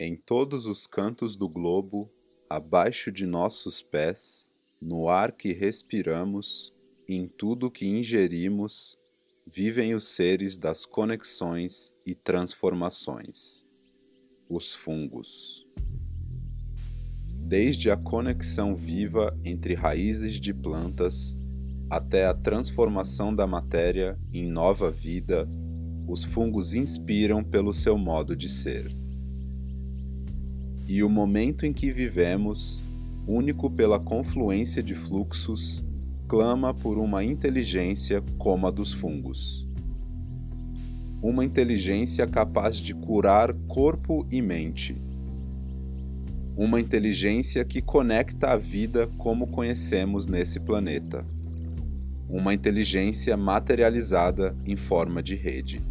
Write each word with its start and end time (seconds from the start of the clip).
Em 0.00 0.14
todos 0.14 0.64
os 0.64 0.86
cantos 0.86 1.34
do 1.34 1.48
globo, 1.48 2.08
abaixo 2.48 3.10
de 3.10 3.26
nossos 3.26 3.82
pés, 3.82 4.48
no 4.80 5.08
ar 5.08 5.32
que 5.32 5.52
respiramos, 5.52 6.72
em 7.08 7.26
tudo 7.26 7.68
que 7.68 7.84
ingerimos, 7.84 8.96
vivem 9.44 9.96
os 9.96 10.06
seres 10.06 10.56
das 10.56 10.86
conexões 10.86 11.92
e 12.06 12.14
transformações, 12.14 13.64
os 14.48 14.72
fungos. 14.72 15.66
Desde 17.48 17.90
a 17.90 17.96
conexão 17.96 18.76
viva 18.76 19.36
entre 19.44 19.74
raízes 19.74 20.38
de 20.38 20.54
plantas 20.54 21.36
até 21.90 22.24
a 22.24 22.34
transformação 22.34 23.34
da 23.34 23.48
matéria 23.48 24.16
em 24.32 24.46
nova 24.46 24.92
vida, 24.92 25.48
os 26.06 26.22
fungos 26.22 26.72
inspiram 26.72 27.42
pelo 27.42 27.74
seu 27.74 27.98
modo 27.98 28.36
de 28.36 28.48
ser 28.48 29.07
e 30.88 31.02
o 31.02 31.10
momento 31.10 31.66
em 31.66 31.72
que 31.72 31.92
vivemos, 31.92 32.82
único 33.26 33.70
pela 33.70 34.00
confluência 34.00 34.82
de 34.82 34.94
fluxos, 34.94 35.84
clama 36.26 36.72
por 36.72 36.96
uma 36.96 37.22
inteligência 37.22 38.24
como 38.38 38.66
a 38.66 38.70
dos 38.70 38.94
fungos. 38.94 39.68
Uma 41.22 41.44
inteligência 41.44 42.26
capaz 42.26 42.76
de 42.78 42.94
curar 42.94 43.52
corpo 43.68 44.26
e 44.30 44.40
mente. 44.40 44.96
Uma 46.56 46.80
inteligência 46.80 47.62
que 47.66 47.82
conecta 47.82 48.52
a 48.52 48.56
vida 48.56 49.06
como 49.18 49.46
conhecemos 49.48 50.26
nesse 50.26 50.58
planeta. 50.58 51.22
Uma 52.30 52.54
inteligência 52.54 53.36
materializada 53.36 54.56
em 54.64 54.76
forma 54.76 55.22
de 55.22 55.34
rede. 55.34 55.82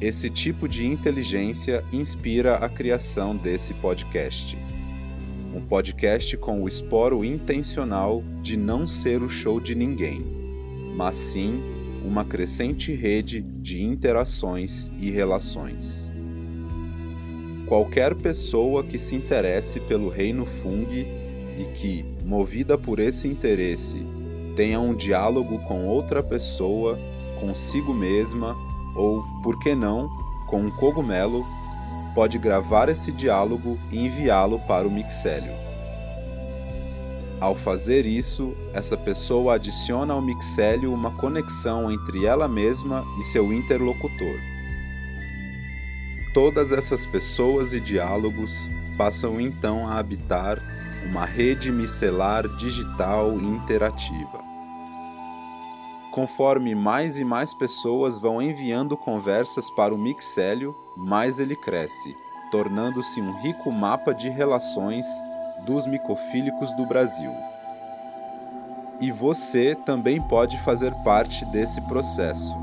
Esse 0.00 0.30
tipo 0.30 0.66
de 0.66 0.86
inteligência 0.86 1.84
inspira 1.92 2.54
a 2.54 2.70
criação 2.70 3.36
desse 3.36 3.74
podcast. 3.74 4.56
Um 5.54 5.60
podcast 5.60 6.38
com 6.38 6.62
o 6.62 6.68
esporo 6.68 7.22
intencional 7.22 8.24
de 8.40 8.56
não 8.56 8.86
ser 8.86 9.22
o 9.22 9.28
show 9.28 9.60
de 9.60 9.74
ninguém, 9.74 10.24
mas 10.96 11.16
sim 11.16 11.60
uma 12.02 12.24
crescente 12.24 12.94
rede 12.94 13.42
de 13.42 13.82
interações 13.82 14.90
e 14.98 15.10
relações. 15.10 16.14
Qualquer 17.66 18.14
pessoa 18.14 18.82
que 18.82 18.98
se 18.98 19.14
interesse 19.14 19.80
pelo 19.80 20.08
reino 20.08 20.46
Fung 20.46 20.88
e 20.94 21.64
que, 21.74 22.06
movida 22.24 22.78
por 22.78 22.98
esse 22.98 23.28
interesse, 23.28 23.98
tenha 24.56 24.80
um 24.80 24.94
diálogo 24.94 25.58
com 25.68 25.86
outra 25.86 26.22
pessoa, 26.22 26.98
consigo 27.38 27.92
mesma 27.92 28.69
ou, 28.94 29.22
por 29.42 29.58
que 29.58 29.74
não, 29.74 30.08
com 30.46 30.62
um 30.62 30.70
cogumelo, 30.70 31.46
pode 32.14 32.38
gravar 32.38 32.88
esse 32.88 33.12
diálogo 33.12 33.78
e 33.90 34.04
enviá-lo 34.04 34.58
para 34.60 34.86
o 34.86 34.90
mixélio. 34.90 35.52
Ao 37.40 37.54
fazer 37.54 38.04
isso, 38.04 38.54
essa 38.74 38.96
pessoa 38.96 39.54
adiciona 39.54 40.12
ao 40.12 40.20
mixélio 40.20 40.92
uma 40.92 41.10
conexão 41.12 41.90
entre 41.90 42.26
ela 42.26 42.46
mesma 42.46 43.04
e 43.18 43.24
seu 43.24 43.50
interlocutor. 43.52 44.38
Todas 46.34 46.70
essas 46.70 47.06
pessoas 47.06 47.72
e 47.72 47.80
diálogos 47.80 48.68
passam 48.96 49.40
então 49.40 49.88
a 49.88 49.98
habitar 49.98 50.62
uma 51.08 51.24
rede 51.24 51.72
micelar 51.72 52.46
digital 52.56 53.40
interativa. 53.40 54.49
Conforme 56.10 56.74
mais 56.74 57.18
e 57.18 57.24
mais 57.24 57.54
pessoas 57.54 58.18
vão 58.18 58.42
enviando 58.42 58.96
conversas 58.96 59.70
para 59.70 59.94
o 59.94 59.98
mixélio, 59.98 60.74
mais 60.96 61.38
ele 61.38 61.54
cresce, 61.54 62.16
tornando-se 62.50 63.20
um 63.20 63.40
rico 63.40 63.70
mapa 63.70 64.12
de 64.12 64.28
relações 64.28 65.06
dos 65.64 65.86
micofílicos 65.86 66.72
do 66.72 66.84
Brasil. 66.84 67.32
E 69.00 69.12
você 69.12 69.76
também 69.86 70.20
pode 70.20 70.58
fazer 70.58 70.92
parte 71.04 71.44
desse 71.44 71.80
processo. 71.82 72.54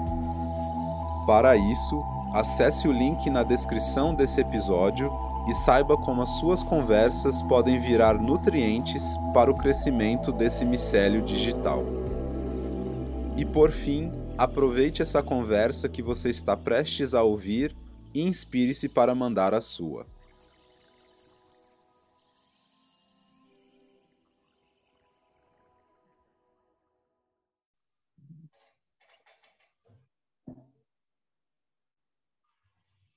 Para 1.25 1.55
isso, 1.55 2.03
acesse 2.33 2.85
o 2.85 2.91
link 2.91 3.29
na 3.29 3.43
descrição 3.43 4.13
desse 4.13 4.41
episódio 4.41 5.09
e 5.47 5.53
saiba 5.53 5.95
como 5.97 6.21
as 6.21 6.29
suas 6.31 6.61
conversas 6.61 7.41
podem 7.41 7.79
virar 7.79 8.15
nutrientes 8.15 9.17
para 9.33 9.49
o 9.49 9.55
crescimento 9.55 10.33
desse 10.33 10.65
micélio 10.65 11.21
digital. 11.21 12.06
E 13.37 13.45
por 13.45 13.71
fim, 13.71 14.11
aproveite 14.35 15.03
essa 15.03 15.21
conversa 15.21 15.87
que 15.87 16.01
você 16.01 16.31
está 16.31 16.57
prestes 16.57 17.13
a 17.13 17.21
ouvir 17.21 17.77
e 18.11 18.23
inspire-se 18.23 18.89
para 18.89 19.13
mandar 19.13 19.53
a 19.53 19.61
sua. 19.61 20.07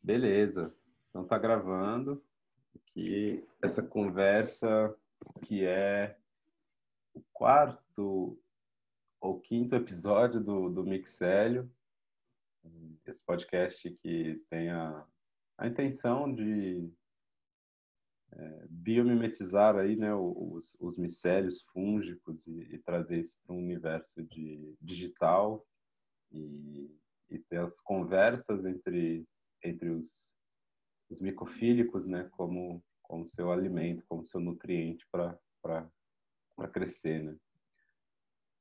Beleza, 0.02 0.70
então 1.08 1.24
tá 1.24 1.38
gravando 1.38 2.22
aqui 2.74 3.42
essa 3.62 3.82
conversa 3.82 4.94
que 5.46 5.64
é 5.64 6.14
o 7.14 7.22
quarto 7.32 8.38
o 9.20 9.38
quinto 9.38 9.74
episódio 9.74 10.40
do, 10.40 10.70
do 10.70 10.82
Mixélio, 10.82 11.70
esse 13.06 13.24
podcast 13.24 13.90
que 14.02 14.42
tem 14.48 14.70
a, 14.70 15.06
a 15.58 15.66
intenção 15.66 16.32
de 16.32 16.90
é, 18.32 18.66
biomimetizar 18.68 19.76
aí, 19.76 19.96
né, 19.96 20.14
os, 20.14 20.76
os 20.80 20.96
micélios 20.96 21.62
fúngicos 21.72 22.46
e, 22.46 22.74
e 22.74 22.78
trazer 22.78 23.18
isso 23.18 23.40
para 23.44 23.54
um 23.54 23.58
universo 23.58 24.22
de 24.22 24.74
digital 24.80 25.66
e, 26.32 26.90
e 27.28 27.38
ter 27.38 27.58
as 27.58 27.80
conversas 27.80 28.64
entre, 28.64 29.26
entre 29.62 29.90
os, 29.90 30.34
os 31.10 31.20
micofílicos, 31.20 32.06
né, 32.06 32.28
como, 32.32 32.82
como 33.02 33.28
seu 33.28 33.50
alimento, 33.52 34.04
como 34.08 34.24
seu 34.24 34.40
nutriente 34.40 35.06
para 35.10 35.38
crescer, 36.72 37.22
né. 37.22 37.36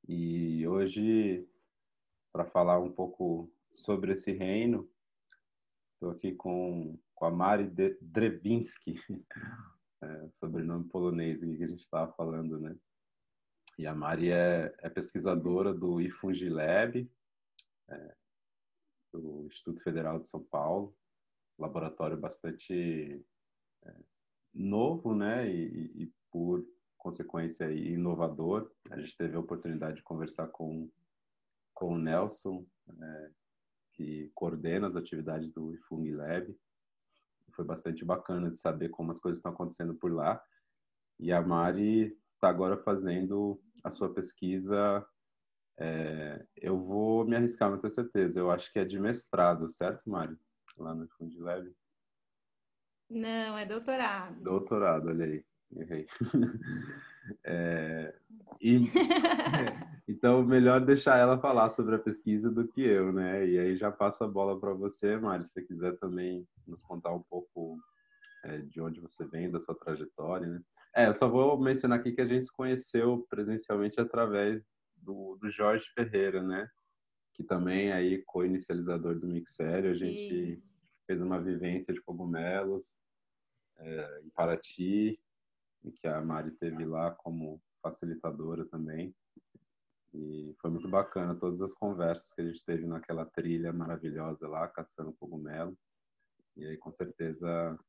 E 0.07 0.67
hoje, 0.67 1.47
para 2.31 2.45
falar 2.45 2.79
um 2.79 2.91
pouco 2.91 3.51
sobre 3.71 4.13
esse 4.13 4.31
reino, 4.31 4.89
estou 5.93 6.11
aqui 6.11 6.33
com, 6.33 6.97
com 7.13 7.25
a 7.25 7.31
Mari 7.31 7.69
Drevinski, 8.01 8.95
é, 10.01 10.29
sobrenome 10.35 10.87
polonês 10.87 11.39
que 11.39 11.63
a 11.63 11.67
gente 11.67 11.81
estava 11.81 12.11
falando, 12.13 12.59
né? 12.59 12.75
E 13.77 13.87
a 13.87 13.93
Mari 13.93 14.31
é, 14.31 14.73
é 14.79 14.89
pesquisadora 14.89 15.73
do 15.73 16.01
IFUNGILAB, 16.01 17.09
é, 17.89 18.15
do 19.13 19.45
Instituto 19.47 19.81
Federal 19.83 20.19
de 20.19 20.27
São 20.27 20.43
Paulo, 20.43 20.95
laboratório 21.57 22.17
bastante 22.17 23.25
é, 23.83 23.95
novo, 24.53 25.15
né? 25.15 25.49
E, 25.49 26.03
e, 26.03 26.13
por 26.31 26.63
consequência 26.99 27.71
inovador. 27.71 28.69
A 28.91 28.99
gente 28.99 29.17
teve 29.17 29.35
a 29.35 29.39
oportunidade 29.39 29.97
de 29.97 30.03
conversar 30.03 30.47
com, 30.47 30.87
com 31.73 31.93
o 31.93 31.97
Nelson, 31.97 32.65
é, 33.01 33.31
que 33.93 34.29
coordena 34.35 34.87
as 34.87 34.95
atividades 34.95 35.49
do 35.51 35.73
IFUNG 35.73 36.11
Lab. 36.11 36.55
Foi 37.55 37.65
bastante 37.65 38.05
bacana 38.05 38.51
de 38.51 38.59
saber 38.59 38.89
como 38.89 39.11
as 39.11 39.19
coisas 39.19 39.39
estão 39.39 39.51
acontecendo 39.51 39.95
por 39.95 40.11
lá. 40.11 40.41
E 41.19 41.31
a 41.31 41.41
Mari 41.41 42.17
está 42.35 42.49
agora 42.49 42.77
fazendo 42.77 43.59
a 43.83 43.89
sua 43.89 44.13
pesquisa. 44.13 45.05
É, 45.77 46.45
eu 46.57 46.77
vou 46.77 47.25
me 47.25 47.35
arriscar, 47.35 47.71
não 47.71 47.79
tenho 47.79 47.91
certeza. 47.91 48.37
Eu 48.37 48.51
acho 48.51 48.71
que 48.71 48.79
é 48.79 48.85
de 48.85 48.99
mestrado, 48.99 49.69
certo, 49.69 50.09
Mari? 50.09 50.37
Lá 50.77 50.93
no 50.93 51.05
IFUNG 51.05 51.39
Lab. 51.39 51.73
Não, 53.09 53.57
é 53.57 53.65
doutorado. 53.65 54.39
Doutorado, 54.41 55.07
olha 55.07 55.25
aí 55.25 55.48
errei. 55.75 56.07
É, 57.45 58.15
e, 58.59 58.85
então, 60.07 60.43
melhor 60.43 60.83
deixar 60.83 61.17
ela 61.17 61.37
falar 61.37 61.69
sobre 61.69 61.95
a 61.95 61.99
pesquisa 61.99 62.49
do 62.49 62.67
que 62.67 62.81
eu, 62.81 63.13
né? 63.13 63.45
E 63.47 63.59
aí 63.59 63.75
já 63.77 63.91
passo 63.91 64.23
a 64.23 64.27
bola 64.27 64.59
para 64.59 64.73
você, 64.73 65.15
Mari, 65.15 65.45
se 65.45 65.53
você 65.53 65.61
quiser 65.61 65.97
também 65.97 66.47
nos 66.65 66.81
contar 66.81 67.13
um 67.13 67.21
pouco 67.21 67.77
é, 68.43 68.57
de 68.59 68.81
onde 68.81 68.99
você 68.99 69.25
vem, 69.25 69.51
da 69.51 69.59
sua 69.59 69.75
trajetória, 69.75 70.47
né? 70.47 70.61
É, 70.95 71.07
eu 71.07 71.13
só 71.13 71.29
vou 71.29 71.59
mencionar 71.59 71.99
aqui 71.99 72.11
que 72.11 72.21
a 72.21 72.27
gente 72.27 72.45
se 72.45 72.51
conheceu 72.51 73.27
presencialmente 73.29 74.01
através 74.01 74.65
do, 74.95 75.37
do 75.39 75.49
Jorge 75.49 75.85
Ferreira, 75.93 76.41
né? 76.41 76.67
Que 77.35 77.43
também 77.43 77.89
é 77.89 77.93
aí 77.93 78.23
co-inicializador 78.25 79.19
do 79.19 79.27
Mixério. 79.27 79.91
A 79.91 79.93
gente 79.93 80.61
fez 81.05 81.21
uma 81.21 81.39
vivência 81.39 81.93
de 81.93 82.01
cogumelos 82.01 83.01
é, 83.77 84.21
em 84.23 84.29
Paraty 84.31 85.19
em 85.83 85.91
que 85.91 86.07
a 86.07 86.21
Mari 86.21 86.51
teve 86.51 86.85
lá 86.85 87.11
como 87.11 87.61
facilitadora 87.81 88.65
também. 88.65 89.15
E 90.13 90.55
foi 90.59 90.71
muito 90.71 90.89
bacana 90.89 91.35
todas 91.35 91.61
as 91.61 91.73
conversas 91.73 92.33
que 92.33 92.41
a 92.41 92.45
gente 92.45 92.63
teve 92.65 92.85
naquela 92.85 93.25
trilha 93.25 93.71
maravilhosa 93.71 94.47
lá, 94.47 94.67
caçando 94.67 95.13
cogumelo. 95.13 95.77
E 96.57 96.65
aí, 96.65 96.77
com 96.77 96.91
certeza, 96.91 97.79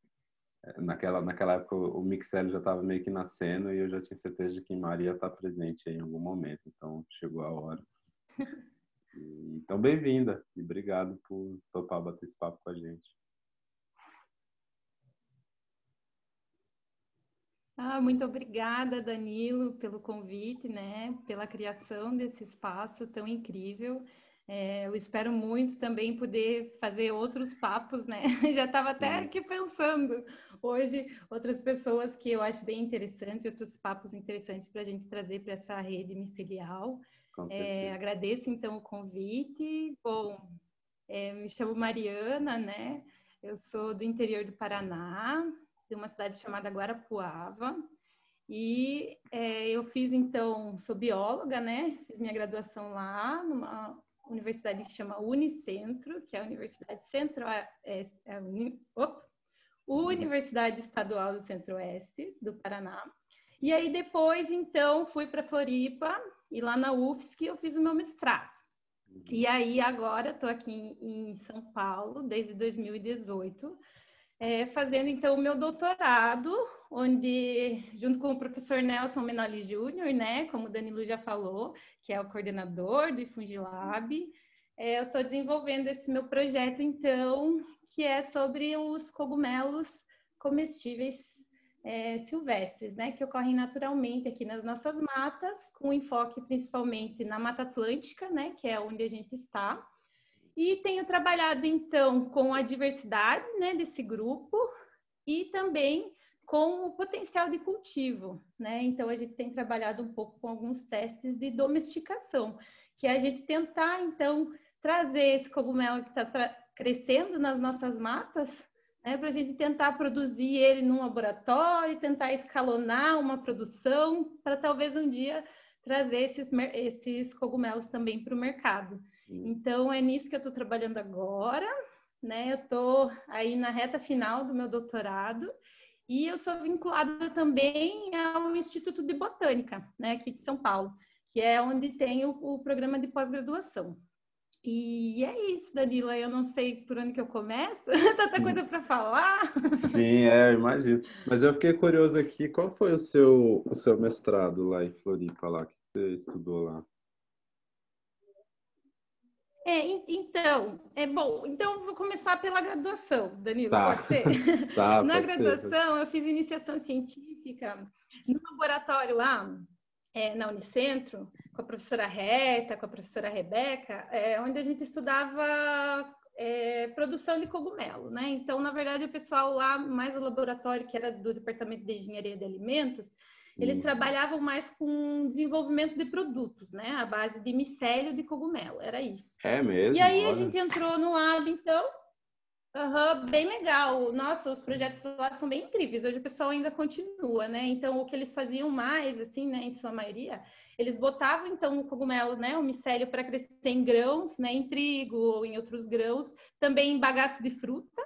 é, 0.64 0.80
naquela, 0.80 1.20
naquela 1.22 1.54
época 1.54 1.74
o 1.74 2.02
Mixel 2.02 2.50
já 2.50 2.58
estava 2.58 2.82
meio 2.82 3.02
que 3.02 3.10
nascendo 3.10 3.72
e 3.72 3.78
eu 3.78 3.88
já 3.88 4.00
tinha 4.02 4.16
certeza 4.16 4.54
de 4.54 4.60
que 4.60 4.76
Maria 4.76 5.12
está 5.12 5.30
presente 5.30 5.88
em 5.88 6.00
algum 6.00 6.20
momento. 6.20 6.60
Então, 6.66 7.04
chegou 7.08 7.42
a 7.42 7.50
hora. 7.50 7.82
então, 9.14 9.80
bem-vinda 9.80 10.44
e 10.54 10.62
obrigado 10.62 11.18
por 11.26 11.58
topar 11.72 12.02
bater 12.02 12.26
esse 12.26 12.36
papo 12.36 12.60
com 12.62 12.70
a 12.70 12.74
gente. 12.74 13.19
Ah, 17.82 17.98
muito 17.98 18.22
obrigada, 18.22 19.00
Danilo, 19.00 19.72
pelo 19.72 19.98
convite, 19.98 20.68
né? 20.68 21.16
Pela 21.26 21.46
criação 21.46 22.14
desse 22.14 22.44
espaço 22.44 23.06
tão 23.06 23.26
incrível. 23.26 24.04
É, 24.46 24.86
eu 24.86 24.94
espero 24.94 25.32
muito 25.32 25.78
também 25.78 26.14
poder 26.14 26.76
fazer 26.78 27.10
outros 27.10 27.54
papos, 27.54 28.04
né? 28.04 28.20
Já 28.54 28.66
estava 28.66 28.90
até 28.90 29.20
aqui 29.20 29.40
pensando 29.40 30.22
hoje 30.60 31.06
outras 31.30 31.58
pessoas 31.58 32.18
que 32.18 32.30
eu 32.30 32.42
acho 32.42 32.62
bem 32.66 32.82
interessante, 32.82 33.48
outros 33.48 33.78
papos 33.78 34.12
interessantes 34.12 34.68
para 34.68 34.82
a 34.82 34.84
gente 34.84 35.08
trazer 35.08 35.40
para 35.40 35.54
essa 35.54 35.80
rede 35.80 36.14
micelial. 36.14 37.00
É, 37.48 37.94
agradeço 37.94 38.50
então 38.50 38.76
o 38.76 38.82
convite. 38.82 39.96
Bom, 40.04 40.38
é, 41.08 41.32
me 41.32 41.48
chamo 41.48 41.74
Mariana, 41.74 42.58
né? 42.58 43.02
Eu 43.42 43.56
sou 43.56 43.94
do 43.94 44.04
interior 44.04 44.44
do 44.44 44.52
Paraná, 44.52 45.50
de 45.90 45.96
uma 45.96 46.06
cidade 46.06 46.38
chamada 46.38 46.70
Guarapuava. 46.70 47.76
E 48.48 49.18
é, 49.32 49.68
eu 49.68 49.82
fiz, 49.82 50.12
então, 50.12 50.78
sou 50.78 50.94
bióloga, 50.94 51.60
né? 51.60 51.90
Fiz 52.06 52.20
minha 52.20 52.32
graduação 52.32 52.92
lá, 52.92 53.42
numa 53.42 54.00
universidade 54.28 54.84
que 54.84 54.92
chama 54.92 55.20
Unicentro, 55.20 56.22
que 56.22 56.36
é 56.36 56.40
a 56.40 56.44
Universidade 56.44 57.04
Centro... 57.06 57.44
É, 57.46 57.68
é, 58.24 58.40
uni, 58.40 58.80
Universidade 59.86 60.78
Estadual 60.78 61.32
do 61.32 61.40
Centro-Oeste 61.40 62.36
do 62.40 62.54
Paraná. 62.54 63.02
E 63.60 63.72
aí 63.72 63.92
depois, 63.92 64.48
então, 64.48 65.04
fui 65.04 65.26
para 65.26 65.42
Floripa 65.42 66.16
e 66.50 66.60
lá 66.60 66.76
na 66.76 66.92
UFSC 66.92 67.46
eu 67.46 67.56
fiz 67.56 67.74
o 67.74 67.82
meu 67.82 67.94
mestrado. 67.94 68.54
E 69.28 69.44
aí 69.44 69.80
agora 69.80 70.30
estou 70.30 70.48
aqui 70.48 70.72
em, 70.72 71.30
em 71.30 71.38
São 71.38 71.60
Paulo 71.72 72.22
desde 72.22 72.54
2018 72.54 73.76
é, 74.40 74.64
fazendo 74.66 75.08
então 75.08 75.34
o 75.34 75.40
meu 75.40 75.54
doutorado, 75.54 76.50
onde, 76.90 77.84
junto 77.94 78.18
com 78.18 78.32
o 78.32 78.38
professor 78.38 78.82
Nelson 78.82 79.20
Menoli 79.20 79.62
Júnior, 79.62 80.12
né, 80.14 80.46
como 80.46 80.66
o 80.66 80.70
Danilo 80.70 81.04
já 81.04 81.18
falou, 81.18 81.74
que 82.02 82.10
é 82.10 82.18
o 82.18 82.28
coordenador 82.28 83.14
do 83.14 83.26
Fungilab, 83.26 84.10
é, 84.78 84.98
eu 84.98 85.04
estou 85.04 85.22
desenvolvendo 85.22 85.88
esse 85.88 86.10
meu 86.10 86.24
projeto, 86.24 86.80
então, 86.80 87.62
que 87.90 88.02
é 88.02 88.22
sobre 88.22 88.74
os 88.78 89.10
cogumelos 89.10 90.02
comestíveis 90.38 91.46
é, 91.84 92.16
silvestres, 92.18 92.96
né, 92.96 93.12
que 93.12 93.22
ocorrem 93.22 93.54
naturalmente 93.54 94.26
aqui 94.26 94.46
nas 94.46 94.64
nossas 94.64 94.98
matas, 95.00 95.70
com 95.74 95.92
enfoque 95.92 96.40
principalmente 96.40 97.24
na 97.26 97.38
Mata 97.38 97.62
Atlântica, 97.62 98.30
né, 98.30 98.54
que 98.58 98.66
é 98.66 98.80
onde 98.80 99.02
a 99.02 99.08
gente 99.08 99.34
está, 99.34 99.86
e 100.56 100.76
tenho 100.76 101.04
trabalhado, 101.04 101.66
então, 101.66 102.28
com 102.30 102.52
a 102.52 102.62
diversidade 102.62 103.46
né, 103.58 103.74
desse 103.74 104.02
grupo 104.02 104.56
e 105.26 105.46
também 105.46 106.14
com 106.44 106.86
o 106.86 106.90
potencial 106.90 107.48
de 107.48 107.58
cultivo, 107.58 108.44
né? 108.58 108.82
Então, 108.82 109.08
a 109.08 109.16
gente 109.16 109.34
tem 109.34 109.50
trabalhado 109.52 110.02
um 110.02 110.12
pouco 110.12 110.40
com 110.40 110.48
alguns 110.48 110.84
testes 110.84 111.38
de 111.38 111.50
domesticação, 111.50 112.58
que 112.98 113.06
é 113.06 113.12
a 113.12 113.18
gente 113.18 113.42
tentar, 113.42 114.02
então, 114.02 114.52
trazer 114.80 115.36
esse 115.36 115.48
cogumelo 115.48 116.02
que 116.02 116.08
está 116.08 116.56
crescendo 116.74 117.38
nas 117.38 117.60
nossas 117.60 117.98
matas, 117.98 118.68
né, 119.04 119.16
para 119.16 119.28
a 119.28 119.32
gente 119.32 119.54
tentar 119.54 119.92
produzir 119.92 120.56
ele 120.56 120.82
num 120.82 121.00
laboratório, 121.00 122.00
tentar 122.00 122.32
escalonar 122.32 123.18
uma 123.18 123.38
produção, 123.38 124.36
para 124.42 124.56
talvez 124.56 124.96
um 124.96 125.08
dia 125.08 125.44
trazer 125.82 126.22
esses, 126.22 126.50
esses 126.74 127.32
cogumelos 127.32 127.88
também 127.88 128.22
para 128.22 128.34
o 128.34 128.38
mercado. 128.38 129.02
Então, 129.30 129.92
é 129.92 130.00
nisso 130.00 130.28
que 130.28 130.34
eu 130.34 130.38
estou 130.38 130.52
trabalhando 130.52 130.98
agora, 130.98 131.68
né? 132.22 132.52
Eu 132.52 132.56
estou 132.56 133.10
aí 133.28 133.56
na 133.56 133.70
reta 133.70 133.98
final 133.98 134.44
do 134.44 134.54
meu 134.54 134.68
doutorado 134.68 135.50
e 136.08 136.26
eu 136.26 136.36
sou 136.36 136.60
vinculada 136.60 137.30
também 137.30 138.10
ao 138.16 138.56
Instituto 138.56 139.00
de 139.00 139.14
Botânica, 139.14 139.86
né, 139.96 140.12
aqui 140.12 140.32
de 140.32 140.42
São 140.42 140.56
Paulo, 140.56 140.92
que 141.30 141.40
é 141.40 141.62
onde 141.62 141.90
tem 141.90 142.24
o, 142.24 142.30
o 142.30 142.58
programa 142.58 142.98
de 142.98 143.06
pós-graduação. 143.06 143.96
E 144.64 145.24
é 145.24 145.52
isso, 145.52 145.72
Danila. 145.72 146.18
Eu 146.18 146.28
não 146.28 146.42
sei 146.42 146.84
por 146.84 146.98
onde 146.98 147.12
que 147.12 147.20
eu 147.20 147.26
começo. 147.26 147.84
Tanta 148.16 148.42
coisa 148.42 148.64
para 148.64 148.82
falar. 148.82 149.52
Sim, 149.78 150.24
é, 150.24 150.50
eu 150.50 150.58
imagino. 150.58 151.00
Mas 151.26 151.42
eu 151.42 151.54
fiquei 151.54 151.72
curioso 151.72 152.18
aqui. 152.18 152.48
Qual 152.48 152.70
foi 152.70 152.92
o 152.92 152.98
seu, 152.98 153.62
o 153.64 153.74
seu 153.74 153.98
mestrado 153.98 154.68
lá 154.68 154.84
em 154.84 154.90
Floripa, 154.90 155.48
lá 155.48 155.64
que 155.64 155.74
você 155.92 156.08
estudou 156.14 156.64
lá? 156.64 156.84
É, 159.70 160.02
então, 160.08 160.80
é 160.96 161.06
bom. 161.06 161.46
Então, 161.46 161.84
vou 161.84 161.94
começar 161.94 162.36
pela 162.38 162.60
graduação, 162.60 163.40
Danilo, 163.40 163.70
tá. 163.70 163.94
pode 163.94 164.06
ser? 164.08 164.24
Tá, 164.74 165.00
Na 165.00 165.14
pode 165.14 165.26
graduação, 165.28 165.94
ser. 165.94 166.00
eu 166.00 166.06
fiz 166.08 166.26
iniciação 166.26 166.76
científica 166.76 167.86
no 168.26 168.40
laboratório 168.50 169.14
lá, 169.14 169.48
é, 170.12 170.34
na 170.34 170.48
Unicentro, 170.48 171.30
com 171.54 171.62
a 171.62 171.64
professora 171.64 172.08
Reta, 172.08 172.76
com 172.76 172.84
a 172.84 172.88
professora 172.88 173.28
Rebeca, 173.28 174.08
é, 174.10 174.40
onde 174.40 174.58
a 174.58 174.62
gente 174.64 174.82
estudava 174.82 176.16
é, 176.36 176.88
produção 176.88 177.38
de 177.40 177.46
cogumelo, 177.46 178.10
né? 178.10 178.28
Então, 178.28 178.58
na 178.58 178.72
verdade, 178.72 179.04
o 179.04 179.12
pessoal 179.12 179.54
lá, 179.54 179.78
mais 179.78 180.16
o 180.16 180.20
laboratório, 180.20 180.88
que 180.88 180.96
era 180.96 181.12
do 181.12 181.32
Departamento 181.32 181.84
de 181.84 181.92
Engenharia 181.92 182.36
de 182.36 182.44
Alimentos, 182.44 183.14
eles 183.60 183.80
trabalhavam 183.80 184.40
mais 184.40 184.70
com 184.70 185.26
desenvolvimento 185.28 185.96
de 185.96 186.04
produtos, 186.06 186.72
né? 186.72 186.96
A 186.96 187.06
base 187.06 187.40
de 187.40 187.52
micélio 187.52 188.14
de 188.14 188.22
cogumelo, 188.22 188.80
era 188.80 189.00
isso. 189.00 189.36
É 189.44 189.62
mesmo? 189.62 189.96
E 189.96 190.00
aí 190.00 190.20
olha. 190.20 190.30
a 190.30 190.32
gente 190.32 190.56
entrou 190.56 190.98
no 190.98 191.12
lab, 191.12 191.50
então, 191.50 191.84
Uhum, 192.74 193.28
bem 193.28 193.46
legal. 193.46 194.12
Nossa, 194.12 194.52
os 194.52 194.60
projetos 194.60 195.02
lá 195.02 195.32
são 195.32 195.48
bem 195.48 195.64
incríveis. 195.64 196.04
Hoje 196.04 196.18
o 196.18 196.22
pessoal 196.22 196.50
ainda 196.50 196.70
continua, 196.70 197.48
né? 197.48 197.66
Então, 197.66 198.00
o 198.00 198.06
que 198.06 198.14
eles 198.14 198.32
faziam 198.32 198.70
mais, 198.70 199.20
assim, 199.20 199.46
né, 199.46 199.64
em 199.64 199.72
sua 199.72 199.90
maioria, 199.90 200.40
eles 200.78 200.96
botavam, 200.96 201.48
então, 201.48 201.80
o 201.80 201.84
cogumelo, 201.84 202.36
né, 202.36 202.56
o 202.56 202.62
micélio 202.62 203.08
para 203.08 203.24
crescer 203.24 203.70
em 203.70 203.82
grãos, 203.82 204.38
né, 204.38 204.52
em 204.52 204.68
trigo 204.68 205.16
ou 205.16 205.44
em 205.44 205.56
outros 205.56 205.88
grãos, 205.88 206.32
também 206.60 206.92
em 206.92 207.00
bagaço 207.00 207.42
de 207.42 207.50
fruta, 207.50 208.02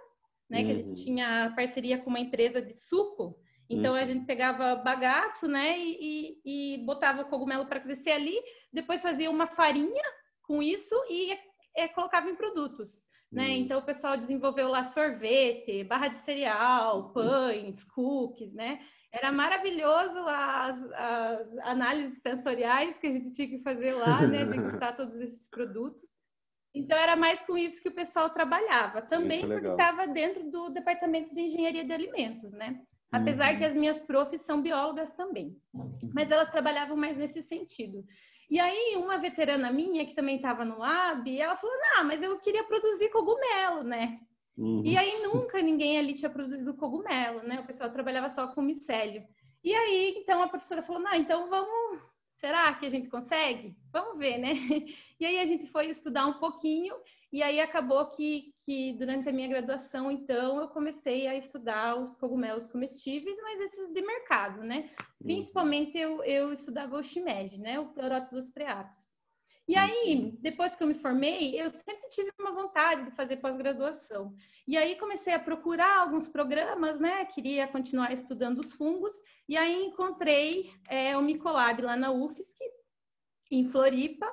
né, 0.49 0.61
uhum. 0.61 0.65
que 0.65 0.71
a 0.71 0.75
gente 0.75 0.89
uhum. 0.89 0.95
tinha 0.95 1.53
parceria 1.55 1.99
com 1.99 2.09
uma 2.09 2.21
empresa 2.21 2.62
de 2.62 2.73
suco, 2.73 3.38
então 3.75 3.95
uhum. 3.95 4.00
a 4.00 4.04
gente 4.04 4.25
pegava 4.25 4.76
bagaço, 4.76 5.47
né, 5.49 5.78
e, 5.78 6.38
e, 6.45 6.75
e 6.76 6.85
botava 6.85 7.23
o 7.23 7.26
cogumelo 7.26 7.66
para 7.66 7.81
crescer 7.81 8.12
ali, 8.12 8.38
depois 8.73 9.02
fazia 9.02 9.31
uma 9.31 9.47
farinha 9.47 10.02
com 10.43 10.62
isso 10.62 10.95
e 11.11 11.37
é, 11.76 11.88
colocava 11.88 12.31
em 12.31 12.37
produtos. 12.37 13.04
Né? 13.33 13.49
Uhum. 13.49 13.54
Então 13.57 13.78
o 13.81 13.85
pessoal 13.85 14.16
desenvolveu 14.16 14.69
lá 14.69 14.83
sorvete, 14.83 15.85
barra 15.85 16.09
de 16.09 16.19
cereal, 16.19 17.12
pães, 17.12 17.85
cookies, 17.85 18.54
né? 18.54 18.81
Era 19.11 19.31
maravilhoso 19.31 20.19
as, 20.26 20.93
as 20.93 21.59
análises 21.62 22.19
sensoriais 22.19 22.99
que 22.99 23.07
a 23.07 23.11
gente 23.11 23.33
tinha 23.33 23.49
que 23.49 23.62
fazer 23.62 23.95
lá, 23.95 24.26
né? 24.26 24.45
Degustar 24.47 24.97
todos 24.97 25.21
esses 25.21 25.49
produtos. 25.49 26.02
Então 26.75 26.99
era 26.99 27.14
mais 27.14 27.40
com 27.43 27.57
isso 27.57 27.81
que 27.81 27.88
o 27.88 27.95
pessoal 27.95 28.31
trabalhava. 28.31 29.02
Também 29.02 29.47
porque 29.47 29.69
estava 29.69 30.07
dentro 30.07 30.50
do 30.50 30.71
departamento 30.71 31.33
de 31.33 31.43
engenharia 31.43 31.85
de 31.85 31.93
alimentos, 31.93 32.52
né? 32.52 32.81
Apesar 33.14 33.52
uhum. 33.52 33.59
que 33.59 33.64
as 33.64 33.76
minhas 33.76 34.00
profs 34.00 34.42
são 34.42 34.61
biólogas 34.61 35.12
também. 35.12 35.56
Mas 36.12 36.30
elas 36.30 36.50
trabalhavam 36.50 36.97
mais 36.97 37.16
nesse 37.16 37.42
sentido. 37.42 38.04
E 38.50 38.61
aí, 38.61 38.94
uma 38.97 39.18
veterana 39.18 39.73
minha, 39.73 40.04
que 40.04 40.14
também 40.14 40.37
estava 40.37 40.64
no 40.64 40.78
lab, 40.78 41.40
ela 41.40 41.56
falou: 41.56 41.76
Não, 41.76 42.04
mas 42.04 42.23
eu 42.23 42.38
queria 42.38 42.64
produzir 42.64 43.11
cogumelo, 43.11 43.83
né? 43.83 44.21
Uhum. 44.56 44.83
E 44.85 44.97
aí, 44.97 45.23
nunca 45.23 45.61
ninguém 45.62 45.99
ali 45.99 46.14
tinha 46.14 46.30
produzido 46.30 46.75
cogumelo, 46.75 47.42
né? 47.42 47.61
O 47.61 47.66
pessoal 47.66 47.90
trabalhava 47.90 48.28
só 48.28 48.49
com 48.49 48.62
micélio. 48.62 49.25
E 49.62 49.75
aí, 49.75 50.14
então, 50.18 50.42
a 50.42 50.49
professora 50.49 50.83
falou: 50.83 51.02
Não, 51.02 51.14
então 51.14 51.49
vamos. 51.49 52.02
Será 52.35 52.75
que 52.75 52.85
a 52.85 52.88
gente 52.88 53.09
consegue? 53.09 53.76
Vamos 53.93 54.19
ver, 54.19 54.38
né? 54.38 54.53
E 55.21 55.25
aí, 55.25 55.38
a 55.38 55.45
gente 55.47 55.67
foi 55.67 55.87
estudar 55.87 56.26
um 56.26 56.35
pouquinho 56.35 56.95
e 57.33 57.43
aí 57.43 57.59
acabou 57.59 58.11
que, 58.11 58.53
que 58.62 58.93
durante 58.93 59.29
a 59.29 59.33
minha 59.33 59.49
graduação, 59.49 60.11
então, 60.11 60.61
eu 60.61 60.69
comecei 60.69 61.26
a 61.26 61.35
estudar 61.35 61.97
os 61.97 62.17
cogumelos 62.17 62.67
comestíveis, 62.67 63.38
mas 63.41 63.61
esses 63.61 63.93
de 63.93 64.03
mercado, 64.03 64.62
né? 64.62 64.91
Uhum. 65.00 65.07
Principalmente 65.23 65.97
eu, 65.97 66.23
eu 66.25 66.53
estudava 66.53 66.99
o 66.99 67.03
shimeji, 67.03 67.59
né? 67.59 67.81
O 67.81 67.87
Pleurotus 67.87 68.35
ostreatus. 68.35 69.03
E 69.66 69.76
aí, 69.76 70.16
uhum. 70.16 70.38
depois 70.40 70.76
que 70.76 70.83
eu 70.83 70.87
me 70.87 70.94
formei, 70.94 71.61
eu 71.61 71.71
sempre 71.71 72.09
tive 72.11 72.30
uma 72.38 72.52
vontade 72.52 73.04
de 73.04 73.16
fazer 73.16 73.38
pós-graduação. 73.38 74.35
E 74.68 74.76
aí 74.76 74.97
comecei 74.97 75.33
a 75.33 75.38
procurar 75.38 76.00
alguns 76.00 76.28
programas, 76.28 77.00
né? 77.00 77.25
Queria 77.25 77.66
continuar 77.66 78.12
estudando 78.12 78.61
os 78.61 78.73
fungos. 78.75 79.14
E 79.49 79.56
aí 79.56 79.87
encontrei 79.87 80.71
é, 80.88 81.16
o 81.16 81.23
Micolab 81.23 81.80
lá 81.80 81.97
na 81.97 82.11
UFSC, 82.11 82.62
em 83.50 83.64
Floripa, 83.64 84.26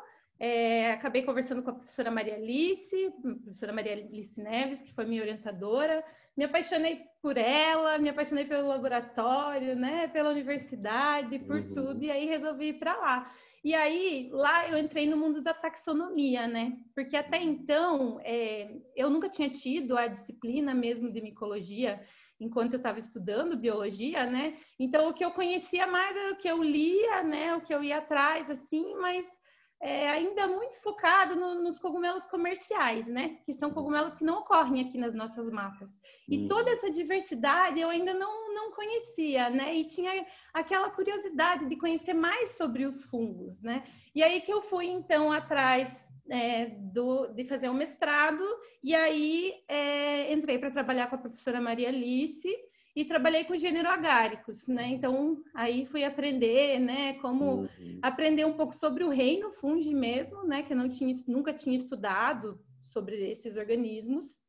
é, 0.43 0.93
acabei 0.93 1.21
conversando 1.21 1.61
com 1.61 1.69
a 1.69 1.73
professora 1.73 2.09
Maria 2.09 2.33
Alice, 2.33 3.13
professora 3.43 3.71
Maria 3.71 3.93
Alice 3.93 4.41
Neves, 4.41 4.81
que 4.81 4.91
foi 4.91 5.05
minha 5.05 5.21
orientadora. 5.21 6.03
Me 6.35 6.45
apaixonei 6.45 7.03
por 7.21 7.38
ela, 7.38 8.00
me 8.00 8.09
apaixonei 8.09 8.45
pelo 8.45 8.67
laboratório, 8.67 9.75
né, 9.75 10.07
pela 10.07 10.31
universidade, 10.31 11.38
por 11.38 11.57
uhum. 11.57 11.73
tudo, 11.75 12.03
e 12.03 12.09
aí 12.09 12.25
resolvi 12.25 12.69
ir 12.69 12.79
para 12.79 12.97
lá. 12.97 13.31
E 13.63 13.75
aí, 13.75 14.30
lá 14.32 14.68
eu 14.68 14.77
entrei 14.77 15.08
no 15.08 15.15
mundo 15.15 15.39
da 15.41 15.53
taxonomia, 15.53 16.48
né? 16.48 16.77
Porque 16.96 17.15
até 17.15 17.38
então, 17.38 18.20
é, 18.24 18.75
eu 18.96 19.10
nunca 19.10 19.30
tinha 19.30 19.50
tido 19.50 19.96
a 19.96 20.08
disciplina 20.08 20.74
mesmo 20.74 21.12
de 21.12 21.22
micologia 21.22 22.03
enquanto 22.39 22.74
eu 22.74 22.77
estava 22.77 22.98
estudando 22.98 23.56
biologia, 23.56 24.25
né? 24.25 24.58
Então, 24.80 25.08
o 25.08 25.13
que 25.13 25.24
eu 25.24 25.32
conhecia 25.32 25.86
mais 25.86 26.18
era 26.18 26.34
o 26.34 26.38
que 26.38 26.48
eu 26.48 26.63
lia, 26.63 27.22
né? 27.22 27.56
O 27.56 27.62
que 27.62 27.74
eu 27.74 27.84
ia 27.84 28.00
atrás, 28.00 28.50
assim, 28.50 28.96
mas 28.96 29.40
é, 29.81 30.07
ainda 30.09 30.47
muito 30.47 30.75
focado 30.75 31.35
no, 31.35 31.55
nos 31.63 31.79
cogumelos 31.79 32.25
comerciais, 32.27 33.07
né? 33.07 33.39
Que 33.43 33.51
são 33.51 33.71
cogumelos 33.71 34.15
que 34.15 34.23
não 34.23 34.39
ocorrem 34.39 34.81
aqui 34.81 34.97
nas 34.97 35.13
nossas 35.13 35.50
matas. 35.50 35.89
E 36.29 36.38
hum. 36.38 36.47
toda 36.47 36.69
essa 36.69 36.91
diversidade 36.91 37.79
eu 37.79 37.89
ainda 37.89 38.13
não, 38.13 38.53
não 38.53 38.71
conhecia, 38.71 39.50
né? 39.50 39.75
E 39.75 39.85
tinha 39.85 40.25
aquela 40.53 40.91
curiosidade 40.91 41.67
de 41.67 41.75
conhecer 41.75 42.13
mais 42.13 42.50
sobre 42.51 42.85
os 42.85 43.03
fungos, 43.05 43.59
né? 43.63 43.83
E 44.13 44.21
aí 44.21 44.41
que 44.41 44.53
eu 44.53 44.61
fui, 44.61 44.85
então, 44.85 45.31
atrás 45.31 46.07
é, 46.29 46.67
do, 46.67 47.27
de 47.27 47.43
fazer 47.45 47.69
um 47.69 47.73
mestrado, 47.73 48.43
e 48.83 48.93
aí 48.93 49.53
é, 49.67 50.31
entrei 50.31 50.59
para 50.59 50.69
trabalhar 50.69 51.07
com 51.07 51.15
a 51.15 51.19
professora 51.19 51.59
Maria 51.59 51.89
Alice, 51.89 52.55
e 52.95 53.05
trabalhei 53.05 53.45
com 53.45 53.55
gênero 53.55 53.88
agáricos, 53.89 54.67
né? 54.67 54.89
Então 54.89 55.41
aí 55.53 55.86
fui 55.86 56.03
aprender, 56.03 56.79
né, 56.79 57.13
como 57.15 57.62
uhum. 57.62 58.00
aprender 58.01 58.45
um 58.45 58.53
pouco 58.53 58.75
sobre 58.75 59.03
o 59.03 59.10
reino 59.10 59.50
fungi 59.50 59.93
mesmo, 59.93 60.43
né, 60.43 60.63
que 60.63 60.74
eu 60.74 60.77
não 60.77 60.89
tinha 60.89 61.13
nunca 61.27 61.53
tinha 61.53 61.77
estudado 61.77 62.60
sobre 62.79 63.31
esses 63.31 63.55
organismos 63.55 64.41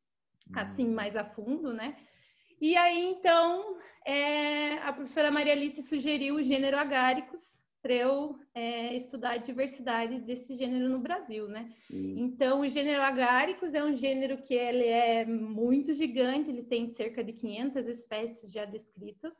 uhum. 0.49 0.59
assim 0.59 0.89
mais 0.91 1.15
a 1.15 1.23
fundo, 1.23 1.73
né? 1.73 1.95
E 2.59 2.75
aí 2.75 3.11
então 3.11 3.77
é, 4.05 4.73
a 4.79 4.91
professora 4.91 5.31
Maria 5.31 5.53
Alice 5.53 5.81
sugeriu 5.81 6.35
o 6.35 6.43
gênero 6.43 6.77
agáricos 6.77 7.62
para 7.83 7.93
eu 7.93 8.39
é, 8.55 8.95
estudar 8.95 9.31
a 9.31 9.37
diversidade 9.37 10.17
desse 10.21 10.55
gênero 10.55 10.87
no 10.87 10.99
Brasil, 10.99 11.49
né? 11.49 11.69
Uhum. 11.91 12.15
Então, 12.17 12.61
o 12.61 12.67
gênero 12.67 13.01
Agáricos 13.01 13.75
é 13.75 13.83
um 13.83 13.93
gênero 13.93 14.37
que 14.37 14.53
ele 14.53 14.85
é 14.85 15.25
muito 15.25 15.93
gigante, 15.93 16.49
ele 16.49 16.63
tem 16.63 16.89
cerca 16.93 17.21
de 17.21 17.33
500 17.33 17.89
espécies 17.89 18.53
já 18.53 18.63
descritas, 18.63 19.35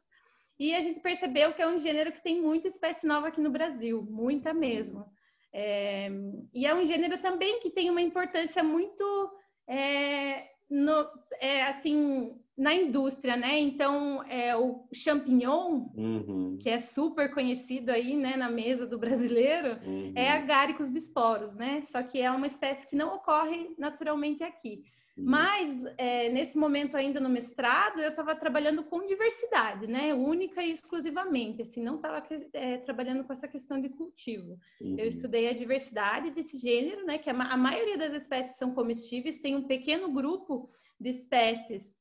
e 0.59 0.75
a 0.75 0.81
gente 0.81 0.99
percebeu 0.99 1.53
que 1.53 1.61
é 1.61 1.67
um 1.67 1.79
gênero 1.79 2.11
que 2.11 2.21
tem 2.21 2.41
muita 2.41 2.67
espécie 2.67 3.07
nova 3.07 3.29
aqui 3.29 3.39
no 3.39 3.49
Brasil, 3.49 4.03
muita 4.03 4.53
mesmo. 4.53 5.05
É, 5.53 6.09
e 6.53 6.65
é 6.65 6.75
um 6.75 6.85
gênero 6.85 7.17
também 7.19 7.61
que 7.61 7.69
tem 7.69 7.89
uma 7.89 8.01
importância 8.01 8.61
muito, 8.61 9.31
é, 9.65 10.49
no, 10.69 11.07
é, 11.39 11.63
assim, 11.63 12.37
na 12.57 12.73
indústria, 12.73 13.35
né? 13.35 13.59
Então, 13.59 14.23
é, 14.23 14.55
o 14.55 14.87
champignon, 14.93 15.87
uhum. 15.95 16.57
que 16.61 16.69
é 16.69 16.77
super 16.77 17.33
conhecido 17.33 17.89
aí, 17.89 18.15
né, 18.15 18.37
na 18.37 18.49
mesa 18.49 18.85
do 18.85 18.97
brasileiro, 18.99 19.79
uhum. 19.83 20.13
é 20.15 20.29
Agaricus 20.29 20.89
bisporos, 20.89 21.55
né? 21.55 21.81
Só 21.81 22.03
que 22.03 22.21
é 22.21 22.29
uma 22.29 22.47
espécie 22.47 22.87
que 22.87 22.95
não 22.95 23.15
ocorre 23.15 23.73
naturalmente 23.77 24.43
aqui. 24.43 24.83
Uhum. 25.17 25.25
Mas, 25.25 25.83
é, 25.97 26.29
nesse 26.29 26.57
momento 26.57 26.95
ainda 26.95 27.19
no 27.19 27.29
mestrado, 27.29 27.99
eu 27.99 28.09
estava 28.09 28.35
trabalhando 28.35 28.83
com 28.83 29.05
diversidade, 29.05 29.87
né? 29.87 30.13
Única 30.13 30.61
e 30.63 30.71
exclusivamente, 30.71 31.63
assim, 31.63 31.83
não 31.83 31.95
estava 31.95 32.23
é, 32.53 32.77
trabalhando 32.77 33.23
com 33.23 33.33
essa 33.33 33.47
questão 33.47 33.81
de 33.81 33.89
cultivo. 33.89 34.59
Eu 34.79 34.87
uhum. 34.89 34.99
estudei 34.99 35.49
a 35.49 35.53
diversidade 35.53 36.29
desse 36.29 36.59
gênero, 36.59 37.03
né? 37.03 37.17
Que 37.17 37.31
a, 37.31 37.33
a 37.33 37.57
maioria 37.57 37.97
das 37.97 38.13
espécies 38.13 38.57
são 38.57 38.75
comestíveis, 38.75 39.39
tem 39.39 39.55
um 39.55 39.63
pequeno 39.63 40.11
grupo 40.11 40.69
de 40.99 41.09
espécies 41.09 41.95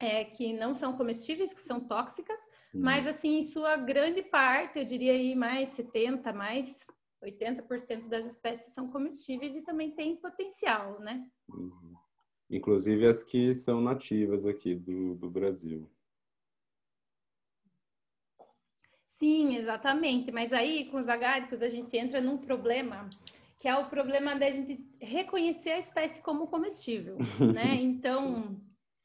é, 0.00 0.24
que 0.24 0.52
não 0.52 0.74
são 0.74 0.96
comestíveis, 0.96 1.52
que 1.52 1.60
são 1.60 1.80
tóxicas, 1.80 2.40
uhum. 2.72 2.82
mas 2.82 3.06
assim, 3.06 3.38
em 3.38 3.42
sua 3.42 3.76
grande 3.76 4.22
parte, 4.22 4.78
eu 4.78 4.84
diria 4.84 5.12
aí 5.12 5.34
mais 5.34 5.70
70, 5.70 6.32
mais 6.32 6.86
80% 7.22 8.08
das 8.08 8.24
espécies 8.26 8.72
são 8.72 8.90
comestíveis 8.90 9.56
e 9.56 9.62
também 9.62 9.90
tem 9.90 10.16
potencial, 10.16 11.00
né? 11.00 11.26
Uhum. 11.48 11.94
Inclusive 12.50 13.06
as 13.06 13.22
que 13.22 13.52
são 13.54 13.80
nativas 13.80 14.46
aqui 14.46 14.74
do, 14.74 15.14
do 15.16 15.28
Brasil. 15.28 15.90
Sim, 19.18 19.56
exatamente. 19.56 20.30
Mas 20.30 20.52
aí, 20.52 20.88
com 20.90 20.96
os 20.96 21.08
agáricos, 21.08 21.60
a 21.60 21.68
gente 21.68 21.96
entra 21.96 22.20
num 22.20 22.38
problema 22.38 23.10
que 23.58 23.66
é 23.66 23.76
o 23.76 23.88
problema 23.88 24.36
da 24.36 24.48
gente 24.50 24.80
reconhecer 25.00 25.70
a 25.70 25.78
espécie 25.78 26.22
como 26.22 26.46
comestível, 26.46 27.16
né? 27.52 27.74
Então, 27.74 28.56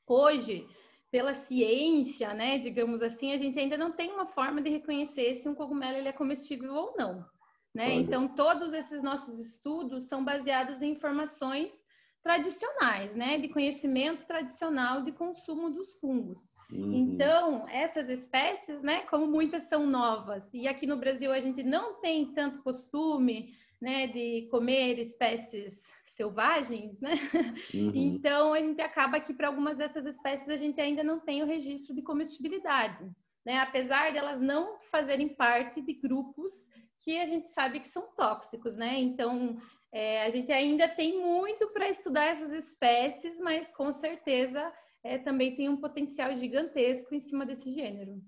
hoje, 0.08 0.68
pela 1.14 1.36
ciência, 1.36 2.34
né, 2.34 2.58
digamos 2.58 3.04
assim, 3.04 3.34
a 3.34 3.38
gente 3.38 3.60
ainda 3.60 3.78
não 3.78 3.92
tem 3.92 4.12
uma 4.12 4.26
forma 4.26 4.60
de 4.64 4.72
reconhecer 4.72 5.36
se 5.36 5.48
um 5.48 5.54
cogumelo 5.54 5.96
ele 5.96 6.08
é 6.08 6.12
comestível 6.12 6.74
ou 6.74 6.96
não. 6.98 7.24
Né? 7.72 7.94
Então, 7.94 8.28
todos 8.28 8.74
esses 8.74 9.04
nossos 9.04 9.38
estudos 9.38 10.06
são 10.06 10.26
baseados 10.26 10.82
em 10.82 10.90
informações 10.90 11.72
tradicionais, 12.24 13.14
né, 13.14 13.38
de 13.38 13.48
conhecimento 13.48 14.26
tradicional 14.26 15.04
de 15.04 15.12
consumo 15.12 15.70
dos 15.70 15.94
fungos. 16.00 16.52
Uhum. 16.72 16.94
Então, 16.96 17.68
essas 17.70 18.10
espécies, 18.10 18.82
né, 18.82 19.02
como 19.02 19.28
muitas 19.28 19.66
são 19.66 19.86
novas, 19.86 20.52
e 20.52 20.68
aqui 20.68 20.88
no 20.88 20.98
Brasil 20.98 21.32
a 21.32 21.40
gente 21.40 21.62
não 21.62 22.02
tem 22.02 22.34
tanto 22.34 22.64
costume, 22.64 23.54
né, 23.84 24.08
de 24.08 24.48
comer 24.50 24.98
espécies 24.98 25.92
selvagens, 26.06 27.02
né? 27.02 27.16
Uhum. 27.74 27.92
Então 27.94 28.54
a 28.54 28.60
gente 28.60 28.82
acaba 28.82 29.20
que 29.20 29.34
para 29.34 29.48
algumas 29.48 29.78
dessas 29.78 30.06
espécies 30.06 30.50
a 30.50 30.56
gente 30.56 30.80
ainda 30.80 31.04
não 31.04 31.20
tem 31.20 31.44
o 31.44 31.46
registro 31.46 31.94
de 31.94 32.02
comestibilidade, 32.02 33.04
né? 33.46 33.60
Apesar 33.60 34.12
de 34.12 34.18
elas 34.18 34.40
não 34.40 34.80
fazerem 34.90 35.28
parte 35.28 35.82
de 35.82 35.94
grupos 35.96 36.54
que 37.04 37.20
a 37.20 37.26
gente 37.26 37.50
sabe 37.50 37.82
que 37.82 37.88
são 37.88 38.04
tóxicos, 38.16 38.78
né? 38.78 38.98
Então 38.98 39.58
é, 39.92 40.24
a 40.24 40.30
gente 40.30 40.50
ainda 40.54 40.88
tem 40.88 41.20
muito 41.20 41.68
para 41.74 41.90
estudar 41.90 42.28
essas 42.28 42.54
espécies, 42.54 43.42
mas 43.42 43.70
com 43.76 43.92
certeza 43.92 44.72
é, 45.04 45.18
também 45.18 45.58
tem 45.58 45.68
um 45.68 45.82
potencial 45.82 46.34
gigantesco 46.34 47.14
em 47.14 47.20
cima 47.20 47.46
desse 47.46 47.74
gênero. 47.74 48.22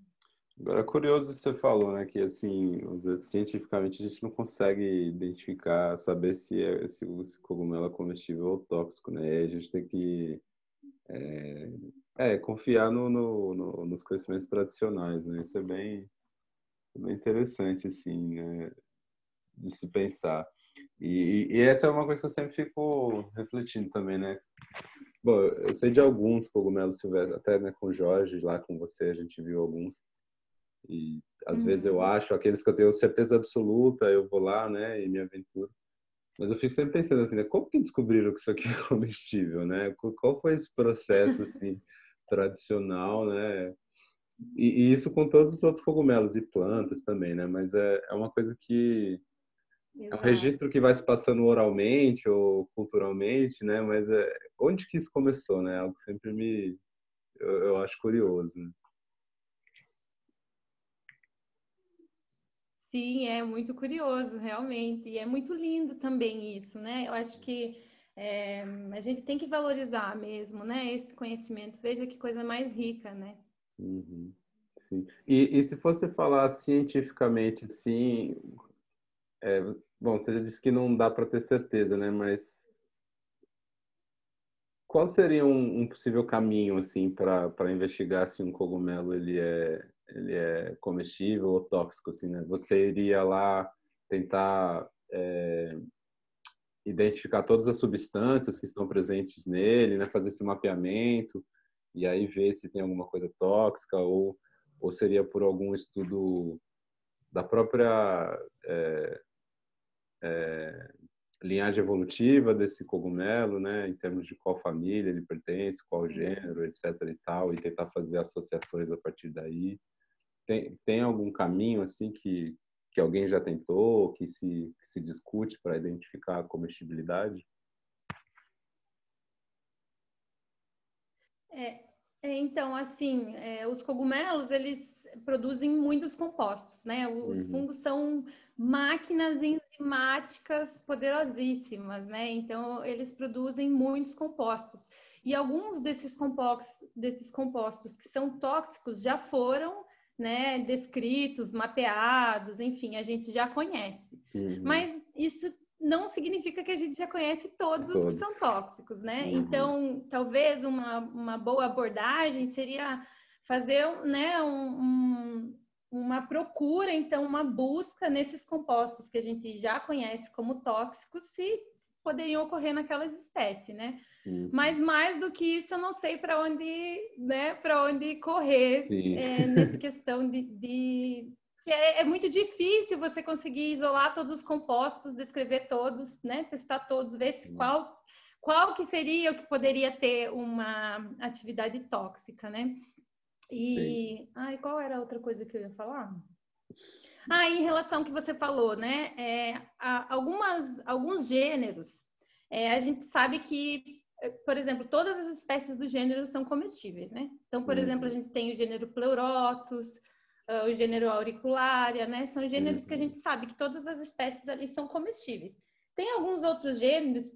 Agora, 0.59 0.79
é 0.79 0.83
curioso 0.83 1.33
você 1.33 1.53
falou, 1.53 1.91
né, 1.91 2.05
que 2.05 2.19
assim, 2.19 2.81
cientificamente 3.19 4.01
a 4.01 4.07
gente 4.07 4.23
não 4.23 4.31
consegue 4.31 5.07
identificar, 5.07 5.97
saber 5.97 6.33
se, 6.33 6.61
é, 6.63 6.87
se 6.87 7.03
o 7.03 7.23
cogumelo 7.41 7.87
é 7.87 7.89
comestível 7.89 8.47
ou 8.47 8.59
tóxico, 8.59 9.11
né? 9.11 9.41
E 9.41 9.43
a 9.43 9.47
gente 9.47 9.69
tem 9.69 9.85
que 9.85 10.41
é, 11.09 11.69
é 12.17 12.37
confiar 12.37 12.89
no, 12.89 13.09
no, 13.09 13.53
no, 13.53 13.85
nos 13.85 14.01
conhecimentos 14.01 14.47
tradicionais, 14.47 15.25
né? 15.25 15.41
Isso 15.41 15.57
é 15.57 15.61
bem, 15.61 16.09
bem 16.97 17.13
interessante, 17.13 17.87
assim, 17.87 18.35
né, 18.35 18.71
de 19.57 19.71
se 19.71 19.89
pensar. 19.89 20.47
E, 20.99 21.47
e, 21.49 21.61
essa 21.61 21.87
é 21.87 21.89
uma 21.89 22.05
coisa 22.05 22.21
que 22.21 22.25
eu 22.25 22.29
sempre 22.29 22.53
fico 22.53 23.29
refletindo 23.35 23.89
também, 23.89 24.17
né? 24.17 24.39
Bom, 25.21 25.41
eu 25.41 25.73
sei 25.73 25.91
de 25.91 25.99
alguns 25.99 26.47
cogumelos 26.47 26.99
silvestres, 26.99 27.35
até 27.37 27.59
né, 27.59 27.73
com 27.79 27.87
o 27.87 27.93
Jorge, 27.93 28.39
lá 28.39 28.59
com 28.59 28.77
você, 28.77 29.05
a 29.05 29.13
gente 29.13 29.41
viu 29.41 29.59
alguns 29.59 30.01
e 30.89 31.19
às 31.47 31.59
uhum. 31.59 31.65
vezes 31.65 31.85
eu 31.85 32.01
acho 32.01 32.33
aqueles 32.33 32.63
que 32.63 32.69
eu 32.69 32.75
tenho 32.75 32.93
certeza 32.93 33.35
absoluta, 33.35 34.05
eu 34.05 34.27
vou 34.27 34.39
lá, 34.39 34.69
né, 34.69 35.03
e 35.03 35.09
me 35.09 35.19
aventuro. 35.19 35.69
Mas 36.37 36.49
eu 36.49 36.57
fico 36.57 36.73
sempre 36.73 36.93
pensando 36.93 37.21
assim, 37.21 37.35
né, 37.35 37.43
como 37.43 37.69
que 37.69 37.79
descobriram 37.79 38.33
que 38.33 38.39
isso 38.39 38.51
aqui 38.51 38.63
é 38.67 38.87
comestível, 38.87 39.65
né? 39.65 39.93
Qual 40.17 40.39
foi 40.41 40.53
esse 40.53 40.73
processo 40.75 41.43
assim 41.43 41.79
tradicional, 42.29 43.25
né? 43.25 43.73
E, 44.57 44.67
e, 44.67 44.93
isso 44.93 45.09
com 45.11 45.29
todos 45.29 45.53
os 45.53 45.63
outros 45.63 45.83
cogumelos 45.83 46.35
e 46.35 46.41
plantas 46.41 47.01
também, 47.03 47.33
né? 47.33 47.45
Mas 47.45 47.73
é, 47.73 48.01
é 48.09 48.13
uma 48.13 48.29
coisa 48.29 48.55
que 48.59 49.17
Exato. 49.95 50.13
é 50.13 50.19
um 50.19 50.21
registro 50.21 50.69
que 50.69 50.81
vai 50.81 50.93
se 50.93 51.05
passando 51.05 51.45
oralmente 51.45 52.27
ou 52.27 52.69
culturalmente, 52.75 53.63
né? 53.63 53.81
Mas 53.81 54.09
é, 54.09 54.29
onde 54.59 54.85
que 54.87 54.97
isso 54.97 55.09
começou, 55.13 55.61
né? 55.61 55.75
É 55.75 55.79
algo 55.79 55.95
que 55.95 56.03
sempre 56.03 56.33
me 56.33 56.77
eu, 57.39 57.63
eu 57.63 57.77
acho 57.77 57.97
curioso. 57.99 58.59
Né? 58.59 58.69
Sim, 62.95 63.27
é 63.27 63.43
muito 63.43 63.73
curioso, 63.73 64.37
realmente. 64.37 65.09
E 65.09 65.17
é 65.17 65.25
muito 65.25 65.53
lindo 65.53 65.95
também 65.95 66.55
isso, 66.55 66.79
né? 66.79 67.03
Eu 67.09 67.11
acho 67.13 67.37
que 67.41 67.75
é, 68.15 68.63
a 68.93 69.01
gente 69.01 69.21
tem 69.23 69.37
que 69.37 69.47
valorizar 69.47 70.15
mesmo, 70.15 70.63
né? 70.63 70.93
Esse 70.93 71.13
conhecimento. 71.13 71.77
Veja 71.81 72.07
que 72.07 72.15
coisa 72.15 72.41
mais 72.41 72.73
rica, 72.73 73.13
né? 73.13 73.35
Uhum. 73.77 74.31
Sim. 74.87 75.05
E, 75.27 75.59
e, 75.59 75.63
se 75.63 75.75
fosse 75.75 76.07
falar 76.07 76.49
cientificamente, 76.49 77.67
sim, 77.67 78.37
é, 79.41 79.59
bom, 79.99 80.17
você 80.17 80.33
já 80.33 80.39
disse 80.39 80.61
que 80.61 80.71
não 80.71 80.95
dá 80.95 81.11
para 81.11 81.25
ter 81.25 81.41
certeza, 81.41 81.97
né? 81.97 82.09
Mas 82.09 82.65
qual 84.87 85.05
seria 85.05 85.45
um, 85.45 85.81
um 85.81 85.85
possível 85.85 86.25
caminho, 86.25 86.77
assim, 86.77 87.09
para 87.09 87.73
investigar 87.73 88.29
se 88.29 88.41
um 88.41 88.53
cogumelo 88.53 89.13
ele 89.13 89.37
é 89.37 89.85
ele 90.09 90.33
é 90.33 90.75
comestível 90.79 91.49
ou 91.49 91.61
tóxico, 91.61 92.09
assim, 92.09 92.27
né? 92.27 92.43
Você 92.47 92.89
iria 92.89 93.23
lá 93.23 93.69
tentar 94.09 94.87
é, 95.11 95.77
identificar 96.85 97.43
todas 97.43 97.67
as 97.67 97.79
substâncias 97.79 98.59
que 98.59 98.65
estão 98.65 98.87
presentes 98.87 99.45
nele, 99.45 99.97
né? 99.97 100.05
Fazer 100.05 100.27
esse 100.27 100.43
mapeamento 100.43 101.43
e 101.93 102.05
aí 102.05 102.27
ver 102.27 102.53
se 102.53 102.69
tem 102.69 102.81
alguma 102.81 103.05
coisa 103.05 103.31
tóxica 103.39 103.97
ou, 103.97 104.37
ou 104.79 104.91
seria 104.91 105.23
por 105.23 105.41
algum 105.41 105.73
estudo 105.73 106.59
da 107.31 107.43
própria 107.43 108.37
é, 108.65 109.21
é, 110.23 110.93
linhagem 111.43 111.83
evolutiva 111.83 112.53
desse 112.53 112.83
cogumelo, 112.85 113.59
né, 113.59 113.87
em 113.87 113.95
termos 113.95 114.25
de 114.25 114.35
qual 114.35 114.59
família 114.59 115.09
ele 115.09 115.21
pertence, 115.21 115.83
qual 115.89 116.09
gênero, 116.09 116.65
etc 116.65 116.83
e 117.07 117.15
tal, 117.23 117.53
e 117.53 117.57
tentar 117.57 117.87
fazer 117.87 118.17
associações 118.17 118.91
a 118.91 118.97
partir 118.97 119.29
daí. 119.29 119.79
Tem, 120.45 120.77
tem 120.85 121.01
algum 121.01 121.31
caminho 121.31 121.81
assim 121.81 122.11
que 122.11 122.55
que 122.91 123.01
alguém 123.01 123.27
já 123.27 123.41
tentou, 123.41 124.13
que 124.13 124.25
se 124.25 124.73
que 124.79 124.87
se 124.87 125.01
discute 125.01 125.59
para 125.61 125.75
identificar 125.75 126.39
a 126.39 126.43
comestibilidade? 126.43 127.45
É, 131.51 131.83
é, 132.21 132.37
então, 132.37 132.75
assim, 132.75 133.35
é, 133.35 133.67
os 133.67 133.81
cogumelos, 133.81 134.49
eles 134.49 135.07
produzem 135.23 135.69
muitos 135.69 136.15
compostos, 136.15 136.83
né? 136.83 137.07
Os 137.07 137.43
uhum. 137.43 137.51
fungos 137.51 137.75
são 137.75 138.25
máquinas 138.57 139.43
enzimáticas 139.43 140.81
poderosíssimas, 140.81 142.07
né? 142.07 142.31
Então, 142.31 142.83
eles 142.83 143.11
produzem 143.11 143.69
muitos 143.69 144.15
compostos. 144.15 144.89
E 145.23 145.35
alguns 145.35 145.79
desses 145.79 146.15
compostos, 146.15 146.89
desses 146.95 147.29
compostos 147.29 147.97
que 147.97 148.09
são 148.09 148.39
tóxicos 148.39 149.01
já 149.01 149.17
foram 149.17 149.85
né, 150.17 150.59
descritos, 150.59 151.51
mapeados, 151.51 152.59
enfim, 152.59 152.95
a 152.95 153.03
gente 153.03 153.31
já 153.31 153.47
conhece. 153.47 154.17
Uhum. 154.33 154.61
Mas 154.63 154.97
isso 155.15 155.53
não 155.79 156.07
significa 156.07 156.63
que 156.63 156.71
a 156.71 156.75
gente 156.75 156.97
já 156.97 157.07
conhece 157.07 157.49
todos, 157.57 157.89
todos. 157.89 158.05
os 158.05 158.13
que 158.13 158.19
são 158.19 158.39
tóxicos, 158.39 159.01
né? 159.01 159.25
Uhum. 159.25 159.37
Então, 159.37 160.05
talvez 160.09 160.63
uma, 160.63 160.99
uma 160.99 161.37
boa 161.37 161.65
abordagem 161.65 162.47
seria 162.47 163.01
fazer 163.43 163.85
né, 164.03 164.41
um, 164.41 164.69
um, 164.81 165.59
uma 165.91 166.21
procura, 166.21 166.93
então, 166.93 167.23
uma 167.23 167.43
busca 167.43 168.09
nesses 168.09 168.45
compostos 168.45 169.09
que 169.09 169.17
a 169.17 169.21
gente 169.21 169.59
já 169.59 169.79
conhece 169.79 170.31
como 170.31 170.61
tóxicos, 170.61 171.25
se 171.25 171.61
poderiam 172.05 172.43
ocorrer 172.43 172.71
naquelas 172.71 173.11
espécies, 173.11 173.75
né? 173.75 173.99
Uhum. 174.25 174.49
Mas 174.53 174.77
mais 174.77 175.19
do 175.19 175.31
que 175.31 175.57
isso, 175.57 175.73
eu 175.73 175.79
não 175.79 175.91
sei 175.91 176.17
para 176.17 176.39
onde, 176.39 176.99
né, 177.17 177.55
para 177.55 177.83
onde 177.83 178.15
correr 178.17 178.87
é, 179.17 179.47
nessa 179.47 179.77
questão 179.77 180.29
de, 180.29 180.43
de... 180.43 181.33
É, 181.65 182.01
é, 182.01 182.03
muito 182.03 182.29
difícil 182.29 182.99
você 182.99 183.23
conseguir 183.23 183.73
isolar 183.73 184.13
todos 184.13 184.31
os 184.31 184.43
compostos, 184.43 185.15
descrever 185.15 185.67
todos, 185.67 186.21
né, 186.23 186.43
testar 186.43 186.81
todos, 186.81 187.17
ver 187.17 187.33
se 187.33 187.55
qual 187.55 187.95
qual 188.39 188.75
que 188.75 188.85
seria 188.85 189.31
o 189.31 189.35
que 189.35 189.47
poderia 189.47 189.91
ter 189.91 190.31
uma 190.31 190.97
atividade 191.19 191.79
tóxica, 191.89 192.47
né? 192.47 192.75
E, 193.51 194.29
ai, 194.35 194.59
qual 194.59 194.79
era 194.79 194.97
a 194.97 194.99
outra 194.99 195.19
coisa 195.19 195.43
que 195.43 195.57
eu 195.57 195.61
ia 195.61 195.71
falar? 195.71 196.15
Ah, 197.29 197.49
em 197.49 197.63
relação 197.63 197.99
ao 197.99 198.05
que 198.05 198.11
você 198.11 198.33
falou, 198.33 198.75
né? 198.75 199.13
É, 199.17 199.61
algumas, 199.79 200.81
alguns 200.85 201.27
gêneros, 201.27 202.05
é, 202.49 202.73
a 202.73 202.79
gente 202.79 203.03
sabe 203.05 203.39
que, 203.39 204.01
por 204.45 204.57
exemplo, 204.57 204.87
todas 204.87 205.17
as 205.17 205.37
espécies 205.37 205.75
do 205.75 205.87
gênero 205.87 206.25
são 206.25 206.45
comestíveis, 206.45 207.11
né? 207.11 207.29
Então, 207.47 207.63
por 207.63 207.75
uhum. 207.75 207.81
exemplo, 207.81 208.05
a 208.05 208.09
gente 208.09 208.29
tem 208.29 208.51
o 208.51 208.55
gênero 208.55 208.87
Pleurotus, 208.87 209.95
uh, 210.49 210.69
o 210.69 210.73
gênero 210.73 211.09
Auricularia, 211.09 212.05
né? 212.07 212.25
São 212.27 212.47
gêneros 212.47 212.83
uhum. 212.83 212.87
que 212.87 212.93
a 212.93 212.97
uhum. 212.97 213.03
gente 213.03 213.19
sabe 213.19 213.47
que 213.47 213.57
todas 213.57 213.87
as 213.87 213.99
espécies 213.99 214.47
ali 214.47 214.67
são 214.67 214.87
comestíveis. 214.87 215.55
Tem 215.95 216.11
alguns 216.11 216.43
outros 216.43 216.77
gêneros, 216.77 217.31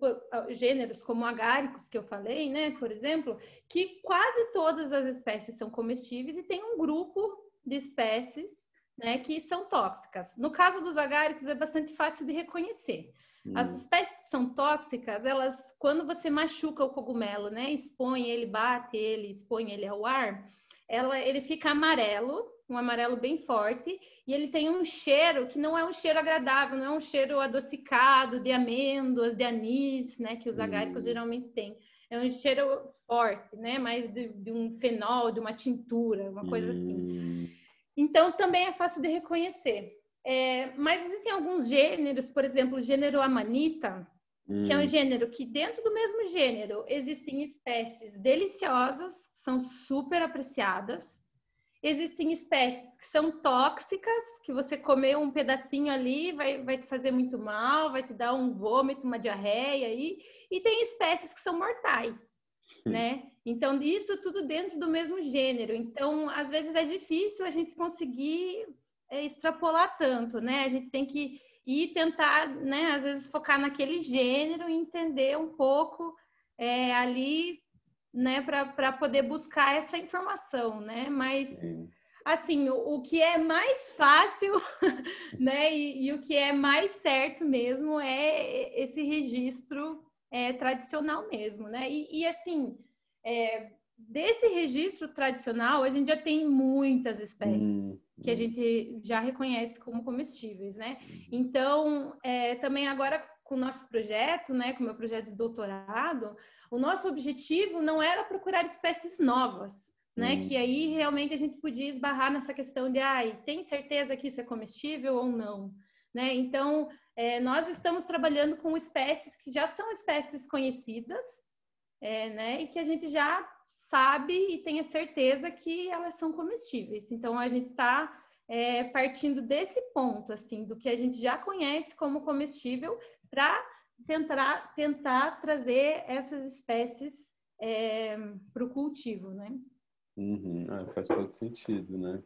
gêneros 0.49 1.01
como 1.01 1.25
agáricos 1.25 1.87
que 1.87 1.97
eu 1.97 2.03
falei, 2.03 2.49
né, 2.49 2.71
por 2.71 2.91
exemplo, 2.91 3.39
que 3.69 4.01
quase 4.01 4.51
todas 4.51 4.91
as 4.91 5.05
espécies 5.05 5.55
são 5.55 5.69
comestíveis 5.69 6.37
e 6.37 6.43
tem 6.43 6.61
um 6.61 6.77
grupo 6.77 7.41
de 7.65 7.77
espécies 7.77 8.68
né, 8.99 9.17
que 9.19 9.39
são 9.39 9.65
tóxicas. 9.65 10.35
No 10.37 10.51
caso 10.51 10.81
dos 10.81 10.97
agáricos, 10.97 11.47
é 11.47 11.55
bastante 11.55 11.93
fácil 11.93 12.25
de 12.25 12.33
reconhecer. 12.33 13.13
Hum. 13.45 13.53
As 13.55 13.69
espécies 13.69 14.23
que 14.23 14.29
são 14.29 14.49
tóxicas, 14.49 15.25
elas, 15.25 15.75
quando 15.79 16.05
você 16.05 16.29
machuca 16.29 16.83
o 16.83 16.89
cogumelo, 16.89 17.49
né, 17.49 17.71
expõe 17.71 18.29
ele, 18.29 18.45
bate 18.45 18.97
ele, 18.97 19.31
expõe 19.31 19.71
ele 19.71 19.87
ao 19.87 20.05
ar, 20.05 20.47
ela, 20.87 21.19
ele 21.19 21.41
fica 21.41 21.71
amarelo, 21.71 22.45
um 22.67 22.77
amarelo 22.77 23.15
bem 23.15 23.37
forte, 23.37 23.99
e 24.27 24.33
ele 24.33 24.49
tem 24.49 24.69
um 24.69 24.83
cheiro 24.83 25.47
que 25.47 25.57
não 25.57 25.77
é 25.77 25.85
um 25.85 25.93
cheiro 25.93 26.19
agradável, 26.19 26.77
não 26.77 26.85
é 26.85 26.91
um 26.91 27.01
cheiro 27.01 27.39
adocicado 27.39 28.39
de 28.39 28.51
amêndoas, 28.51 29.35
de 29.35 29.43
anis, 29.43 30.17
né, 30.17 30.35
que 30.35 30.49
os 30.49 30.59
agáricos 30.59 31.03
hum. 31.03 31.07
geralmente 31.07 31.47
têm. 31.49 31.77
É 32.11 32.19
um 32.19 32.29
cheiro 32.29 32.89
forte, 33.07 33.55
né, 33.55 33.77
mais 33.77 34.11
de, 34.11 34.29
de 34.29 34.51
um 34.51 34.71
fenol, 34.71 35.31
de 35.31 35.39
uma 35.39 35.53
tintura, 35.53 36.29
uma 36.29 36.45
coisa 36.47 36.71
assim. 36.71 36.95
hum. 36.95 37.43
assim. 37.45 37.58
Então, 37.99 38.31
também 38.31 38.65
é 38.65 38.71
fácil 38.71 39.01
de 39.01 39.09
reconhecer. 39.09 39.91
É, 40.25 40.71
mas 40.77 41.05
existem 41.05 41.33
alguns 41.33 41.67
gêneros, 41.67 42.29
por 42.29 42.45
exemplo, 42.45 42.77
o 42.77 42.81
gênero 42.81 43.21
Amanita, 43.21 44.07
hum. 44.47 44.63
que 44.63 44.71
é 44.71 44.77
um 44.77 44.83
hum. 44.83 44.85
gênero 44.85 45.29
que, 45.29 45.45
dentro 45.45 45.83
do 45.83 45.93
mesmo 45.93 46.29
gênero, 46.29 46.85
existem 46.87 47.43
espécies 47.43 48.17
deliciosas, 48.17 49.13
são 49.33 49.59
super 49.59 50.21
apreciadas. 50.21 51.19
Existem 51.83 52.31
espécies 52.31 52.97
que 52.97 53.05
são 53.05 53.41
tóxicas, 53.41 54.39
que 54.45 54.53
você 54.53 54.77
comer 54.77 55.17
um 55.17 55.29
pedacinho 55.29 55.91
ali 55.91 56.31
vai, 56.31 56.63
vai 56.63 56.77
te 56.77 56.85
fazer 56.85 57.11
muito 57.11 57.37
mal, 57.37 57.91
vai 57.91 58.03
te 58.03 58.13
dar 58.13 58.33
um 58.33 58.53
vômito, 58.53 59.03
uma 59.03 59.19
diarreia 59.19 59.87
aí. 59.87 60.19
E 60.49 60.61
tem 60.61 60.83
espécies 60.83 61.33
que 61.33 61.41
são 61.41 61.59
mortais 61.59 62.28
né? 62.89 63.23
Então, 63.45 63.81
isso 63.81 64.21
tudo 64.21 64.45
dentro 64.45 64.79
do 64.79 64.89
mesmo 64.89 65.21
gênero. 65.21 65.73
Então, 65.73 66.29
às 66.29 66.49
vezes 66.49 66.75
é 66.75 66.83
difícil 66.83 67.45
a 67.45 67.49
gente 67.49 67.73
conseguir 67.73 68.67
é, 69.09 69.25
extrapolar 69.25 69.97
tanto, 69.97 70.39
né? 70.39 70.63
A 70.65 70.67
gente 70.67 70.89
tem 70.89 71.05
que 71.05 71.41
ir 71.65 71.93
tentar, 71.93 72.47
né? 72.47 72.91
Às 72.91 73.03
vezes 73.03 73.31
focar 73.31 73.59
naquele 73.59 74.01
gênero 74.01 74.69
e 74.69 74.73
entender 74.73 75.37
um 75.37 75.49
pouco 75.49 76.15
é, 76.57 76.93
ali, 76.93 77.59
né? 78.13 78.41
Para 78.41 78.91
poder 78.93 79.23
buscar 79.23 79.75
essa 79.75 79.97
informação, 79.97 80.81
né? 80.81 81.09
Mas 81.09 81.49
Sim. 81.49 81.89
assim, 82.25 82.69
o, 82.69 82.95
o, 82.95 83.01
que 83.01 83.21
é 83.21 83.37
mais 83.37 83.91
fácil, 83.91 84.53
né? 85.39 85.75
E, 85.75 86.07
e, 86.07 86.13
o 86.13 86.21
que 86.21 86.35
é 86.35 86.53
mais 86.53 86.91
certo 86.91 87.45
mesmo 87.45 87.99
é 87.99 88.79
esse 88.79 89.01
registro 89.01 90.03
é, 90.31 90.53
tradicional 90.53 91.27
mesmo, 91.29 91.67
né? 91.67 91.89
E, 91.89 92.19
e 92.19 92.27
assim, 92.27 92.77
é, 93.25 93.71
desse 93.97 94.47
registro 94.47 95.07
tradicional, 95.09 95.83
a 95.83 95.89
gente 95.89 96.07
já 96.07 96.17
tem 96.17 96.47
muitas 96.47 97.19
espécies 97.19 97.99
hum, 97.99 98.01
que 98.21 98.29
a 98.29 98.33
hum. 98.33 98.37
gente 98.37 98.99
já 99.03 99.19
reconhece 99.19 99.79
como 99.79 100.03
comestíveis, 100.03 100.75
né? 100.77 100.97
Então, 101.31 102.17
é, 102.23 102.55
também 102.55 102.87
agora 102.87 103.25
com 103.43 103.55
o 103.55 103.59
nosso 103.59 103.89
projeto, 103.89 104.53
né, 104.53 104.73
com 104.73 104.83
o 104.83 104.85
meu 104.85 104.93
projeto 104.93 105.25
de 105.25 105.35
doutorado, 105.35 106.37
o 106.69 106.77
nosso 106.77 107.07
objetivo 107.07 107.81
não 107.81 107.99
era 107.99 108.23
procurar 108.23 108.63
espécies 108.63 109.19
novas, 109.19 109.91
né? 110.15 110.35
Hum. 110.35 110.47
Que 110.47 110.55
aí 110.55 110.93
realmente 110.93 111.33
a 111.33 111.37
gente 111.37 111.57
podia 111.57 111.89
esbarrar 111.89 112.31
nessa 112.31 112.53
questão 112.53 112.91
de, 112.91 112.99
ai, 112.99 113.41
tem 113.45 113.63
certeza 113.63 114.15
que 114.15 114.27
isso 114.27 114.39
é 114.39 114.43
comestível 114.43 115.15
ou 115.15 115.25
não? 115.25 115.73
Né? 116.13 116.33
Então, 116.35 116.89
é, 117.19 117.37
nós 117.41 117.67
estamos 117.67 118.05
trabalhando 118.05 118.55
com 118.55 118.77
espécies 118.77 119.35
que 119.35 119.51
já 119.51 119.67
são 119.67 119.91
espécies 119.91 120.47
conhecidas, 120.47 121.25
é, 121.99 122.29
né? 122.29 122.61
E 122.61 122.67
que 122.67 122.79
a 122.79 122.83
gente 122.85 123.09
já 123.09 123.45
sabe 123.69 124.33
e 124.33 124.59
tem 124.59 124.79
a 124.79 124.85
certeza 124.85 125.51
que 125.51 125.89
elas 125.89 126.13
são 126.13 126.31
comestíveis. 126.31 127.11
Então, 127.11 127.37
a 127.37 127.49
gente 127.49 127.71
está 127.71 128.23
é, 128.47 128.85
partindo 128.85 129.41
desse 129.41 129.81
ponto, 129.93 130.31
assim, 130.31 130.63
do 130.63 130.77
que 130.77 130.87
a 130.87 130.95
gente 130.95 131.19
já 131.19 131.37
conhece 131.37 131.93
como 131.93 132.21
comestível, 132.21 132.97
para 133.29 133.53
tentar, 134.07 134.73
tentar 134.73 135.41
trazer 135.41 136.05
essas 136.07 136.45
espécies 136.45 137.33
é, 137.59 138.15
para 138.53 138.63
o 138.63 138.69
cultivo, 138.69 139.31
né? 139.31 139.59
Uhum. 140.15 140.67
Ah, 140.69 140.85
faz 140.93 141.09
todo 141.09 141.29
sentido, 141.29 141.97
né? 141.97 142.23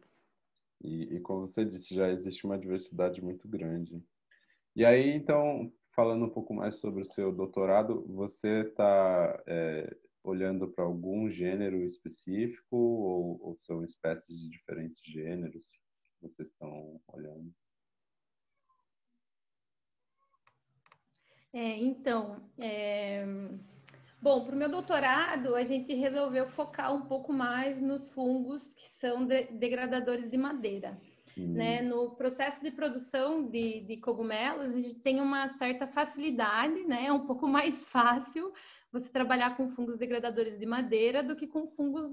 E, 0.84 1.16
e, 1.16 1.20
como 1.20 1.48
você 1.48 1.66
disse, 1.66 1.96
já 1.96 2.12
existe 2.12 2.46
uma 2.46 2.60
diversidade 2.60 3.24
muito 3.24 3.48
grande. 3.48 4.00
E 4.76 4.84
aí, 4.84 5.12
então, 5.12 5.72
falando 5.96 6.26
um 6.26 6.30
pouco 6.30 6.54
mais 6.54 6.78
sobre 6.78 7.04
o 7.04 7.06
seu 7.06 7.32
doutorado, 7.32 8.04
você 8.08 8.62
está 8.62 9.44
é, 9.46 9.96
olhando 10.24 10.68
para 10.68 10.84
algum 10.84 11.30
gênero 11.30 11.84
específico 11.84 12.76
ou, 12.76 13.40
ou, 13.42 13.56
são 13.56 13.84
espécies 13.84 14.36
de 14.36 14.50
diferentes 14.50 15.04
gêneros 15.06 15.64
que 16.20 16.28
vocês 16.28 16.50
estão 16.50 17.00
olhando? 17.08 17.54
É, 21.54 21.78
então, 21.78 22.42
é... 22.58 23.24
Bom, 24.20 24.46
para 24.46 24.56
o 24.56 24.58
meu 24.58 24.72
doutorado, 24.72 25.54
a 25.54 25.66
gente 25.66 25.94
resolveu 25.94 26.48
focar 26.48 26.96
um 26.96 27.06
pouco 27.06 27.34
mais 27.34 27.82
nos 27.82 28.10
fungos 28.10 28.74
que 28.74 28.90
são 28.90 29.28
de 29.28 29.44
degradadores 29.52 30.30
de 30.32 30.38
madeira. 30.38 30.98
Hum. 31.38 31.54
Né? 31.54 31.82
No 31.82 32.12
processo 32.12 32.63
de 32.63 32.72
produção 32.72 33.50
de, 33.50 33.82
de, 33.82 33.98
cogumelos, 33.98 34.72
a 34.72 34.76
gente 34.76 34.96
tem 34.96 35.19
uma 35.19 35.50
certa 35.50 35.88
facilidade, 35.88 36.84
né? 36.86 37.08
É 37.08 37.12
um 37.12 37.26
pouco 37.26 37.48
mais 37.48 37.88
fácil 37.89 38.54
você 38.91 39.10
trabalhar 39.10 39.58
com 39.58 39.69
fungos 39.69 39.98
degradadores 39.98 40.58
de 40.58 40.65
madeira 40.65 41.24
do 41.24 41.36
que 41.36 41.48
com 41.48 41.67
fungos 41.67 42.08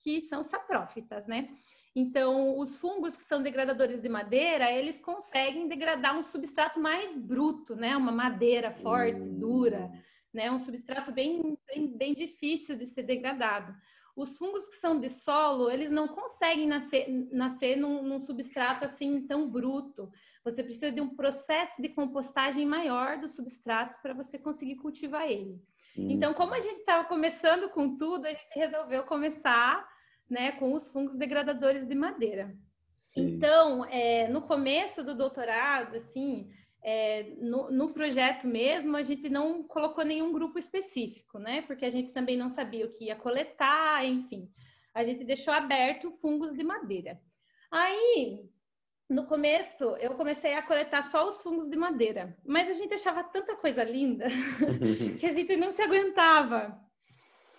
que 0.00 0.20
são 0.20 0.44
saprófitas, 0.44 1.26
né? 1.26 1.48
Então, 1.94 2.58
os 2.58 2.76
fungos 2.76 3.16
que 3.16 3.22
são 3.22 3.42
degradadores 3.42 4.02
de 4.02 4.08
madeira, 4.08 4.70
eles 4.70 5.02
conseguem 5.02 5.66
degradar 5.66 6.16
um 6.16 6.22
substrato 6.22 6.78
mais 6.78 7.18
bruto, 7.18 7.74
né? 7.74 7.96
Uma 7.96 8.12
madeira 8.12 8.70
forte, 8.70 9.22
hum. 9.22 9.38
dura, 9.38 9.90
né? 10.32 10.50
Um 10.50 10.58
substrato 10.58 11.10
bem, 11.10 11.56
bem, 11.66 11.88
bem 11.88 12.12
difícil 12.12 12.76
de 12.76 12.86
ser 12.86 13.04
degradado. 13.04 13.74
Os 14.16 14.38
fungos 14.38 14.66
que 14.66 14.76
são 14.76 14.98
de 14.98 15.10
solo, 15.10 15.70
eles 15.70 15.90
não 15.90 16.08
conseguem 16.08 16.66
nascer, 16.66 17.06
nascer 17.30 17.76
num, 17.76 18.02
num 18.02 18.18
substrato 18.18 18.86
assim 18.86 19.26
tão 19.26 19.46
bruto. 19.48 20.10
Você 20.42 20.64
precisa 20.64 20.90
de 20.90 21.02
um 21.02 21.14
processo 21.14 21.82
de 21.82 21.90
compostagem 21.90 22.64
maior 22.64 23.18
do 23.18 23.28
substrato 23.28 24.00
para 24.00 24.14
você 24.14 24.38
conseguir 24.38 24.76
cultivar 24.76 25.30
ele. 25.30 25.60
Hum. 25.98 26.08
Então, 26.10 26.32
como 26.32 26.54
a 26.54 26.60
gente 26.60 26.78
estava 26.78 27.06
começando 27.06 27.68
com 27.68 27.94
tudo, 27.94 28.24
a 28.24 28.30
gente 28.30 28.46
resolveu 28.54 29.04
começar 29.04 29.86
né, 30.30 30.52
com 30.52 30.72
os 30.72 30.88
fungos 30.88 31.14
degradadores 31.14 31.86
de 31.86 31.94
madeira. 31.94 32.56
Sim. 32.90 33.34
Então, 33.34 33.84
é, 33.84 34.28
no 34.28 34.40
começo 34.40 35.04
do 35.04 35.14
doutorado, 35.14 35.96
assim, 35.96 36.50
é, 36.88 37.34
no, 37.40 37.68
no, 37.68 37.92
projeto 37.92 38.46
mesmo, 38.46 38.96
a 38.96 39.02
gente 39.02 39.28
não 39.28 39.64
colocou 39.64 40.04
nenhum 40.04 40.32
grupo 40.32 40.56
específico, 40.56 41.36
né? 41.36 41.62
Porque 41.62 41.84
a 41.84 41.90
gente 41.90 42.12
também 42.12 42.36
não 42.36 42.48
sabia 42.48 42.86
o 42.86 42.92
que 42.92 43.06
ia 43.06 43.16
coletar, 43.16 44.04
enfim. 44.06 44.48
A 44.94 45.02
gente 45.02 45.24
deixou 45.24 45.52
aberto 45.52 46.12
fungos 46.22 46.52
de 46.52 46.62
madeira. 46.62 47.20
Aí, 47.72 48.48
no 49.10 49.26
começo, 49.26 49.96
eu 49.96 50.14
comecei 50.14 50.54
a 50.54 50.62
coletar 50.62 51.02
só 51.02 51.26
os 51.26 51.40
fungos 51.40 51.68
de 51.68 51.76
madeira, 51.76 52.38
mas 52.46 52.70
a 52.70 52.74
gente 52.74 52.94
achava 52.94 53.24
tanta 53.24 53.56
coisa 53.56 53.82
linda 53.82 54.28
que 55.18 55.26
a 55.26 55.30
gente 55.30 55.56
não 55.56 55.72
se 55.72 55.82
aguentava. 55.82 56.80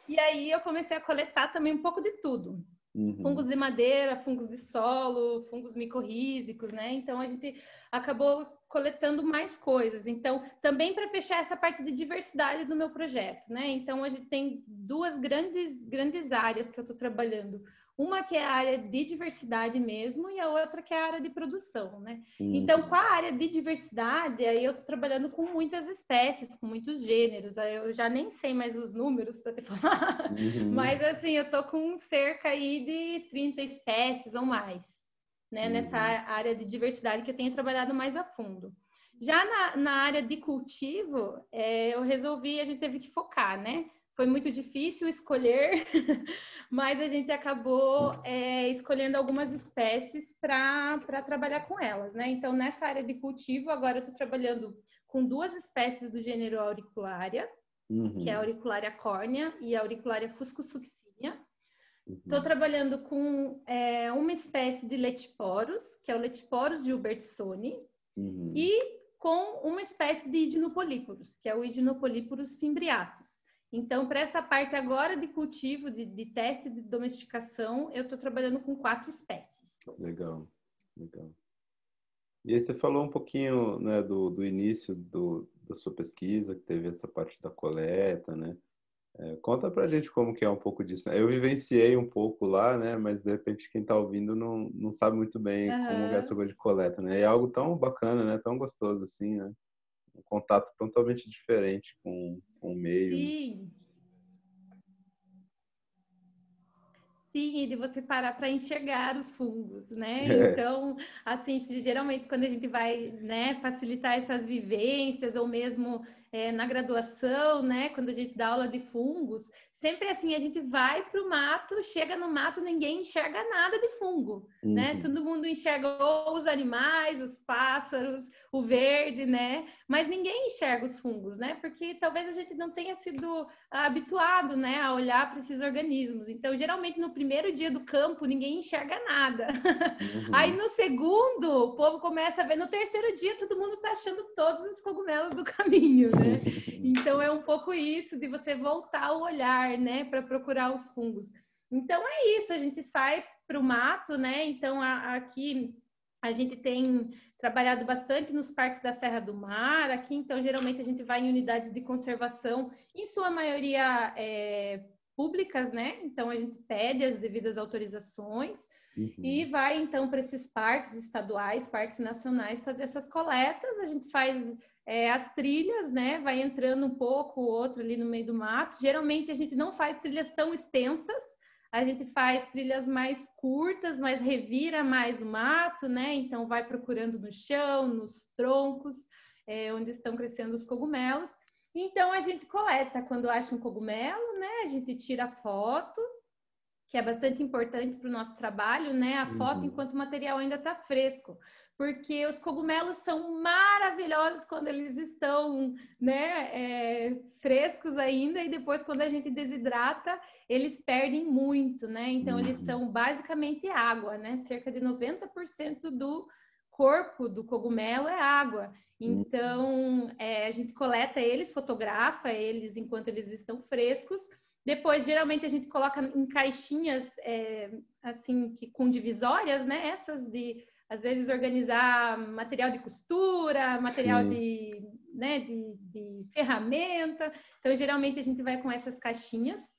E 0.08 0.18
aí 0.18 0.52
eu 0.52 0.62
comecei 0.62 0.96
a 0.96 1.02
coletar 1.02 1.52
também 1.52 1.74
um 1.74 1.82
pouco 1.82 2.00
de 2.02 2.12
tudo. 2.22 2.66
Uhum. 2.96 3.18
Fungos 3.22 3.46
de 3.46 3.58
madeira, 3.58 4.16
fungos 4.16 4.48
de 4.48 4.58
solo, 4.58 5.44
fungos 5.50 5.76
micorrízicos, 5.76 6.72
né? 6.72 6.94
Então 6.94 7.20
a 7.20 7.28
gente 7.28 7.62
acabou 7.92 8.57
coletando 8.68 9.24
mais 9.24 9.58
coisas. 9.58 10.08
Então, 10.08 10.44
também 10.62 10.94
para 10.94 11.10
fechar 11.10 11.40
essa 11.40 11.56
parte 11.56 11.84
de 11.84 11.92
diversidade 11.92 12.66
do 12.66 12.76
meu 12.76 12.90
projeto, 12.90 13.48
né? 13.50 13.68
Então 13.70 14.04
a 14.04 14.10
gente 14.10 14.26
tem 14.26 14.64
duas 14.68 15.18
grandes 15.18 15.84
grandes 15.84 16.32
áreas 16.32 16.72
que 16.72 16.80
eu 16.80 16.84
estou 16.84 16.96
trabalhando. 16.96 17.64
Uma 17.98 18.22
que 18.22 18.36
é 18.36 18.46
a 18.46 18.52
área 18.52 18.78
de 18.78 19.04
diversidade 19.06 19.80
mesmo 19.80 20.30
e 20.30 20.40
a 20.40 20.48
outra 20.50 20.84
que 20.84 20.94
é 20.94 21.02
a 21.02 21.06
área 21.08 21.22
de 21.22 21.32
produção, 21.32 22.00
né? 22.00 22.22
Uhum. 22.40 22.54
Então, 22.54 22.84
com 22.84 22.94
a 22.94 23.00
área 23.00 23.32
de 23.32 23.48
diversidade, 23.48 24.46
aí 24.46 24.64
eu 24.64 24.72
estou 24.72 24.86
trabalhando 24.86 25.32
com 25.32 25.48
muitas 25.48 25.90
espécies, 25.90 26.54
com 26.56 26.68
muitos 26.68 27.04
gêneros. 27.04 27.58
Aí 27.58 27.74
eu 27.74 27.92
já 27.92 28.08
nem 28.08 28.30
sei 28.30 28.54
mais 28.54 28.78
os 28.78 28.94
números 28.94 29.40
para 29.40 29.54
te 29.54 29.62
falar, 29.66 30.32
uhum. 30.32 30.74
mas 30.74 31.02
assim, 31.04 31.32
eu 31.32 31.46
estou 31.46 31.64
com 31.64 31.98
cerca 31.98 32.50
aí 32.50 32.86
de 32.86 33.30
30 33.30 33.64
espécies 33.64 34.36
ou 34.36 34.46
mais, 34.46 34.97
né? 35.52 35.68
Uhum. 35.68 35.74
Nessa 35.74 35.98
área 35.98 36.56
de 36.56 36.66
diversidade 36.66 37.24
que 37.24 37.32
eu 37.32 37.38
tenho 37.38 37.54
trabalhado 37.54 37.94
mais 37.94 38.16
a 38.16 38.24
fundo. 38.24 38.74
Já 39.22 39.44
na, 39.46 39.78
na 39.78 39.92
área 40.04 40.22
de 40.22 40.38
cultivo, 40.38 41.44
é, 41.52 41.96
eu 41.96 42.04
resolvi, 42.04 42.60
a 42.60 42.66
gente 42.66 42.80
teve 42.80 43.00
que 43.00 43.12
focar, 43.12 43.60
né? 43.60 43.86
foi 44.18 44.26
muito 44.26 44.52
difícil 44.52 45.08
escolher, 45.08 45.86
mas 46.72 47.00
a 47.00 47.06
gente 47.06 47.32
acabou 47.32 48.20
é, 48.26 48.68
escolhendo 48.70 49.16
algumas 49.16 49.54
espécies 49.54 50.36
para 50.42 51.22
trabalhar 51.24 51.68
com 51.68 51.80
elas, 51.80 52.16
né? 52.16 52.28
Então, 52.28 52.52
nessa 52.52 52.88
área 52.88 53.04
de 53.04 53.14
cultivo, 53.14 53.70
agora 53.70 53.98
eu 53.98 54.00
estou 54.00 54.16
trabalhando 54.16 54.76
com 55.06 55.24
duas 55.24 55.54
espécies 55.54 56.12
do 56.12 56.20
gênero 56.20 56.60
auricularia, 56.60 57.48
uhum. 57.88 58.24
que 58.24 58.28
é 58.28 58.34
a 58.34 58.40
auricularia 58.40 58.92
córnea 58.92 59.56
e 59.62 59.76
a 59.76 59.82
auricularia 59.82 60.30
fuscosuccinea. 60.30 61.07
Estou 62.10 62.38
uhum. 62.38 62.44
trabalhando 62.44 63.04
com 63.04 63.62
é, 63.66 64.12
uma 64.12 64.32
espécie 64.32 64.88
de 64.88 64.96
letiporos, 64.96 65.98
que 66.04 66.12
é 66.12 66.16
o 66.16 66.20
letiporos 66.20 66.86
gilbertsoni, 66.86 67.78
uhum. 68.16 68.54
e 68.56 68.98
com 69.18 69.68
uma 69.68 69.82
espécie 69.82 70.30
de 70.30 70.38
idinopolíporos, 70.38 71.38
que 71.38 71.50
é 71.50 71.56
o 71.56 71.66
idinopolíporos 71.66 72.58
fimbriatus. 72.58 73.46
Então, 73.72 74.08
para 74.08 74.22
essa 74.22 74.42
parte 74.42 74.76
agora 74.76 75.18
de 75.18 75.28
cultivo, 75.28 75.92
de, 75.92 76.06
de 76.06 76.26
teste 76.28 76.70
de 76.70 76.82
domesticação, 76.82 77.92
eu 77.92 78.04
estou 78.04 78.18
trabalhando 78.18 78.62
com 78.62 78.76
quatro 78.76 79.10
espécies. 79.10 79.78
Legal, 80.00 80.48
legal. 80.96 81.30
E 82.46 82.54
aí 82.54 82.62
você 82.62 82.74
falou 82.74 83.04
um 83.04 83.10
pouquinho 83.10 83.78
né, 83.80 84.02
do, 84.02 84.30
do 84.30 84.46
início 84.46 84.96
do, 84.96 85.50
da 85.64 85.76
sua 85.76 85.94
pesquisa, 85.94 86.56
que 86.56 86.62
teve 86.62 86.88
essa 86.88 87.08
parte 87.08 87.42
da 87.42 87.50
coleta, 87.50 88.36
né? 88.36 88.56
É, 89.20 89.36
conta 89.38 89.72
pra 89.72 89.88
gente 89.88 90.12
como 90.12 90.34
que 90.34 90.46
é 90.46 90.50
um 90.50 90.56
pouco 90.56 90.84
disso. 90.84 91.10
Né? 91.10 91.20
Eu 91.20 91.28
vivenciei 91.28 91.98
um 91.98 92.08
pouco 92.08 92.46
lá, 92.46 92.78
né? 92.78 92.98
Mas 92.98 93.22
de 93.22 93.32
repente 93.32 93.70
quem 93.72 93.84
tá 93.84 93.96
ouvindo 93.96 94.36
não, 94.36 94.70
não 94.74 94.92
sabe 94.92 95.18
muito 95.18 95.40
bem 95.40 95.72
uhum. 95.72 95.88
como 95.88 96.04
é 96.04 96.18
essa 96.18 96.36
coisa 96.36 96.50
de 96.50 96.56
coleta, 96.56 97.02
né? 97.02 97.22
É 97.22 97.26
algo 97.26 97.48
tão 97.48 97.76
bacana, 97.76 98.24
né? 98.24 98.40
Tão 98.44 98.58
gostoso 98.58 99.04
assim, 99.04 99.36
né? 99.36 99.52
um 100.18 100.22
contato 100.24 100.72
totalmente 100.78 101.30
diferente 101.30 101.96
com, 102.04 102.42
com 102.60 102.74
o 102.74 102.76
meio. 102.76 103.16
Sim. 103.16 103.72
Sim, 107.32 107.62
e 107.62 107.68
de 107.68 107.76
você 107.76 108.02
parar 108.02 108.36
para 108.36 108.50
enxergar 108.50 109.16
os 109.16 109.32
fungos, 109.32 109.92
né? 109.92 110.26
É. 110.48 110.52
Então, 110.52 110.98
assim, 111.24 111.60
geralmente 111.82 112.28
quando 112.28 112.46
a 112.46 112.50
gente 112.50 112.68
vai, 112.68 113.12
né, 113.22 113.56
facilitar 113.62 114.18
essas 114.18 114.46
vivências 114.46 115.36
ou 115.36 115.48
mesmo 115.48 116.04
é, 116.32 116.52
na 116.52 116.66
graduação, 116.66 117.64
né, 117.64 117.90
quando 117.90 118.10
a 118.10 118.14
gente 118.14 118.38
dá 118.38 118.50
aula 118.50 118.68
de 118.68 118.80
fungos, 118.80 119.50
sempre 119.80 120.10
assim, 120.10 120.34
a 120.34 120.40
gente 120.40 120.60
vai 120.60 121.04
para 121.04 121.22
o 121.22 121.30
mato, 121.30 121.82
chega 121.84 122.16
no 122.16 122.28
mato, 122.28 122.62
ninguém 122.62 123.02
enxerga 123.02 123.44
nada 123.50 123.80
de 123.80 123.90
fungo, 124.00 124.48
né? 124.64 124.68
uhum. 124.68 124.74
né? 124.74 125.00
Todo 125.02 125.24
mundo 125.24 125.46
enxerga 125.46 125.88
os 126.32 126.48
animais, 126.48 127.22
os 127.22 127.38
pássaros, 127.38 128.30
o 128.52 128.62
verde, 128.62 129.26
né? 129.26 129.68
Mas 129.88 130.08
ninguém 130.08 130.48
enxerga 130.48 130.86
os 130.86 131.00
fungos, 131.00 131.38
né? 131.38 131.58
Porque 131.62 131.94
talvez 131.96 132.28
a 132.28 132.32
gente 132.32 132.56
não 132.56 132.72
tenha 132.72 132.96
sido 132.96 133.48
habituado, 133.70 134.56
né, 134.56 134.82
a 134.82 134.94
olhar 134.94 135.30
para 135.30 135.40
esses 135.40 135.62
organismos. 135.62 136.28
Então, 136.28 136.56
geralmente 136.56 137.00
no 137.00 137.12
primeiro 137.12 137.52
dia 137.52 137.70
do 137.70 137.82
campo, 137.82 138.26
ninguém 138.26 138.60
enxerga 138.60 139.00
nada. 139.06 139.48
Uhum. 139.48 140.32
Aí 140.34 140.56
no 140.56 140.68
segundo, 140.70 141.52
o 141.52 141.76
povo 141.76 142.00
começa 142.00 142.42
a 142.42 142.48
ver, 142.48 142.56
no 142.56 142.68
terceiro 142.68 143.16
dia, 143.16 143.38
todo 143.38 143.58
mundo 143.58 143.74
está 143.74 143.92
achando 143.92 144.24
todos 144.36 144.64
os 144.64 144.82
cogumelos 144.82 145.34
do 145.34 145.44
caminho, 145.44 146.10
né? 146.20 146.42
Então, 146.84 147.22
é 147.22 147.32
um 147.32 147.42
pouco 147.42 147.74
isso 147.74 148.18
de 148.18 148.28
você 148.28 148.56
voltar 148.56 149.14
o 149.14 149.24
olhar 149.24 149.78
né, 149.78 150.06
para 150.06 150.22
procurar 150.22 150.74
os 150.74 150.90
fungos. 150.90 151.32
Então 151.72 152.02
é 152.06 152.38
isso, 152.38 152.54
a 152.54 152.58
gente 152.58 152.82
sai 152.82 153.24
para 153.46 153.60
o 153.60 153.64
mato, 153.64 154.18
né? 154.18 154.46
Então 154.46 154.82
a, 154.82 155.16
aqui 155.16 155.76
a 156.22 156.32
gente 156.32 156.56
tem 156.56 157.12
trabalhado 157.40 157.86
bastante 157.86 158.34
nos 158.34 158.52
parques 158.52 158.82
da 158.82 158.92
Serra 158.92 159.20
do 159.20 159.34
Mar. 159.34 159.92
Aqui, 159.92 160.16
então, 160.16 160.42
geralmente 160.42 160.82
a 160.82 160.84
gente 160.84 161.04
vai 161.04 161.22
em 161.22 161.30
unidades 161.30 161.72
de 161.72 161.82
conservação, 161.82 162.72
em 162.96 163.06
sua 163.06 163.30
maioria 163.30 164.14
é, 164.18 164.84
públicas, 165.16 165.72
né? 165.72 166.00
Então 166.04 166.30
a 166.30 166.36
gente 166.36 166.56
pede 166.68 167.04
as 167.04 167.18
devidas 167.18 167.58
autorizações. 167.58 168.68
Uhum. 168.98 169.14
E 169.20 169.46
vai 169.46 169.78
então 169.78 170.10
para 170.10 170.20
esses 170.20 170.48
parques 170.48 170.94
estaduais, 170.94 171.70
parques 171.70 172.00
nacionais, 172.00 172.64
fazer 172.64 172.84
essas 172.84 173.08
coletas. 173.08 173.78
A 173.80 173.86
gente 173.86 174.10
faz 174.10 174.58
é, 174.88 175.12
as 175.12 175.36
trilhas, 175.36 175.92
né? 175.92 176.20
Vai 176.20 176.42
entrando 176.42 176.86
um 176.86 176.96
pouco, 176.96 177.42
outro 177.42 177.82
ali 177.82 177.98
no 177.98 178.06
meio 178.06 178.26
do 178.26 178.34
mato. 178.34 178.78
Geralmente 178.82 179.30
a 179.30 179.34
gente 179.34 179.54
não 179.54 179.74
faz 179.74 179.98
trilhas 179.98 180.30
tão 180.34 180.54
extensas, 180.54 181.22
a 181.74 181.84
gente 181.84 182.06
faz 182.06 182.50
trilhas 182.50 182.88
mais 182.88 183.28
curtas, 183.36 184.00
mas 184.00 184.22
revira 184.22 184.86
mais 184.86 185.22
o 185.22 185.26
mato, 185.26 185.90
né? 185.90 186.14
Então 186.14 186.48
vai 186.48 186.66
procurando 186.66 187.20
no 187.20 187.30
chão, 187.30 187.88
nos 187.88 188.32
troncos, 188.38 189.04
é, 189.46 189.74
onde 189.74 189.92
estão 189.92 190.16
crescendo 190.16 190.56
os 190.56 190.64
cogumelos. 190.64 191.36
Então 191.76 192.14
a 192.14 192.22
gente 192.22 192.46
coleta 192.46 193.02
quando 193.02 193.30
acha 193.30 193.54
um 193.54 193.60
cogumelo, 193.60 194.40
né? 194.40 194.62
A 194.64 194.68
gente 194.68 194.96
tira 194.96 195.28
foto, 195.28 196.02
que 196.90 196.98
é 196.98 197.02
bastante 197.02 197.44
importante 197.44 197.98
para 197.98 198.08
o 198.08 198.12
nosso 198.12 198.38
trabalho, 198.38 198.94
né? 198.94 199.18
A 199.18 199.28
foto 199.34 199.60
uhum. 199.60 199.66
enquanto 199.66 199.92
o 199.92 199.98
material 199.98 200.38
ainda 200.38 200.56
está 200.56 200.74
fresco, 200.74 201.38
porque 201.78 202.26
os 202.26 202.40
cogumelos 202.40 202.98
são 202.98 203.42
maravilhosos 203.42 204.46
quando 204.46 204.68
eles 204.68 204.98
estão, 204.98 205.76
né, 206.00 206.50
é, 206.54 207.22
frescos 207.42 207.98
ainda 207.98 208.42
e 208.42 208.50
depois 208.50 208.84
quando 208.84 209.02
a 209.02 209.10
gente 209.10 209.30
desidrata 209.30 210.20
eles 210.48 210.80
perdem 210.84 211.26
muito, 211.26 211.88
né? 211.88 212.10
Então 212.10 212.36
uhum. 212.36 212.40
eles 212.40 212.58
são 212.58 212.90
basicamente 212.90 213.68
água, 213.68 214.18
né? 214.18 214.38
Cerca 214.38 214.72
de 214.72 214.80
90% 214.80 215.90
do 215.92 216.28
corpo 216.72 217.28
do 217.28 217.44
cogumelo 217.44 218.08
é 218.08 218.20
água. 218.20 218.72
Uhum. 219.00 219.22
Então 219.22 220.12
é, 220.18 220.48
a 220.48 220.52
gente 220.52 220.74
coleta 220.74 221.20
eles, 221.20 221.52
fotografa 221.52 222.32
eles 222.32 222.78
enquanto 222.78 223.10
eles 223.10 223.30
estão 223.32 223.60
frescos 223.60 224.22
depois, 224.68 225.06
geralmente, 225.06 225.46
a 225.46 225.50
gente 225.50 225.68
coloca 225.68 226.02
em 226.14 226.28
caixinhas, 226.28 227.18
é, 227.20 227.72
assim, 228.04 228.54
que, 228.54 228.68
com 228.68 228.90
divisórias, 228.90 229.66
né? 229.66 229.88
Essas 229.88 230.30
de 230.30 230.62
às 230.90 231.04
vezes 231.04 231.30
organizar 231.30 232.18
material 232.18 232.70
de 232.72 232.80
costura, 232.80 233.80
material 233.80 234.26
de, 234.26 234.72
né, 235.14 235.40
de, 235.40 235.74
de 235.80 236.26
ferramenta. 236.34 237.32
Então, 237.60 237.74
geralmente 237.76 238.20
a 238.20 238.24
gente 238.24 238.42
vai 238.42 238.62
com 238.62 238.70
essas 238.70 239.00
caixinhas 239.00 239.70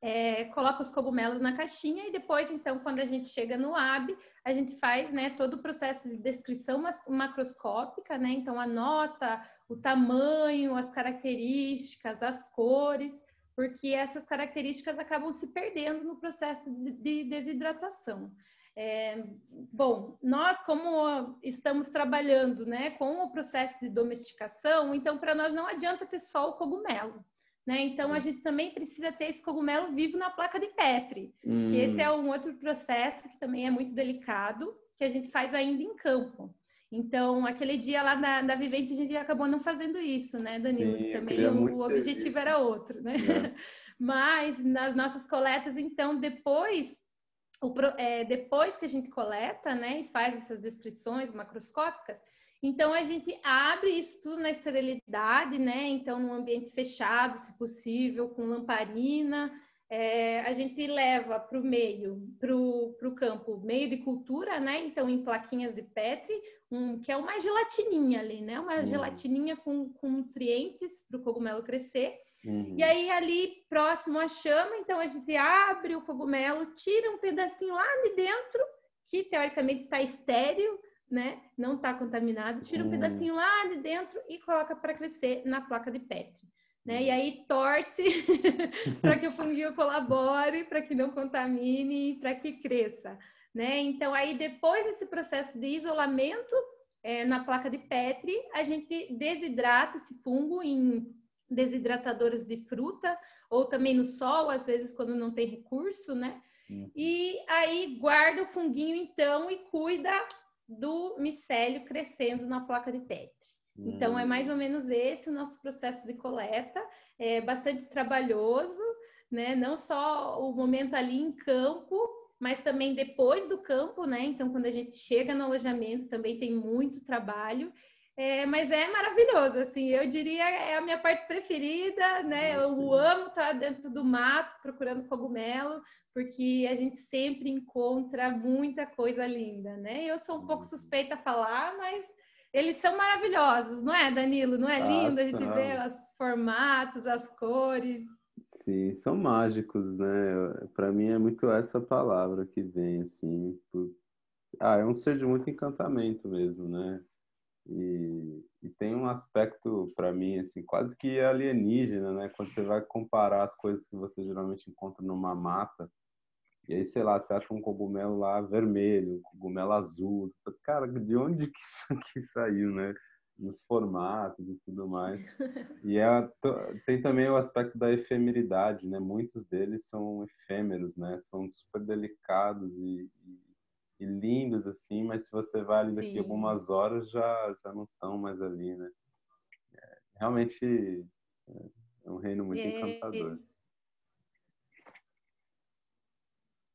é, 0.00 0.44
coloca 0.46 0.82
os 0.82 0.88
cogumelos 0.88 1.40
na 1.40 1.56
caixinha 1.56 2.06
e 2.06 2.12
depois, 2.12 2.50
então, 2.50 2.78
quando 2.78 3.00
a 3.00 3.04
gente 3.04 3.28
chega 3.28 3.56
no 3.56 3.72
lab, 3.72 4.16
a 4.44 4.52
gente 4.52 4.78
faz 4.78 5.10
né, 5.10 5.30
todo 5.30 5.54
o 5.54 5.62
processo 5.62 6.08
de 6.08 6.16
descrição 6.16 6.82
macroscópica, 7.08 8.16
né? 8.16 8.30
Então, 8.30 8.60
anota 8.60 9.40
o 9.68 9.76
tamanho, 9.76 10.76
as 10.76 10.90
características, 10.90 12.22
as 12.22 12.48
cores, 12.52 13.24
porque 13.58 13.88
essas 13.88 14.24
características 14.24 15.00
acabam 15.00 15.32
se 15.32 15.48
perdendo 15.48 16.04
no 16.04 16.14
processo 16.14 16.72
de 16.72 17.24
desidratação. 17.24 18.30
É, 18.76 19.24
bom, 19.72 20.16
nós 20.22 20.62
como 20.62 21.36
estamos 21.42 21.88
trabalhando 21.88 22.64
né, 22.64 22.90
com 22.90 23.20
o 23.20 23.30
processo 23.30 23.76
de 23.80 23.88
domesticação, 23.88 24.94
então 24.94 25.18
para 25.18 25.34
nós 25.34 25.52
não 25.52 25.66
adianta 25.66 26.06
ter 26.06 26.20
só 26.20 26.50
o 26.50 26.52
cogumelo. 26.52 27.24
Né? 27.66 27.80
Então, 27.80 28.12
a 28.12 28.20
gente 28.20 28.42
também 28.42 28.72
precisa 28.72 29.10
ter 29.10 29.24
esse 29.24 29.42
cogumelo 29.42 29.92
vivo 29.92 30.16
na 30.16 30.30
placa 30.30 30.60
de 30.60 30.68
Petri, 30.68 31.34
hum. 31.44 31.68
que 31.68 31.78
esse 31.78 32.00
é 32.00 32.08
um 32.12 32.28
outro 32.28 32.54
processo 32.54 33.28
que 33.28 33.40
também 33.40 33.66
é 33.66 33.72
muito 33.72 33.92
delicado, 33.92 34.72
que 34.96 35.02
a 35.02 35.08
gente 35.08 35.32
faz 35.32 35.52
ainda 35.52 35.82
em 35.82 35.96
campo. 35.96 36.54
Então, 36.90 37.44
aquele 37.44 37.76
dia 37.76 38.02
lá 38.02 38.16
na, 38.16 38.42
na 38.42 38.54
Vivente, 38.54 38.92
a 38.92 38.96
gente 38.96 39.14
acabou 39.16 39.46
não 39.46 39.60
fazendo 39.60 39.98
isso, 39.98 40.38
né, 40.38 40.58
Danilo? 40.58 40.96
Sim, 40.96 41.12
também 41.12 41.46
o, 41.46 41.80
objetivo 41.80 42.38
era 42.38 42.58
outro, 42.58 43.02
né? 43.02 43.16
É. 43.16 43.54
Mas 44.00 44.58
nas 44.64 44.94
nossas 44.96 45.26
coletas, 45.26 45.76
então, 45.76 46.18
depois, 46.18 46.96
o, 47.62 47.74
é, 47.98 48.24
depois 48.24 48.78
que 48.78 48.86
a 48.86 48.88
gente 48.88 49.10
coleta, 49.10 49.74
né, 49.74 50.00
e 50.00 50.04
faz 50.04 50.34
essas 50.34 50.60
descrições 50.60 51.32
macroscópicas, 51.32 52.22
então 52.62 52.92
a 52.92 53.02
gente 53.02 53.38
abre 53.44 53.90
isso 53.90 54.20
tudo 54.22 54.42
na 54.42 54.50
esterilidade, 54.50 55.58
né? 55.58 55.86
Então, 55.88 56.18
num 56.18 56.32
ambiente 56.32 56.70
fechado, 56.70 57.38
se 57.38 57.56
possível, 57.56 58.30
com 58.30 58.46
lamparina. 58.46 59.52
É, 59.90 60.40
a 60.40 60.52
gente 60.52 60.86
leva 60.86 61.40
para 61.40 61.58
o 61.58 61.64
meio, 61.64 62.28
para 62.38 62.54
o 62.54 63.14
campo, 63.16 63.58
meio 63.58 63.88
de 63.88 63.98
cultura, 63.98 64.60
né? 64.60 64.84
Então, 64.84 65.08
em 65.08 65.24
plaquinhas 65.24 65.74
de 65.74 65.82
Petri, 65.82 66.34
um, 66.70 67.00
que 67.00 67.10
é 67.10 67.16
uma 67.16 67.40
gelatininha 67.40 68.20
ali, 68.20 68.42
né? 68.42 68.60
Uma 68.60 68.80
uhum. 68.80 68.86
gelatininha 68.86 69.56
com, 69.56 69.90
com 69.94 70.10
nutrientes 70.10 71.06
para 71.08 71.18
o 71.18 71.22
cogumelo 71.22 71.62
crescer. 71.62 72.18
Uhum. 72.44 72.74
E 72.76 72.82
aí, 72.82 73.10
ali 73.10 73.64
próximo 73.68 74.18
à 74.18 74.28
chama, 74.28 74.76
então 74.76 75.00
a 75.00 75.06
gente 75.06 75.34
abre 75.36 75.96
o 75.96 76.02
cogumelo, 76.02 76.66
tira 76.74 77.10
um 77.10 77.18
pedacinho 77.18 77.74
lá 77.74 78.02
de 78.02 78.14
dentro, 78.14 78.62
que 79.06 79.24
teoricamente 79.24 79.84
está 79.84 80.02
estéreo, 80.02 80.78
né? 81.10 81.40
Não 81.56 81.76
está 81.76 81.94
contaminado, 81.94 82.60
tira 82.60 82.84
um 82.84 82.88
hum. 82.88 82.90
pedacinho 82.90 83.34
lá 83.34 83.66
de 83.68 83.76
dentro 83.78 84.20
e 84.28 84.38
coloca 84.38 84.76
para 84.76 84.94
crescer 84.94 85.42
na 85.46 85.62
placa 85.62 85.90
de 85.90 85.98
Petri. 85.98 86.47
Né? 86.88 87.02
E 87.02 87.10
aí 87.10 87.44
torce 87.46 88.02
para 89.02 89.18
que 89.18 89.26
o 89.26 89.32
fungo 89.32 89.74
colabore, 89.74 90.64
para 90.64 90.80
que 90.80 90.94
não 90.94 91.10
contamine, 91.10 92.18
para 92.18 92.34
que 92.34 92.54
cresça. 92.54 93.18
Né? 93.54 93.78
Então, 93.80 94.14
aí 94.14 94.38
depois 94.38 94.84
desse 94.84 95.04
processo 95.04 95.60
de 95.60 95.66
isolamento 95.66 96.56
é, 97.02 97.26
na 97.26 97.44
placa 97.44 97.68
de 97.68 97.76
Petri, 97.76 98.34
a 98.54 98.62
gente 98.62 99.12
desidrata 99.12 99.98
esse 99.98 100.14
fungo 100.22 100.62
em 100.62 101.14
desidratadores 101.50 102.46
de 102.46 102.56
fruta 102.56 103.18
ou 103.50 103.66
também 103.66 103.92
no 103.92 104.04
sol, 104.04 104.48
às 104.48 104.64
vezes 104.64 104.94
quando 104.94 105.14
não 105.14 105.30
tem 105.30 105.46
recurso, 105.46 106.14
né? 106.14 106.40
E 106.96 107.38
aí 107.48 107.98
guarda 108.00 108.44
o 108.44 108.46
funguinho 108.46 108.96
então 108.96 109.50
e 109.50 109.58
cuida 109.70 110.10
do 110.66 111.18
micélio 111.18 111.84
crescendo 111.84 112.46
na 112.46 112.60
placa 112.60 112.90
de 112.90 113.00
Petri. 113.00 113.57
Então, 113.86 114.18
é 114.18 114.24
mais 114.24 114.48
ou 114.48 114.56
menos 114.56 114.88
esse 114.88 115.30
o 115.30 115.32
nosso 115.32 115.60
processo 115.60 116.06
de 116.06 116.14
coleta, 116.14 116.84
é 117.18 117.40
bastante 117.40 117.84
trabalhoso, 117.86 118.82
né? 119.30 119.54
Não 119.54 119.76
só 119.76 120.42
o 120.42 120.52
momento 120.52 120.94
ali 120.94 121.20
em 121.20 121.32
campo, 121.32 121.96
mas 122.40 122.60
também 122.60 122.94
depois 122.94 123.48
do 123.48 123.58
campo, 123.58 124.04
né? 124.04 124.24
Então, 124.24 124.50
quando 124.50 124.66
a 124.66 124.70
gente 124.70 124.96
chega 124.96 125.34
no 125.34 125.44
alojamento, 125.44 126.08
também 126.08 126.38
tem 126.38 126.54
muito 126.54 127.04
trabalho. 127.04 127.72
É, 128.16 128.44
mas 128.46 128.72
é 128.72 128.90
maravilhoso, 128.90 129.60
assim, 129.60 129.90
eu 129.90 130.08
diria 130.08 130.42
é 130.42 130.76
a 130.76 130.80
minha 130.80 130.98
parte 130.98 131.24
preferida, 131.28 132.24
né? 132.24 132.50
Ah, 132.58 132.62
eu 132.64 132.92
amo 132.92 133.28
estar 133.28 133.52
dentro 133.52 133.88
do 133.88 134.04
mato 134.04 134.60
procurando 134.60 135.06
cogumelo, 135.08 135.80
porque 136.12 136.66
a 136.68 136.74
gente 136.74 136.96
sempre 136.96 137.48
encontra 137.48 138.28
muita 138.28 138.84
coisa 138.84 139.24
linda, 139.24 139.76
né? 139.76 140.04
Eu 140.04 140.18
sou 140.18 140.38
um 140.38 140.46
pouco 140.48 140.64
uhum. 140.64 140.68
suspeita 140.68 141.14
a 141.14 141.18
falar, 141.18 141.76
mas 141.76 142.04
eles 142.52 142.76
são 142.76 142.96
maravilhosos, 142.96 143.82
não 143.82 143.94
é, 143.94 144.10
Danilo? 144.10 144.56
Não 144.56 144.68
é 144.68 144.80
lindo 144.80 145.20
a 145.20 145.24
gente 145.24 145.44
ver 145.46 145.86
os 145.86 146.14
formatos, 146.16 147.06
as 147.06 147.28
cores? 147.38 148.06
Sim, 148.56 148.94
são 148.96 149.16
mágicos, 149.16 149.96
né? 149.96 150.06
Para 150.74 150.90
mim 150.92 151.08
é 151.08 151.18
muito 151.18 151.50
essa 151.50 151.80
palavra 151.80 152.46
que 152.46 152.62
vem, 152.62 153.02
assim. 153.02 153.58
Por... 153.70 153.94
Ah, 154.60 154.76
é 154.76 154.84
um 154.84 154.94
ser 154.94 155.18
de 155.18 155.26
muito 155.26 155.48
encantamento 155.48 156.28
mesmo, 156.28 156.68
né? 156.68 157.02
E, 157.68 158.44
e 158.62 158.70
tem 158.70 158.94
um 158.94 159.06
aspecto 159.06 159.92
para 159.94 160.10
mim 160.10 160.38
assim 160.38 160.62
quase 160.62 160.96
que 160.96 161.20
alienígena, 161.20 162.12
né? 162.14 162.30
Quando 162.30 162.50
você 162.50 162.62
vai 162.62 162.80
comparar 162.80 163.44
as 163.44 163.54
coisas 163.54 163.86
que 163.86 163.94
você 163.94 164.24
geralmente 164.24 164.70
encontra 164.70 165.04
numa 165.04 165.34
mata 165.34 165.90
e 166.68 166.74
aí 166.74 166.84
sei 166.84 167.02
lá, 167.02 167.18
você 167.18 167.32
acha 167.32 167.52
um 167.52 167.60
cogumelo 167.60 168.18
lá 168.18 168.40
vermelho, 168.40 169.16
um 169.16 169.22
cogumelo 169.22 169.72
azul, 169.72 170.28
fala, 170.44 170.56
cara, 170.62 170.86
de 170.86 171.16
onde 171.16 171.46
que 171.48 171.60
isso 171.60 171.92
aqui 171.92 172.22
saiu, 172.22 172.72
né? 172.72 172.94
Nos 173.38 173.62
formatos 173.62 174.48
e 174.48 174.56
tudo 174.64 174.88
mais. 174.88 175.24
E 175.84 175.96
é, 175.96 176.28
tem 176.84 177.00
também 177.00 177.28
o 177.30 177.36
aspecto 177.36 177.78
da 177.78 177.92
efemeridade, 177.92 178.84
né? 178.84 178.98
Muitos 178.98 179.44
deles 179.44 179.86
são 179.86 180.24
efêmeros, 180.24 180.96
né? 180.96 181.20
São 181.20 181.48
super 181.48 181.80
delicados 181.80 182.76
e, 182.76 183.08
e 183.24 183.48
e 184.00 184.06
lindos 184.06 184.66
assim, 184.66 185.02
mas 185.04 185.24
se 185.24 185.32
você 185.32 185.62
vai 185.62 185.80
ali 185.80 185.96
daqui 185.96 186.12
Sim. 186.12 186.18
algumas 186.20 186.70
horas 186.70 187.10
já 187.10 187.54
já 187.62 187.72
não 187.72 187.84
estão 187.84 188.16
mais 188.16 188.40
ali, 188.40 188.76
né? 188.76 188.90
É, 189.74 189.98
realmente 190.20 191.04
é 192.04 192.10
um 192.10 192.16
reino 192.16 192.44
muito 192.44 192.64
é, 192.64 192.68
encantador. 192.68 193.38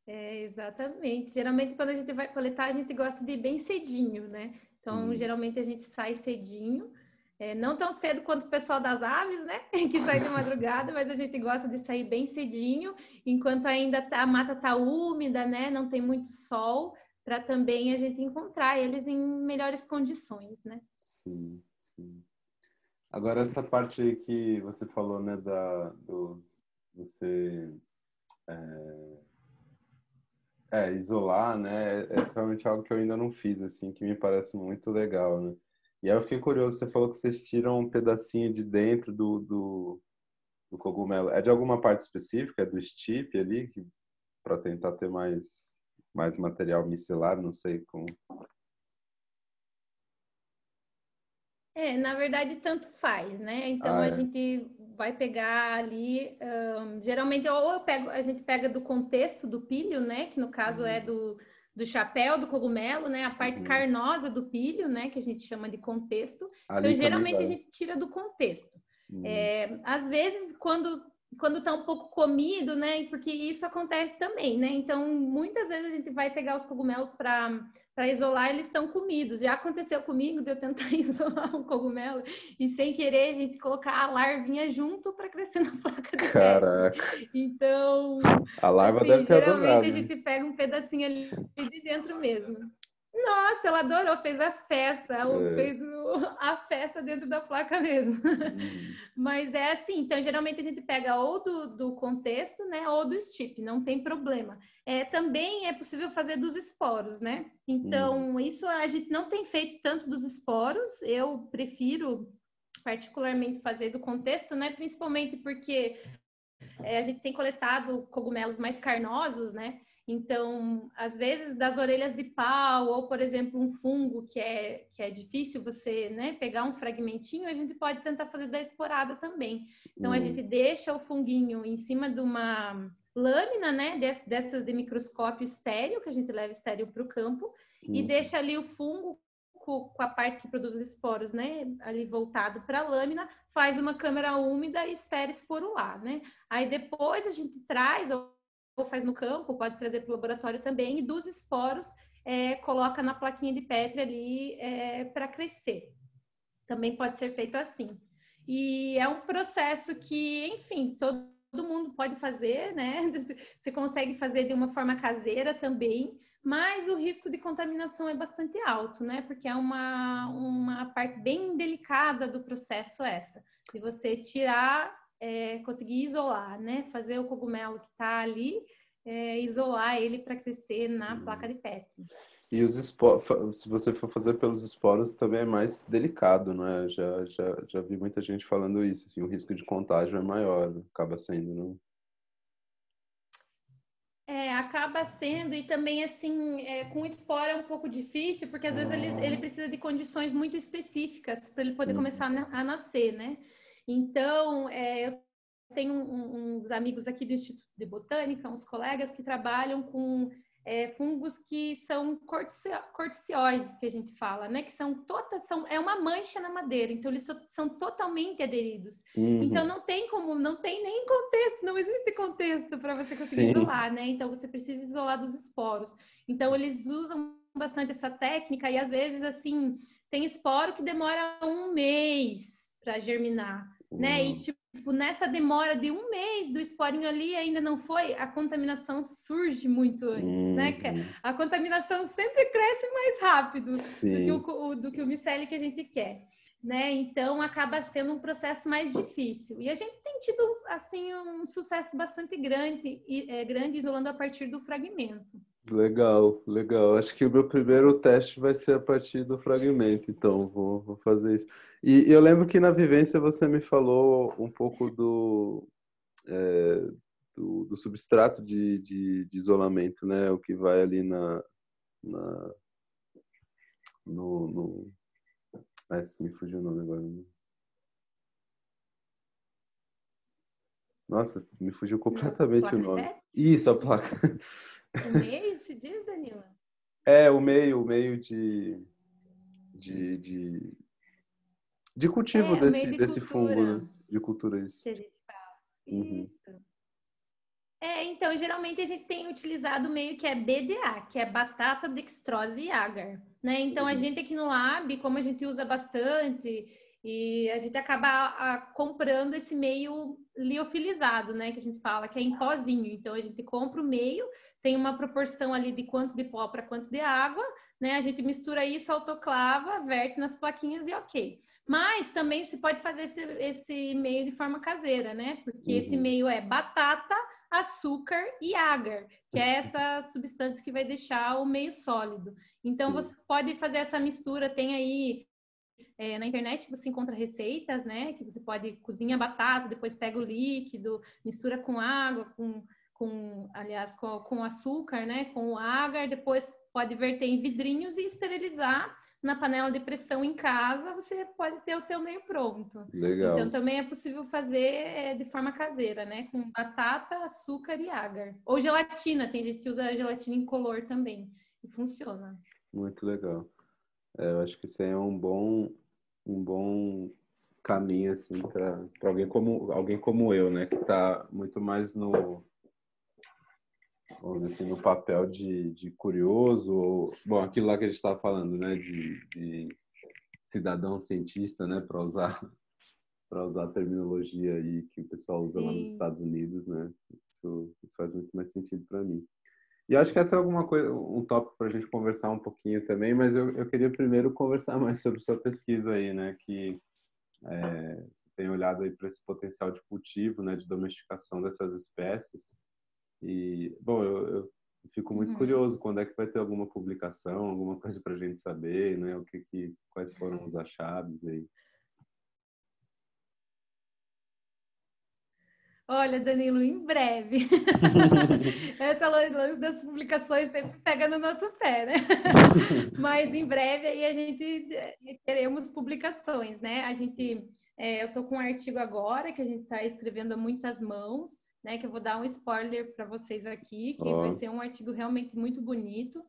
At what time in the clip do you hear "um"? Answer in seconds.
37.80-37.90, 56.42-57.02, 71.74-71.84, 81.56-81.64, 90.46-90.56, 123.60-123.70, 126.66-126.74, 159.08-159.22, 197.56-197.64, 205.94-206.58, 231.44-231.74, 235.92-236.10, 248.14-248.20, 251.14-251.46, 264.40-264.50, 364.98-365.18, 366.26-366.44, 390.94-391.26, 392.32-392.40, 428.38-428.40, 432.20-432.26, 434.50-434.62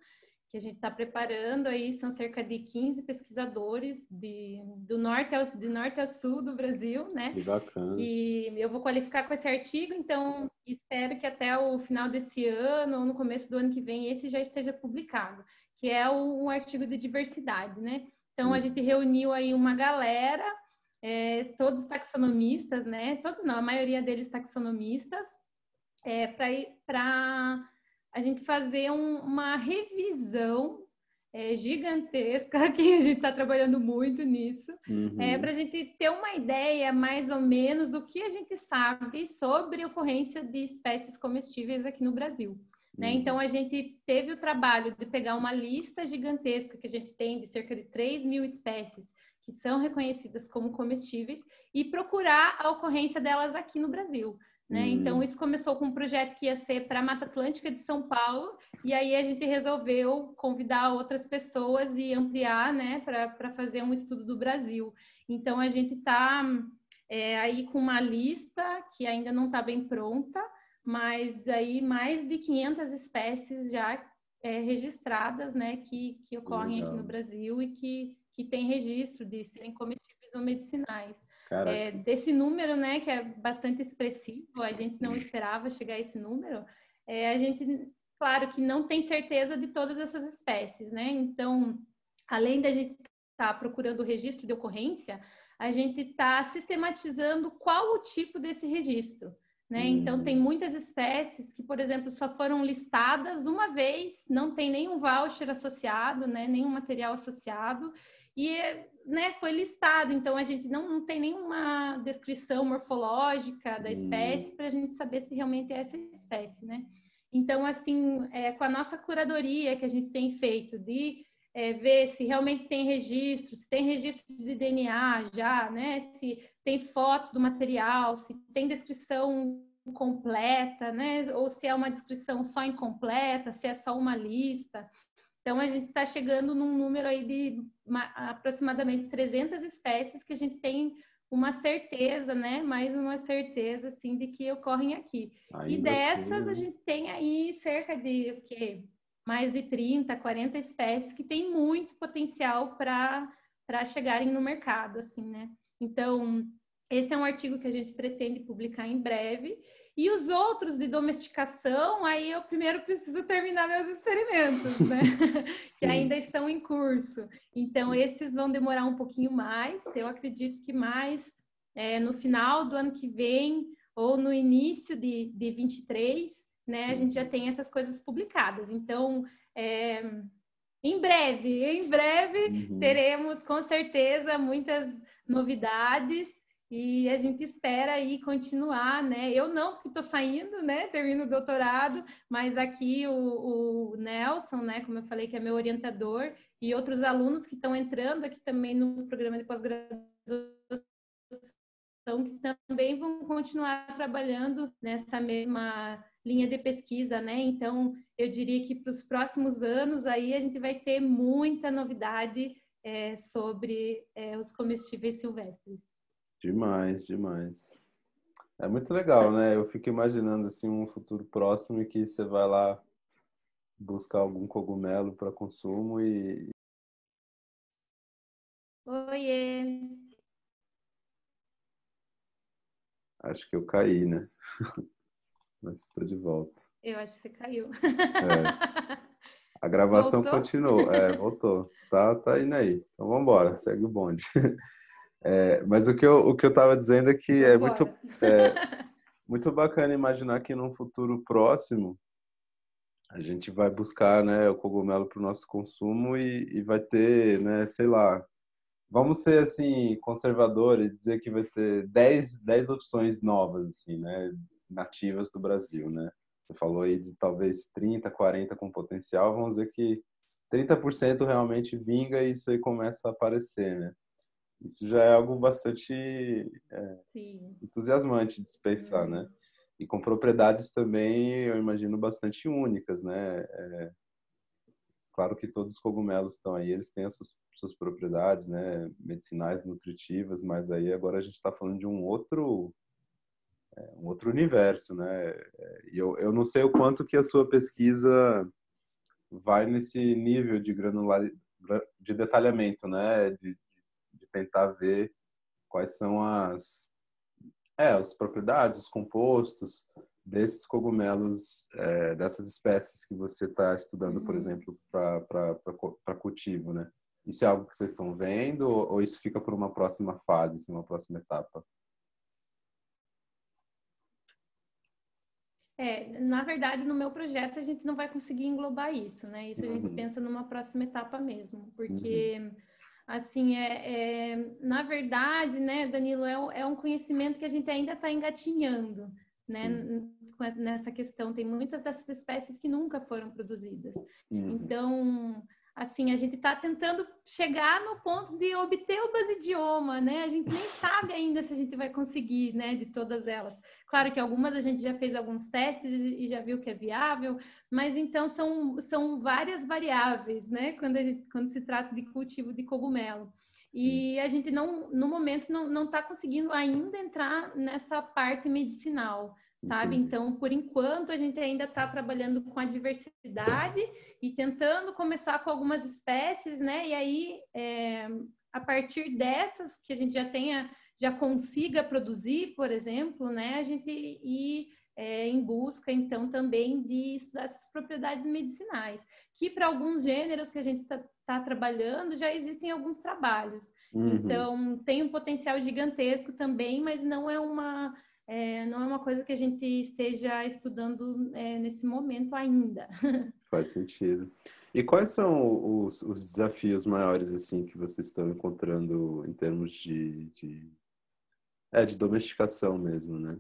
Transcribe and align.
que 0.55 0.59
a 0.59 0.61
gente 0.61 0.77
está 0.77 0.89
preparando 0.89 1.67
aí, 1.67 1.93
são 1.93 2.13
cerca 2.13 2.41
de 2.41 2.61
15 2.61 3.03
pesquisadores 3.03 4.07
de, 4.09 4.63
do 4.87 4.97
norte 4.97 5.35
ao, 5.35 5.43
de 5.43 5.69
norte 5.69 6.01
a 6.01 6.07
sul 6.07 6.41
do 6.41 6.55
Brasil, 6.55 7.13
né? 7.13 7.33
Que 7.33 7.43
bacana. 7.43 7.97
E 7.99 8.55
eu 8.57 8.69
vou 8.69 8.81
qualificar 8.81 9.27
com 9.27 9.35
esse 9.35 9.49
artigo, 9.49 9.93
então 9.95 10.49
espero 10.65 11.19
que 11.19 11.27
até 11.27 11.59
o 11.59 11.77
final 11.81 12.09
desse 12.09 12.47
ano 12.47 13.01
ou 13.01 13.05
no 13.05 13.15
começo 13.15 13.51
do 13.51 13.59
ano 13.59 13.75
que 13.75 13.81
vem 13.81 14.13
esse 14.13 14.29
já 14.29 14.39
esteja 14.39 14.73
publicado, 14.73 15.45
que 15.77 15.91
é 15.91 16.09
o, 16.09 16.45
um 16.45 16.49
artigo 16.49 16.87
de 16.87 16.99
diversidade, 16.99 17.81
né? 17.81 18.07
Então 18.33 18.55
a 18.55 18.57
hum. 18.57 18.61
gente 18.61 18.81
reuniu 18.81 19.33
aí 19.33 19.53
uma 19.53 19.75
galera, 19.75 20.47
é, 21.03 21.43
todos 21.59 21.85
taxonomistas, 21.87 22.87
né? 22.87 23.17
Todos 23.17 23.45
não, 23.45 23.57
a 23.57 23.63
maioria 23.63 24.01
deles 24.01 24.29
taxonomistas, 24.29 25.27
é, 26.05 26.29
para 26.29 27.69
a 28.15 28.21
gente 28.21 28.43
fazer 28.43 28.91
um, 28.93 29.19
uma 29.19 29.57
revisão 29.57 30.85
é, 31.33 31.57
gigantesca, 31.57 32.71
que 32.73 32.95
a 32.95 33.01
gente 33.01 33.17
está 33.17 33.33
trabalhando 33.33 33.81
muito 33.81 34.23
nisso, 34.23 34.73
uhum. 34.89 35.21
é, 35.21 35.37
para 35.37 35.51
a 35.51 35.55
gente 35.55 35.85
ter 35.99 36.09
uma 36.09 36.35
ideia 36.35 36.93
mais 36.93 37.29
ou 37.31 37.41
menos 37.41 37.91
do 37.91 38.07
que 38.07 38.23
a 38.23 38.29
gente 38.29 38.57
sabe 38.57 39.27
sobre 39.27 39.83
a 39.83 39.89
ocorrência 39.89 40.45
de 40.45 40.63
espécies 40.63 41.17
comestíveis 41.17 41.85
aqui 41.85 42.05
no 42.05 42.13
Brasil. 42.13 42.57
Né? 42.97 43.09
Uhum. 43.09 43.15
Então, 43.15 43.39
a 43.41 43.49
gente 43.49 43.99
teve 44.07 44.31
o 44.33 44.41
trabalho 44.41 44.95
de 44.97 45.05
pegar 45.07 45.35
uma 45.35 45.53
lista 45.53 46.07
gigantesca 46.07 46.79
que 46.79 46.87
a 46.87 46.91
gente 46.91 47.13
tem 47.15 47.41
de 47.41 47.49
cerca 47.49 47.75
de 47.75 47.83
3 47.83 48.25
mil 48.25 48.45
espécies 48.45 49.13
que 49.43 49.53
são 49.53 49.79
reconhecidas 49.79 50.47
como 50.47 50.73
comestíveis 50.73 51.45
e 51.75 51.85
procurar 51.85 52.57
a 52.61 52.71
ocorrência 52.71 53.21
delas 53.21 53.55
aqui 53.55 53.79
no 53.79 53.89
Brasil. 53.89 54.39
Né? 54.69 54.83
Hum. 54.83 54.87
Então, 54.87 55.23
isso 55.23 55.39
começou 55.39 55.77
com 55.77 55.87
um 55.87 55.95
projeto 55.95 56.39
que 56.39 56.47
ia 56.47 56.57
ser 56.57 56.89
para 56.89 57.01
a 57.01 57.03
Mata 57.03 57.27
Atlântica 57.27 57.71
de 57.71 57.79
São 57.79 58.09
Paulo, 58.09 58.57
e 58.85 58.93
aí 58.93 59.15
a 59.15 59.23
gente 59.23 59.45
resolveu 59.45 60.35
convidar 60.37 60.93
outras 60.93 61.27
pessoas 61.27 61.97
e 61.97 62.13
ampliar 62.13 62.73
né, 62.73 63.01
para 63.01 63.51
fazer 63.53 63.83
um 63.83 63.93
estudo 63.93 64.25
do 64.25 64.39
Brasil. 64.39 64.93
Então, 65.29 65.61
a 65.61 65.69
gente 65.69 65.95
está 65.95 66.43
é, 67.09 67.39
aí 67.39 67.65
com 67.65 67.79
uma 67.79 68.01
lista 68.01 68.63
que 68.97 69.07
ainda 69.07 69.33
não 69.33 69.47
está 69.47 69.63
bem 69.63 69.85
pronta, 69.85 70.43
mas 70.85 71.49
aí 71.49 71.81
mais 71.81 72.29
de 72.29 72.39
500 72.39 72.93
espécies 72.93 73.71
já 73.71 74.05
é, 74.43 74.61
registradas 74.61 75.55
né, 75.55 75.79
que, 75.79 76.21
que 76.29 76.37
ocorrem 76.37 76.77
Legal. 76.77 76.89
aqui 76.89 76.99
no 76.99 77.07
Brasil 77.07 77.63
e 77.63 77.69
que, 77.69 78.17
que 78.33 78.45
têm 78.45 78.67
registro 78.67 79.25
de 79.25 79.43
serem 79.43 79.73
comestíveis 79.73 80.35
ou 80.35 80.43
medicinais. 80.43 81.27
É, 81.51 81.91
desse 81.93 82.33
número, 82.33 82.77
né, 82.77 83.01
que 83.01 83.11
é 83.11 83.23
bastante 83.23 83.83
expressivo, 83.83 84.63
a 84.63 84.73
gente 84.73 85.01
não 85.01 85.15
esperava 85.15 85.71
chegar 85.71 85.95
a 85.95 86.01
esse 86.01 86.19
número, 86.19 86.65
é, 87.07 87.31
a 87.31 87.39
gente, 87.39 87.93
claro 88.19 88.51
que 88.51 88.61
não 88.61 88.87
tem 88.87 89.03
certeza 89.03 89.57
de 89.57 89.69
todas 89.69 89.99
essas 89.99 90.27
espécies, 90.27 90.91
né? 90.91 91.11
Então, 91.11 91.79
além 92.29 92.61
da 92.61 92.71
gente 92.71 92.93
estar 92.93 93.53
tá 93.53 93.55
procurando 93.55 94.01
o 94.01 94.05
registro 94.05 94.47
de 94.47 94.53
ocorrência, 94.53 95.21
a 95.59 95.71
gente 95.71 96.01
está 96.01 96.43
sistematizando 96.43 97.51
qual 97.51 97.95
o 97.95 98.03
tipo 98.03 98.39
desse 98.39 98.67
registro. 98.67 99.35
Né? 99.69 99.81
Hum. 99.81 99.99
Então, 99.99 100.25
tem 100.25 100.37
muitas 100.37 100.75
espécies 100.75 101.53
que, 101.53 101.63
por 101.63 101.81
exemplo, 101.81 102.11
só 102.11 102.29
foram 102.29 102.65
listadas 102.65 103.47
uma 103.47 103.69
vez, 103.73 104.25
não 104.29 104.55
tem 104.55 104.71
nenhum 104.71 104.99
voucher 104.99 105.49
associado, 105.51 106.27
né? 106.27 106.47
nenhum 106.47 106.69
material 106.69 107.15
associado, 107.15 107.93
e 108.37 108.57
né, 109.07 109.33
foi 109.33 109.53
listado, 109.53 110.13
então 110.13 110.37
a 110.37 110.43
gente 110.43 110.67
não, 110.67 110.89
não 110.89 111.07
tem 111.07 111.21
nenhuma 111.21 111.99
descrição 111.99 112.65
morfológica 112.65 113.79
da 113.79 113.91
espécie 113.91 114.53
hum. 114.53 114.57
para 114.57 114.67
a 114.67 114.71
gente 114.71 114.95
saber 114.95 115.21
se 115.21 115.35
realmente 115.35 115.73
é 115.73 115.79
essa 115.79 115.97
espécie, 115.97 116.65
né? 116.65 116.85
Então, 117.33 117.67
assim, 117.67 118.29
é, 118.33 118.53
com 118.53 118.63
a 118.63 118.69
nossa 118.69 118.97
curadoria 118.97 119.77
que 119.77 119.85
a 119.85 119.89
gente 119.89 120.11
tem 120.11 120.39
feito 120.39 120.79
de 120.79 121.25
é, 121.53 121.73
ver 121.73 122.07
se 122.07 122.25
realmente 122.25 122.69
tem 122.69 122.85
registro, 122.85 123.57
se 123.57 123.69
tem 123.69 123.85
registro 123.85 124.25
de 124.29 124.55
DNA 124.55 125.25
já, 125.35 125.69
né? 125.71 126.01
Se 126.01 126.39
tem 126.65 126.79
foto 126.79 127.33
do 127.33 127.41
material, 127.41 128.17
se 128.17 128.35
tem 128.53 128.69
descrição 128.69 129.61
completa, 129.95 130.93
né? 130.93 131.33
Ou 131.35 131.51
se 131.51 131.67
é 131.67 131.75
uma 131.75 131.91
descrição 131.91 132.45
só 132.45 132.65
incompleta, 132.65 133.53
se 133.53 133.67
é 133.67 133.75
só 133.75 133.99
uma 133.99 134.17
lista. 134.17 134.89
Então, 135.41 135.59
a 135.59 135.67
gente 135.67 135.89
está 135.89 136.05
chegando 136.05 136.55
num 136.55 136.77
número 136.77 137.09
aí 137.09 137.25
de 137.25 137.63
uma, 137.87 138.05
aproximadamente 138.31 139.09
300 139.09 139.63
espécies 139.63 140.25
que 140.25 140.33
a 140.33 140.37
gente 140.37 140.59
tem 140.59 140.97
uma 141.31 141.53
certeza, 141.53 142.35
né? 142.35 142.63
Mais 142.63 142.95
uma 142.95 143.17
certeza, 143.19 143.89
assim, 143.89 144.17
de 144.17 144.29
que 144.29 144.51
ocorrem 144.53 144.95
aqui. 144.95 145.33
Ainda 145.53 145.73
e 145.73 145.83
dessas, 145.83 146.49
assim... 146.49 146.51
a 146.51 146.55
gente 146.55 146.79
tem 146.85 147.11
aí 147.11 147.55
cerca 147.55 147.97
de, 147.97 148.33
o 148.33 148.41
quê? 148.43 148.85
Mais 149.27 149.53
de 149.53 149.63
30, 149.65 150.17
40 150.17 150.59
espécies 150.59 151.13
que 151.13 151.25
têm 151.25 151.53
muito 151.53 151.95
potencial 151.95 152.77
para 152.77 153.85
chegarem 153.85 154.31
no 154.31 154.41
mercado, 154.41 154.99
assim, 154.99 155.27
né? 155.29 155.49
Então, 155.81 156.47
esse 156.91 157.13
é 157.13 157.17
um 157.17 157.25
artigo 157.25 157.59
que 157.59 157.67
a 157.67 157.73
gente 157.73 157.93
pretende 157.93 158.41
publicar 158.41 158.87
em 158.87 159.01
breve. 159.01 159.59
E 159.97 160.11
os 160.11 160.29
outros 160.29 160.77
de 160.77 160.89
domesticação, 160.89 162.05
aí 162.05 162.33
eu 162.33 162.43
primeiro 162.43 162.81
preciso 162.83 163.23
terminar 163.25 163.69
meus 163.69 163.87
experimentos, 163.97 164.81
né? 164.81 165.01
que 165.79 165.87
ainda 165.87 166.17
estão 166.17 166.49
em 166.49 166.59
curso. 166.59 167.29
Então, 167.55 167.95
esses 167.95 168.35
vão 168.35 168.51
demorar 168.51 168.85
um 168.87 168.97
pouquinho 168.97 169.31
mais. 169.31 169.85
Eu 169.95 170.09
acredito 170.09 170.61
que 170.63 170.73
mais 170.73 171.33
é, 171.77 172.01
no 172.01 172.13
final 172.13 172.65
do 172.65 172.75
ano 172.75 172.91
que 172.91 173.09
vem 173.09 173.69
ou 173.95 174.17
no 174.17 174.33
início 174.33 174.97
de, 174.97 175.31
de 175.33 175.51
23, 175.53 176.45
né? 176.67 176.87
A 176.87 176.95
gente 176.95 177.15
já 177.15 177.25
tem 177.25 177.49
essas 177.49 177.71
coisas 177.71 178.01
publicadas. 178.01 178.71
Então, 178.71 179.25
é, 179.55 180.03
em 180.83 181.01
breve, 181.01 181.65
em 181.65 181.89
breve, 181.89 182.39
uhum. 182.47 182.79
teremos 182.81 183.45
com 183.45 183.63
certeza 183.63 184.37
muitas 184.39 184.93
novidades 185.27 186.29
e 186.77 187.09
a 187.09 187.17
gente 187.17 187.45
espera 187.45 187.93
aí 187.93 188.21
continuar, 188.21 189.01
né? 189.01 189.31
Eu 189.31 189.47
não, 189.47 189.75
porque 189.75 189.89
estou 189.89 190.03
saindo, 190.03 190.61
né? 190.61 190.89
Termino 190.89 191.23
o 191.23 191.29
doutorado, 191.29 192.05
mas 192.29 192.59
aqui 192.59 193.07
o, 193.07 193.93
o, 193.93 193.97
Nelson, 193.97 194.57
né? 194.57 194.81
Como 194.81 194.99
eu 194.99 195.05
falei, 195.05 195.29
que 195.29 195.37
é 195.37 195.41
meu 195.41 195.55
orientador, 195.55 196.33
e 196.61 196.75
outros 196.75 197.05
alunos 197.05 197.47
que 197.47 197.55
estão 197.55 197.77
entrando 197.77 198.25
aqui 198.25 198.41
também 198.41 198.75
no 198.75 199.07
programa 199.07 199.39
de 199.39 199.45
pós-graduação, 199.45 200.03
que 202.25 202.41
também 202.67 202.99
vão 202.99 203.25
continuar 203.25 203.95
trabalhando 203.95 204.75
nessa 204.83 205.21
mesma 205.21 206.05
linha 206.27 206.49
de 206.49 206.59
pesquisa, 206.59 207.21
né? 207.21 207.41
Então, 207.41 207.95
eu 208.19 208.29
diria 208.29 208.67
que 208.67 208.75
para 208.75 208.91
os 208.91 209.05
próximos 209.05 209.63
anos 209.63 210.07
aí 210.07 210.35
a 210.35 210.41
gente 210.41 210.59
vai 210.59 210.75
ter 210.81 210.99
muita 210.99 211.71
novidade 211.71 212.57
é, 212.83 213.15
sobre 213.15 214.05
é, 214.17 214.37
os 214.37 214.51
comestíveis 214.51 215.21
silvestres. 215.21 215.94
Demais, 216.45 217.07
demais. 217.07 217.81
É 218.59 218.69
muito 218.69 218.93
legal, 218.93 219.33
né? 219.33 219.57
Eu 219.57 219.65
fico 219.65 219.89
imaginando 219.89 220.47
assim 220.47 220.69
um 220.69 220.87
futuro 220.87 221.25
próximo 221.25 221.81
em 221.81 221.87
que 221.87 222.07
você 222.07 222.23
vai 222.23 222.47
lá 222.47 222.79
buscar 223.79 224.19
algum 224.19 224.47
cogumelo 224.47 225.15
para 225.15 225.33
consumo 225.33 226.03
e 226.03 226.51
Oiê. 228.85 229.81
Acho 233.23 233.49
que 233.49 233.57
eu 233.57 233.65
caí, 233.65 234.05
né? 234.05 234.29
Mas 235.63 235.85
estou 235.85 236.05
de 236.05 236.19
volta. 236.19 236.61
Eu 236.83 236.99
acho 236.99 237.15
que 237.15 237.21
você 237.23 237.29
caiu. 237.31 237.71
É. 237.73 238.99
A 239.63 239.67
gravação 239.67 240.21
voltou? 240.21 240.41
continuou. 240.41 240.93
É, 240.93 241.17
voltou. 241.17 241.73
Tá, 241.91 242.15
tá 242.17 242.39
indo 242.39 242.55
aí. 242.55 242.85
Então 242.93 243.09
vamos 243.09 243.23
embora, 243.23 243.59
segue 243.59 243.83
o 243.83 243.89
bonde. 243.89 244.23
É, 245.25 245.65
mas 245.65 245.89
o 245.89 245.97
que 245.97 246.05
eu 246.05 246.29
o 246.29 246.37
que 246.37 246.45
eu 246.45 246.51
estava 246.51 246.77
dizendo 246.77 247.09
é 247.09 247.15
que 247.15 247.45
é 247.45 247.57
muito 247.57 247.85
é, 248.23 248.85
muito 249.27 249.51
bacana 249.51 249.95
imaginar 249.95 250.41
que 250.41 250.55
num 250.55 250.75
futuro 250.75 251.23
próximo 251.25 251.99
a 253.11 253.21
gente 253.21 253.51
vai 253.51 253.71
buscar 253.71 254.25
né, 254.25 254.49
o 254.51 254.57
cogumelo 254.57 255.07
para 255.07 255.21
o 255.21 255.23
nosso 255.23 255.47
consumo 255.47 256.17
e, 256.17 256.49
e, 256.53 256.63
vai 256.63 256.81
ter, 256.81 257.41
né, 257.41 257.65
sei 257.65 257.87
lá, 257.87 258.25
vamos 258.91 259.23
ser 259.23 259.45
assim 259.45 259.97
conservadores 260.01 260.93
e 260.93 260.97
dizer 260.97 261.21
que 261.21 261.31
vai 261.31 261.45
ter 261.45 261.87
10, 261.87 262.41
10 262.41 262.71
opções 262.71 263.23
novas 263.23 263.69
assim, 263.69 263.99
né, 263.99 264.33
nativas 264.69 265.31
do 265.31 265.39
Brasil, 265.39 265.89
né? 265.89 266.11
Você 266.47 266.59
falou 266.59 266.83
aí 266.83 266.99
de 266.99 267.15
talvez 267.15 267.69
30, 267.73 268.11
40 268.11 268.57
com 268.57 268.71
potencial, 268.71 269.33
vamos 269.33 269.57
dizer 269.57 269.71
que 269.71 270.03
30% 270.53 271.25
realmente 271.25 271.77
vinga 271.77 272.23
e 272.23 272.33
isso 272.33 272.51
aí 272.51 272.59
começa 272.59 273.09
a 273.09 273.13
aparecer, 273.13 273.79
né? 273.79 273.93
Isso 274.65 274.89
já 274.89 275.03
é 275.03 275.13
algo 275.13 275.37
bastante 275.37 275.93
é, 275.93 276.99
entusiasmante 277.63 278.43
de 278.43 278.59
pensar, 278.63 279.07
né? 279.07 279.21
Uhum. 279.21 279.29
E 279.79 279.87
com 279.87 280.01
propriedades 280.01 280.71
também, 280.71 281.45
eu 281.45 281.59
imagino, 281.59 281.99
bastante 281.99 282.49
únicas, 282.49 283.03
né? 283.03 283.41
É, 283.41 283.93
claro 285.13 285.37
que 285.37 285.47
todos 285.47 285.73
os 285.73 285.79
cogumelos 285.79 286.35
estão 286.35 286.55
aí, 286.55 286.73
eles 286.73 286.91
têm 286.91 287.05
as 287.05 287.15
suas, 287.15 287.37
suas 287.53 287.75
propriedades, 287.75 288.49
né? 288.49 288.91
Medicinais, 288.99 289.65
nutritivas, 289.65 290.43
mas 290.43 290.71
aí 290.71 290.93
agora 290.93 291.19
a 291.19 291.21
gente 291.21 291.35
está 291.35 291.53
falando 291.53 291.79
de 291.79 291.87
um 291.87 292.03
outro 292.03 292.73
é, 293.77 293.93
um 293.97 294.07
outro 294.07 294.31
universo, 294.31 294.95
né? 294.95 295.31
É, 295.31 295.81
e 295.93 295.99
eu, 295.99 296.17
eu 296.19 296.33
não 296.33 296.45
sei 296.45 296.63
o 296.63 296.71
quanto 296.71 297.05
que 297.05 297.17
a 297.17 297.23
sua 297.23 297.49
pesquisa 297.49 298.49
vai 299.31 299.67
nesse 299.67 300.15
nível 300.15 300.61
de 300.61 300.73
granular 300.73 301.29
de 302.01 302.15
detalhamento, 302.15 302.87
né? 302.87 303.31
De 303.31 303.57
tentar 304.35 304.67
ver 304.73 305.13
quais 305.69 305.97
são 305.97 306.23
as 306.23 306.89
é, 307.79 307.91
as 307.91 308.15
propriedades, 308.15 308.81
os 308.83 308.89
compostos 308.89 309.87
desses 310.25 310.65
cogumelos, 310.65 311.69
é, 311.75 312.15
dessas 312.15 312.47
espécies 312.47 313.05
que 313.05 313.15
você 313.15 313.47
está 313.47 313.75
estudando, 313.75 314.21
por 314.21 314.35
uhum. 314.35 314.41
exemplo, 314.41 314.79
para 314.91 316.15
cultivo, 316.19 316.73
né? 316.73 316.91
Isso 317.27 317.45
é 317.45 317.49
algo 317.49 317.67
que 317.67 317.77
vocês 317.77 317.91
estão 317.91 318.15
vendo 318.15 318.69
ou 318.69 319.03
isso 319.03 319.21
fica 319.21 319.41
por 319.41 319.55
uma 319.55 319.73
próxima 319.73 320.19
fase, 320.21 320.57
assim, 320.57 320.73
uma 320.73 320.85
próxima 320.85 321.19
etapa? 321.19 321.65
É, 325.77 326.21
na 326.21 326.45
verdade, 326.45 326.85
no 326.85 326.95
meu 326.95 327.11
projeto 327.11 327.59
a 327.59 327.63
gente 327.63 327.85
não 327.85 327.97
vai 327.97 328.09
conseguir 328.09 328.47
englobar 328.47 328.95
isso, 328.95 329.27
né? 329.27 329.51
Isso 329.51 329.65
a 329.65 329.69
gente 329.69 329.87
uhum. 329.89 329.95
pensa 329.95 330.21
numa 330.21 330.45
próxima 330.45 330.85
etapa 330.85 331.19
mesmo, 331.19 331.73
porque 331.75 332.39
uhum. 332.39 332.57
Assim 333.07 333.57
é, 333.57 334.33
é, 334.33 334.37
na 334.61 334.83
verdade, 334.83 335.59
né, 335.59 335.87
Danilo, 335.89 336.25
é, 336.25 336.61
é 336.61 336.67
um 336.67 336.77
conhecimento 336.77 337.39
que 337.39 337.45
a 337.45 337.49
gente 337.49 337.71
ainda 337.71 337.93
está 337.93 338.11
engatinhando, 338.11 339.11
né? 339.49 339.69
Nessa 340.57 340.91
questão 340.91 341.33
tem 341.33 341.47
muitas 341.47 341.83
dessas 341.83 342.09
espécies 342.09 342.59
que 342.59 342.69
nunca 342.69 343.01
foram 343.01 343.31
produzidas, 343.31 343.95
uhum. 344.31 344.57
então 344.57 345.43
assim, 345.77 346.13
a 346.13 346.17
gente 346.17 346.37
está 346.37 346.55
tentando 346.55 347.07
chegar 347.25 347.81
no 347.85 348.01
ponto 348.01 348.39
de 348.39 348.55
obter 348.55 349.01
o 349.01 349.13
basidioma, 349.13 350.01
né? 350.01 350.23
A 350.23 350.29
gente 350.29 350.49
nem 350.49 350.69
sabe 350.81 351.13
ainda 351.13 351.43
se 351.43 351.53
a 351.53 351.57
gente 351.57 351.75
vai 351.75 351.91
conseguir, 351.91 352.55
né, 352.55 352.77
de 352.77 352.87
todas 352.87 353.27
elas. 353.27 353.61
Claro 353.89 354.13
que 354.13 354.21
algumas 354.21 354.55
a 354.55 354.61
gente 354.61 354.81
já 354.81 354.95
fez 354.95 355.15
alguns 355.15 355.49
testes 355.49 356.01
e 356.01 356.29
já 356.29 356.41
viu 356.41 356.61
que 356.61 356.71
é 356.71 356.75
viável, 356.75 357.39
mas 357.71 357.97
então 357.97 358.29
são, 358.29 358.81
são 358.81 359.21
várias 359.21 359.67
variáveis, 359.67 360.49
né, 360.49 360.73
quando, 360.73 360.97
a 360.97 361.03
gente, 361.03 361.27
quando 361.31 361.49
se 361.49 361.61
trata 361.61 361.95
de 361.95 362.03
cultivo 362.03 362.53
de 362.53 362.63
cogumelo. 362.63 363.33
E 363.73 364.21
a 364.21 364.29
gente 364.29 364.53
não, 364.53 364.89
no 364.91 365.09
momento, 365.09 365.51
não 365.51 365.87
está 365.87 366.01
conseguindo 366.01 366.53
ainda 366.53 366.97
entrar 366.97 367.57
nessa 367.57 368.01
parte 368.01 368.49
medicinal 368.49 369.35
sabe? 369.67 369.97
Então, 369.97 370.37
por 370.37 370.53
enquanto, 370.53 371.11
a 371.13 371.17
gente 371.17 371.39
ainda 371.41 371.65
está 371.65 371.87
trabalhando 371.87 372.43
com 372.43 372.61
a 372.61 372.65
diversidade 372.65 373.81
e 374.23 374.31
tentando 374.31 374.93
começar 374.95 375.39
com 375.41 375.51
algumas 375.51 375.85
espécies, 375.85 376.59
né? 376.59 376.89
E 376.89 376.95
aí, 376.95 377.41
é, 377.55 378.09
a 378.53 378.61
partir 378.61 379.17
dessas 379.17 379.77
que 379.77 379.93
a 379.93 379.97
gente 379.97 380.15
já 380.15 380.25
tenha, 380.25 380.71
já 381.01 381.13
consiga 381.13 381.83
produzir, 381.83 382.55
por 382.55 382.71
exemplo, 382.71 383.31
né? 383.31 383.59
A 383.59 383.63
gente 383.63 383.91
ir 383.91 384.69
é, 384.97 385.29
em 385.29 385.41
busca, 385.41 385.91
então, 385.91 386.31
também 386.31 386.83
de 386.83 387.17
estudar 387.17 387.45
essas 387.45 387.71
propriedades 387.73 388.25
medicinais, 388.25 389.05
que 389.35 389.51
para 389.51 389.67
alguns 389.67 390.05
gêneros 390.05 390.51
que 390.51 390.59
a 390.59 390.63
gente 390.63 390.83
está 390.83 391.03
tá 391.27 391.41
trabalhando 391.41 392.17
já 392.17 392.33
existem 392.33 392.71
alguns 392.71 392.99
trabalhos. 392.99 393.73
Uhum. 393.93 394.17
Então, 394.17 394.79
tem 394.85 395.03
um 395.03 395.09
potencial 395.09 395.61
gigantesco 395.61 396.33
também, 396.33 396.81
mas 396.81 397.03
não 397.03 397.29
é 397.29 397.41
uma 397.41 397.95
é, 398.27 398.65
não 398.67 398.83
é 398.83 398.87
uma 398.87 398.99
coisa 398.99 399.23
que 399.23 399.33
a 399.33 399.37
gente 399.37 399.65
esteja 399.65 400.45
estudando 400.45 401.31
é, 401.35 401.59
nesse 401.59 401.87
momento 401.87 402.35
ainda. 402.35 402.89
Faz 403.51 403.69
sentido. 403.69 404.31
E 404.73 404.83
quais 404.83 405.11
são 405.11 405.85
os, 405.85 406.03
os, 406.03 406.25
desafios 406.25 406.85
maiores 406.85 407.33
assim 407.33 407.65
que 407.65 407.79
vocês 407.79 408.09
estão 408.09 408.29
encontrando 408.29 409.25
em 409.27 409.33
termos 409.33 409.73
de, 409.73 410.31
de, 410.31 410.73
é, 411.71 411.85
de 411.87 411.97
domesticação 411.97 412.77
mesmo, 412.77 413.19
né? 413.19 413.39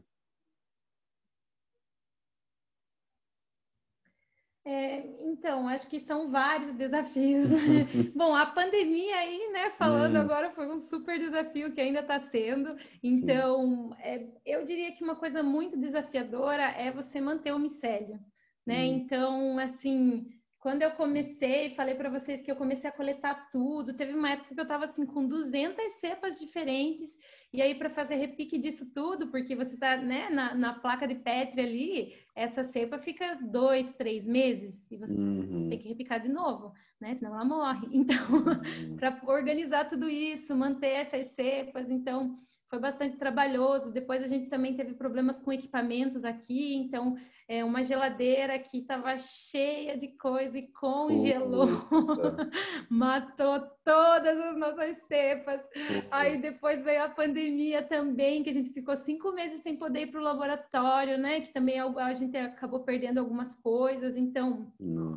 É, 4.66 5.06
então, 5.20 5.68
acho 5.68 5.86
que 5.88 6.00
são 6.00 6.30
vários 6.30 6.72
desafios. 6.74 7.50
Né? 7.50 7.86
Bom, 8.16 8.34
a 8.34 8.46
pandemia 8.46 9.16
aí, 9.16 9.50
né, 9.52 9.70
falando 9.70 10.16
hum. 10.16 10.20
agora, 10.20 10.50
foi 10.50 10.66
um 10.66 10.78
super 10.78 11.18
desafio 11.18 11.72
que 11.72 11.80
ainda 11.80 12.00
está 12.00 12.18
sendo. 12.18 12.74
Então, 13.02 13.94
é, 14.00 14.26
eu 14.46 14.64
diria 14.64 14.92
que 14.92 15.04
uma 15.04 15.16
coisa 15.16 15.42
muito 15.42 15.76
desafiadora 15.76 16.62
é 16.62 16.90
você 16.90 17.20
manter 17.20 17.52
o 17.52 17.58
micélio, 17.58 18.18
né? 18.66 18.84
Hum. 18.84 18.94
Então, 18.94 19.58
assim, 19.58 20.26
quando 20.64 20.80
eu 20.80 20.92
comecei, 20.92 21.74
falei 21.74 21.94
para 21.94 22.08
vocês 22.08 22.40
que 22.40 22.50
eu 22.50 22.56
comecei 22.56 22.88
a 22.88 22.92
coletar 22.92 23.50
tudo. 23.52 23.92
Teve 23.92 24.14
uma 24.14 24.30
época 24.30 24.54
que 24.54 24.58
eu 24.58 24.62
estava 24.62 24.84
assim 24.84 25.04
com 25.04 25.28
200 25.28 25.92
cepas 26.00 26.38
diferentes. 26.38 27.18
E 27.52 27.60
aí 27.60 27.74
para 27.74 27.90
fazer 27.90 28.14
repique 28.14 28.56
disso 28.56 28.90
tudo, 28.90 29.26
porque 29.26 29.54
você 29.54 29.74
está 29.74 29.98
né, 29.98 30.30
na, 30.30 30.54
na, 30.54 30.72
placa 30.72 31.06
de 31.06 31.16
Petri 31.16 31.60
ali, 31.60 32.14
essa 32.34 32.62
cepa 32.62 32.96
fica 32.96 33.34
dois, 33.42 33.92
três 33.92 34.24
meses 34.24 34.90
e 34.90 34.96
você, 34.96 35.14
uhum. 35.14 35.60
você 35.60 35.68
tem 35.68 35.78
que 35.78 35.88
repicar 35.88 36.18
de 36.18 36.30
novo, 36.30 36.72
né? 36.98 37.12
Senão 37.12 37.34
ela 37.34 37.44
morre. 37.44 37.86
Então, 37.92 38.16
uhum. 38.30 38.96
para 38.96 39.20
organizar 39.26 39.86
tudo 39.86 40.08
isso, 40.08 40.56
manter 40.56 40.94
essas 40.94 41.26
cepas, 41.32 41.90
então 41.90 42.38
foi 42.74 42.80
bastante 42.80 43.16
trabalhoso. 43.16 43.92
Depois 43.92 44.22
a 44.22 44.26
gente 44.26 44.48
também 44.48 44.74
teve 44.74 44.94
problemas 44.94 45.40
com 45.40 45.52
equipamentos 45.52 46.24
aqui, 46.24 46.74
então 46.74 47.16
é, 47.46 47.64
uma 47.64 47.84
geladeira 47.84 48.58
que 48.58 48.78
estava 48.78 49.16
cheia 49.16 49.96
de 49.96 50.08
coisa 50.08 50.58
e 50.58 50.66
congelou, 50.68 51.68
matou 52.90 53.60
todas 53.84 54.38
as 54.38 54.56
nossas 54.56 54.96
cepas. 55.06 55.60
Aí 56.10 56.40
depois 56.40 56.82
veio 56.82 57.04
a 57.04 57.08
pandemia 57.08 57.82
também, 57.82 58.42
que 58.42 58.50
a 58.50 58.54
gente 58.54 58.70
ficou 58.70 58.96
cinco 58.96 59.30
meses 59.32 59.60
sem 59.60 59.76
poder 59.76 60.02
ir 60.02 60.06
para 60.08 60.20
o 60.20 60.24
laboratório, 60.24 61.16
né? 61.16 61.42
Que 61.42 61.52
também 61.52 61.78
a 61.78 62.14
gente 62.14 62.36
acabou 62.36 62.80
perdendo 62.80 63.18
algumas 63.18 63.54
coisas. 63.54 64.16
Então, 64.16 64.72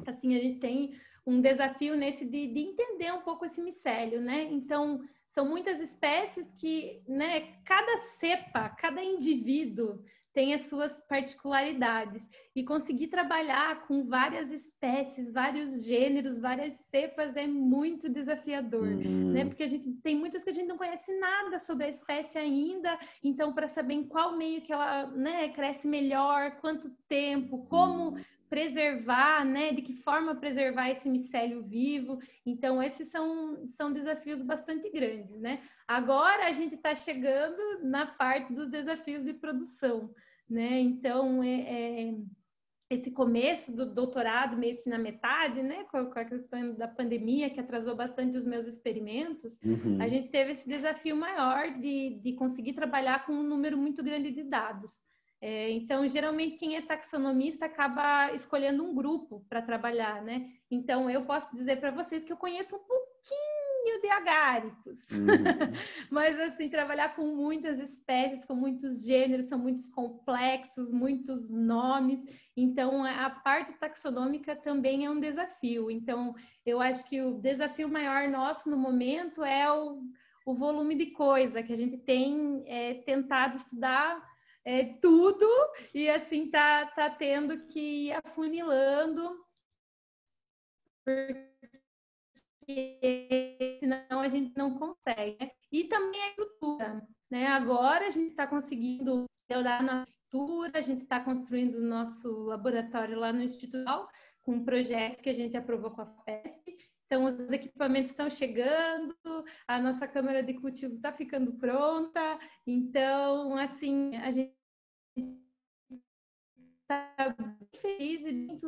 assim, 0.05 0.35
a 0.35 0.39
gente 0.39 0.59
tem 0.59 0.91
um 1.27 1.41
desafio 1.41 1.97
nesse 1.97 2.23
de, 2.23 2.47
de 2.47 2.61
entender 2.61 3.13
um 3.13 3.19
pouco 3.19 3.45
esse 3.45 3.61
micélio, 3.61 4.21
né? 4.21 4.47
Então, 4.49 5.01
são 5.25 5.45
muitas 5.45 5.81
espécies 5.81 6.53
que, 6.53 7.01
né, 7.05 7.41
cada 7.65 7.97
cepa, 7.97 8.69
cada 8.69 9.03
indivíduo 9.03 10.01
tem 10.33 10.53
as 10.53 10.67
suas 10.67 11.01
particularidades 11.01 12.29
e 12.55 12.63
conseguir 12.63 13.07
trabalhar 13.07 13.87
com 13.87 14.05
várias 14.05 14.51
espécies, 14.51 15.33
vários 15.33 15.83
gêneros, 15.83 16.39
várias 16.39 16.73
cepas 16.75 17.35
é 17.35 17.45
muito 17.45 18.07
desafiador, 18.07 18.87
uhum. 18.87 19.33
né? 19.33 19.43
Porque 19.45 19.63
a 19.63 19.67
gente 19.67 19.91
tem 20.01 20.15
muitas 20.15 20.45
que 20.45 20.51
a 20.51 20.53
gente 20.53 20.67
não 20.67 20.77
conhece 20.77 21.11
nada 21.19 21.59
sobre 21.59 21.87
a 21.87 21.89
espécie 21.89 22.37
ainda, 22.37 22.97
então 23.21 23.51
para 23.51 23.67
saber 23.67 23.95
em 23.95 24.07
qual 24.07 24.37
meio 24.37 24.61
que 24.61 24.71
ela, 24.71 25.07
né, 25.07 25.49
cresce 25.49 25.87
melhor, 25.87 26.51
quanto 26.61 26.89
tempo, 27.09 27.65
como 27.65 28.11
uhum 28.11 28.36
preservar, 28.49 29.45
né? 29.45 29.71
De 29.71 29.81
que 29.81 29.93
forma 29.93 30.35
preservar 30.35 30.89
esse 30.89 31.09
micélio 31.09 31.63
vivo. 31.63 32.19
Então, 32.45 32.81
esses 32.81 33.09
são, 33.09 33.67
são 33.67 33.91
desafios 33.91 34.41
bastante 34.41 34.89
grandes, 34.89 35.39
né? 35.39 35.61
Agora 35.87 36.47
a 36.47 36.51
gente 36.51 36.75
está 36.75 36.95
chegando 36.95 37.57
na 37.83 38.05
parte 38.05 38.53
dos 38.53 38.71
desafios 38.71 39.23
de 39.23 39.33
produção, 39.33 40.13
né? 40.49 40.79
Então, 40.79 41.43
é, 41.43 41.59
é, 41.59 42.15
esse 42.89 43.11
começo 43.11 43.75
do 43.75 43.93
doutorado, 43.93 44.55
meio 44.55 44.77
que 44.77 44.89
na 44.89 44.97
metade, 44.97 45.61
né? 45.61 45.83
Com, 45.91 45.97
a 45.97 46.25
questão 46.25 46.73
da 46.75 46.87
pandemia, 46.87 47.49
que 47.49 47.59
atrasou 47.59 47.95
bastante 47.95 48.37
os 48.37 48.45
meus 48.45 48.65
experimentos, 48.65 49.59
uhum. 49.63 50.01
a 50.01 50.07
gente 50.07 50.29
teve 50.29 50.51
esse 50.51 50.67
desafio 50.67 51.15
maior 51.15 51.71
de, 51.79 52.19
de 52.21 52.33
conseguir 52.33 52.73
trabalhar 52.73 53.25
com 53.25 53.33
um 53.33 53.43
número 53.43 53.77
muito 53.77 54.03
grande 54.03 54.31
de 54.31 54.43
dados. 54.43 55.05
É, 55.39 55.69
então, 55.69 56.07
geralmente, 56.07 56.57
quem 56.57 56.75
é 56.75 56.81
taxonomista 56.81 57.65
acaba 57.65 58.33
escolhendo 58.33 58.83
um 58.83 58.95
grupo 58.95 59.45
para 59.47 59.61
trabalhar, 59.61 60.23
né? 60.23 60.51
Então, 60.69 61.09
eu 61.09 61.25
posso 61.25 61.55
dizer 61.55 61.79
para 61.79 61.91
vocês 61.91 62.23
que 62.23 62.33
eu 62.33 62.37
conheço 62.37 62.75
um 62.75 62.79
pouquinho 62.79 64.01
de 64.01 64.09
agáricos. 64.09 65.11
Uhum. 65.11 65.27
Mas, 66.09 66.39
assim, 66.39 66.69
trabalhar 66.69 67.15
com 67.15 67.35
muitas 67.35 67.77
espécies, 67.77 68.45
com 68.45 68.55
muitos 68.55 69.05
gêneros, 69.05 69.45
são 69.45 69.59
muitos 69.59 69.87
complexos, 69.89 70.91
muitos 70.91 71.51
nomes. 71.51 72.25
Então, 72.55 73.03
a 73.03 73.29
parte 73.29 73.73
taxonômica 73.73 74.55
também 74.55 75.05
é 75.05 75.09
um 75.09 75.19
desafio. 75.19 75.91
Então, 75.91 76.35
eu 76.65 76.81
acho 76.81 77.07
que 77.07 77.21
o 77.21 77.39
desafio 77.39 77.87
maior 77.87 78.27
nosso 78.27 78.71
no 78.71 78.77
momento 78.77 79.43
é 79.43 79.71
o, 79.71 80.01
o 80.47 80.55
volume 80.55 80.95
de 80.95 81.11
coisa 81.11 81.61
que 81.61 81.73
a 81.73 81.77
gente 81.77 81.97
tem 81.97 82.63
é, 82.65 82.95
tentado 82.95 83.55
estudar 83.55 84.35
é, 84.67 84.83
tudo 84.99 85.47
e 85.93 86.09
assim 86.09 86.51
tá, 86.51 86.85
tá 86.87 87.09
tendo 87.09 87.67
que 87.67 87.79
ir 87.79 88.11
afunilando 88.11 89.41
porque 91.05 91.47
senão 93.79 94.19
a 94.19 94.27
gente 94.27 94.57
não 94.57 94.77
consegue. 94.77 95.37
Né? 95.39 95.51
E 95.71 95.85
também 95.85 96.21
a 96.21 96.29
estrutura. 96.31 97.07
Né? 97.31 97.47
Agora 97.47 98.07
a 98.07 98.09
gente 98.09 98.31
está 98.31 98.45
conseguindo 98.45 99.25
melhorar 99.49 99.79
a 99.79 99.83
nossa 99.83 100.11
estrutura, 100.11 100.79
a 100.79 100.81
gente 100.81 101.03
está 101.03 101.21
construindo 101.21 101.75
o 101.75 101.87
nosso 101.87 102.43
laboratório 102.47 103.17
lá 103.17 103.31
no 103.31 103.41
Instituto 103.41 104.09
com 104.43 104.51
um 104.51 104.65
projeto 104.65 105.21
que 105.21 105.29
a 105.29 105.33
gente 105.33 105.55
aprovou 105.55 105.91
com 105.91 106.01
a 106.01 106.05
FESP. 106.05 106.75
Então, 107.05 107.23
os 107.23 107.39
equipamentos 107.53 108.11
estão 108.11 108.29
chegando, 108.29 109.15
a 109.65 109.79
nossa 109.79 110.05
câmara 110.05 110.43
de 110.43 110.55
cultivo 110.55 110.95
está 110.95 111.13
ficando 111.13 111.53
pronta. 111.53 112.37
Então, 112.65 113.55
assim, 113.55 114.17
a 114.17 114.29
gente 114.29 114.56
está 116.87 117.35
feliz 117.75 118.25
e 118.25 118.31
muito 118.31 118.67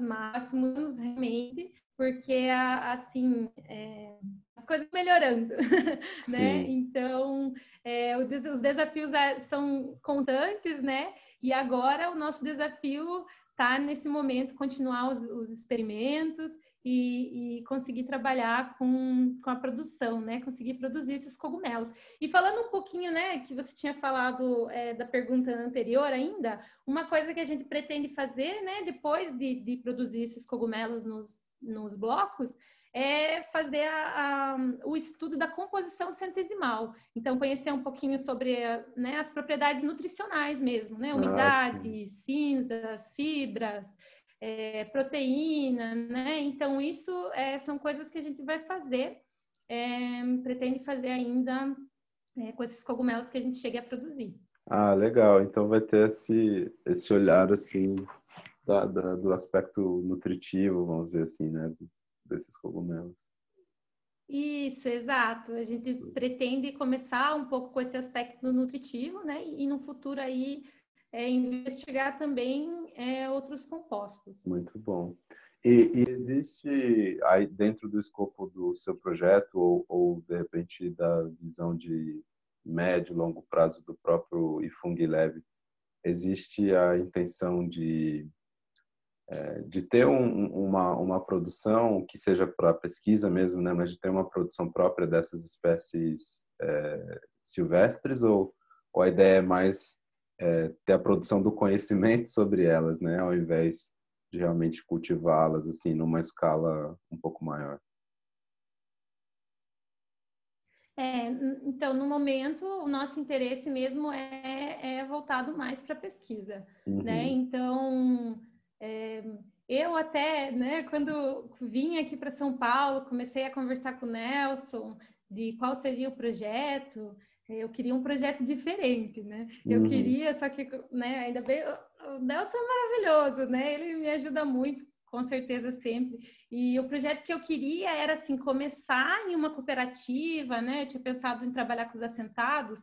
máximos 0.00 0.98
realmente, 0.98 1.72
porque 1.96 2.48
assim 2.82 3.50
é, 3.68 4.16
as 4.56 4.64
coisas 4.64 4.88
melhorando, 4.92 5.54
né? 6.28 6.62
Então 6.68 7.52
é, 7.84 8.16
os 8.16 8.60
desafios 8.60 9.12
é, 9.12 9.40
são 9.40 9.98
constantes, 10.02 10.80
né? 10.80 11.12
E 11.42 11.52
agora 11.52 12.10
o 12.10 12.14
nosso 12.14 12.44
desafio 12.44 13.26
está 13.50 13.78
nesse 13.78 14.08
momento 14.08 14.54
continuar 14.54 15.12
os, 15.12 15.22
os 15.24 15.50
experimentos 15.50 16.52
e, 16.88 17.58
e, 17.58 17.64
conseguir 17.64 18.04
trabalhar 18.04 18.78
com, 18.78 19.36
com 19.42 19.50
a 19.50 19.56
produção, 19.56 20.20
né? 20.20 20.40
Conseguir 20.40 20.74
produzir 20.74 21.14
esses 21.14 21.36
cogumelos. 21.36 21.92
E 22.20 22.28
falando 22.28 22.68
um 22.68 22.70
pouquinho, 22.70 23.10
né, 23.10 23.40
que 23.40 23.52
você 23.52 23.74
tinha 23.74 23.92
falado 23.92 24.70
é, 24.70 24.94
da 24.94 25.04
pergunta 25.04 25.50
anterior 25.50 26.06
ainda, 26.06 26.60
uma 26.86 27.06
coisa 27.06 27.34
que 27.34 27.40
a 27.40 27.44
gente 27.44 27.64
pretende 27.64 28.10
fazer, 28.10 28.62
né, 28.62 28.84
depois 28.84 29.36
de, 29.36 29.56
de 29.64 29.78
produzir 29.78 30.22
esses 30.22 30.46
cogumelos 30.46 31.02
nos, 31.02 31.42
nos 31.60 31.96
blocos, 31.96 32.56
é 32.94 33.42
fazer 33.42 33.86
a, 33.88 34.54
a, 34.54 34.56
o 34.86 34.96
estudo 34.96 35.36
da 35.36 35.48
composição 35.48 36.10
centesimal. 36.10 36.94
Então, 37.14 37.36
conhecer 37.36 37.70
um 37.70 37.82
pouquinho 37.82 38.18
sobre 38.18 38.56
né, 38.96 39.18
as 39.18 39.28
propriedades 39.28 39.82
nutricionais 39.82 40.62
mesmo, 40.62 40.98
né? 40.98 41.12
Umidade, 41.12 42.04
ah, 42.04 42.08
cinzas, 42.08 43.12
fibras, 43.14 43.94
é, 44.40 44.84
proteína, 44.86 45.94
né? 45.94 46.40
Então, 46.40 46.80
isso 46.80 47.10
é, 47.32 47.58
são 47.58 47.78
coisas 47.78 48.10
que 48.10 48.18
a 48.18 48.22
gente 48.22 48.42
vai 48.42 48.60
fazer, 48.60 49.20
é, 49.68 50.22
pretende 50.42 50.84
fazer 50.84 51.08
ainda 51.08 51.74
é, 52.36 52.52
com 52.52 52.62
esses 52.62 52.82
cogumelos 52.82 53.30
que 53.30 53.38
a 53.38 53.42
gente 53.42 53.58
chegue 53.58 53.78
a 53.78 53.82
produzir. 53.82 54.34
Ah, 54.68 54.94
legal. 54.94 55.42
Então 55.42 55.68
vai 55.68 55.80
ter 55.80 56.08
esse, 56.08 56.72
esse 56.84 57.12
olhar, 57.12 57.52
assim, 57.52 57.94
da, 58.64 58.84
da, 58.84 59.14
do 59.14 59.32
aspecto 59.32 60.02
nutritivo, 60.02 60.84
vamos 60.84 61.12
dizer 61.12 61.22
assim, 61.22 61.50
né? 61.50 61.72
Desses 62.24 62.56
cogumelos. 62.56 63.16
Isso, 64.28 64.88
exato. 64.88 65.52
A 65.52 65.62
gente 65.62 65.94
pretende 66.12 66.72
começar 66.72 67.36
um 67.36 67.46
pouco 67.46 67.72
com 67.72 67.80
esse 67.80 67.96
aspecto 67.96 68.52
nutritivo, 68.52 69.24
né? 69.24 69.44
E 69.46 69.66
no 69.68 69.78
futuro 69.78 70.20
aí 70.20 70.64
é, 71.16 71.30
investigar 71.30 72.18
também 72.18 72.92
é, 72.94 73.28
outros 73.30 73.64
compostos. 73.64 74.44
Muito 74.44 74.78
bom. 74.78 75.16
E, 75.64 75.70
e, 75.70 76.10
existe 76.10 77.18
aí 77.24 77.46
dentro 77.46 77.88
do 77.88 77.98
escopo 77.98 78.46
do 78.48 78.76
seu 78.76 78.94
projeto 78.94 79.58
ou, 79.58 79.86
ou, 79.88 80.20
de 80.28 80.36
repente 80.36 80.90
da 80.90 81.22
visão 81.40 81.74
de 81.74 82.22
médio 82.62 83.14
e 83.14 83.16
longo 83.16 83.46
prazo 83.48 83.82
do 83.82 83.96
próprio 84.02 84.62
Ifung 84.62 84.94
Leve, 85.06 85.42
existe 86.04 86.76
a 86.76 86.98
intenção 86.98 87.66
de 87.66 88.28
é, 89.28 89.60
de 89.62 89.82
ter 89.82 90.06
um, 90.06 90.46
uma, 90.52 90.94
uma 90.96 91.18
produção 91.18 92.04
que 92.06 92.16
seja 92.16 92.46
para 92.46 92.72
pesquisa 92.74 93.28
mesmo, 93.28 93.60
né, 93.60 93.72
mas 93.72 93.90
de 93.90 93.98
ter 93.98 94.08
uma 94.08 94.28
produção 94.28 94.70
própria 94.70 95.04
dessas 95.04 95.44
espécies 95.44 96.44
é, 96.60 97.20
silvestres 97.40 98.22
ou, 98.22 98.54
ou 98.92 99.02
a 99.02 99.08
ideia 99.08 99.38
é 99.38 99.42
mais 99.42 99.98
é, 100.38 100.72
ter 100.84 100.92
a 100.92 100.98
produção 100.98 101.42
do 101.42 101.52
conhecimento 101.52 102.28
sobre 102.28 102.64
elas, 102.64 103.00
né, 103.00 103.18
ao 103.18 103.34
invés 103.34 103.92
de 104.32 104.38
realmente 104.38 104.84
cultivá-las 104.84 105.66
assim 105.66 105.94
numa 105.94 106.20
escala 106.20 106.98
um 107.10 107.16
pouco 107.16 107.44
maior. 107.44 107.80
É, 110.98 111.26
então, 111.62 111.92
no 111.92 112.06
momento, 112.06 112.64
o 112.64 112.88
nosso 112.88 113.20
interesse 113.20 113.68
mesmo 113.68 114.10
é, 114.10 115.00
é 115.00 115.04
voltado 115.04 115.54
mais 115.54 115.82
para 115.82 115.94
pesquisa, 115.94 116.60
né? 116.60 116.66
uhum. 116.86 117.02
né? 117.02 117.24
Então, 117.26 118.40
é, 118.80 119.22
eu 119.68 119.94
até, 119.94 120.50
né, 120.50 120.84
quando 120.84 121.50
vim 121.60 121.98
aqui 121.98 122.16
para 122.16 122.30
São 122.30 122.56
Paulo, 122.56 123.04
comecei 123.04 123.44
a 123.44 123.52
conversar 123.52 124.00
com 124.00 124.06
o 124.06 124.10
Nelson 124.10 124.96
de 125.30 125.54
qual 125.58 125.74
seria 125.74 126.08
o 126.08 126.16
projeto, 126.16 127.14
eu 127.48 127.68
queria 127.68 127.94
um 127.94 128.02
projeto 128.02 128.44
diferente, 128.44 129.22
né? 129.22 129.46
Eu 129.64 129.80
uhum. 129.80 129.88
queria, 129.88 130.32
só 130.34 130.48
que, 130.48 130.68
né, 130.90 131.26
ainda 131.26 131.40
bem, 131.40 131.62
o 132.16 132.18
Nelson 132.18 132.56
é 132.56 132.66
maravilhoso, 132.66 133.50
né? 133.50 133.74
Ele 133.74 133.94
me 133.96 134.08
ajuda 134.08 134.44
muito, 134.44 134.84
com 135.06 135.22
certeza 135.22 135.70
sempre. 135.70 136.18
E 136.50 136.78
o 136.80 136.88
projeto 136.88 137.22
que 137.22 137.32
eu 137.32 137.40
queria 137.40 137.90
era 137.96 138.14
assim 138.14 138.36
começar 138.36 139.28
em 139.28 139.36
uma 139.36 139.50
cooperativa, 139.50 140.60
né? 140.60 140.82
Eu 140.82 140.88
tinha 140.88 141.02
pensado 141.02 141.44
em 141.44 141.52
trabalhar 141.52 141.86
com 141.86 141.96
os 141.96 142.02
assentados, 142.02 142.80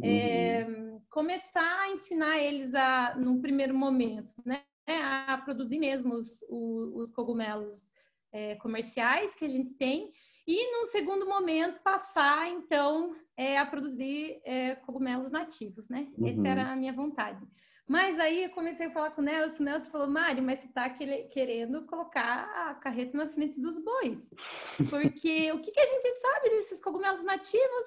uhum. 0.00 0.06
é, 0.06 0.66
começar 1.08 1.82
a 1.82 1.90
ensinar 1.90 2.38
eles 2.38 2.74
a, 2.74 3.14
num 3.16 3.40
primeiro 3.40 3.74
momento, 3.74 4.34
né? 4.44 4.62
A 4.88 5.40
produzir 5.44 5.78
mesmo 5.78 6.14
os, 6.14 6.44
os 6.50 7.12
cogumelos 7.12 7.92
é, 8.32 8.56
comerciais 8.56 9.36
que 9.36 9.44
a 9.44 9.48
gente 9.48 9.70
tem 9.74 10.10
e, 10.50 10.72
num 10.72 10.86
segundo 10.86 11.28
momento, 11.28 11.80
passar, 11.80 12.48
então, 12.50 13.14
é, 13.36 13.56
a 13.56 13.64
produzir 13.64 14.40
é, 14.44 14.74
cogumelos 14.74 15.30
nativos, 15.30 15.88
né? 15.88 16.08
Uhum. 16.18 16.26
Essa 16.26 16.48
era 16.48 16.72
a 16.72 16.74
minha 16.74 16.92
vontade. 16.92 17.46
Mas 17.86 18.18
aí 18.18 18.42
eu 18.42 18.50
comecei 18.50 18.88
a 18.88 18.90
falar 18.90 19.12
com 19.12 19.20
o 19.20 19.24
Nelson, 19.24 19.62
o 19.62 19.66
Nelson 19.66 19.90
falou, 19.92 20.08
Mário, 20.08 20.42
mas 20.42 20.58
você 20.58 20.66
está 20.66 20.90
querendo 20.90 21.86
colocar 21.86 22.50
a 22.52 22.74
carreta 22.74 23.16
na 23.16 23.28
frente 23.28 23.60
dos 23.60 23.78
bois. 23.78 24.34
Porque 24.90 25.52
o 25.52 25.60
que, 25.60 25.70
que 25.70 25.80
a 25.80 25.86
gente 25.86 26.20
sabe 26.20 26.50
desses 26.50 26.80
cogumelos 26.82 27.22
nativos? 27.22 27.86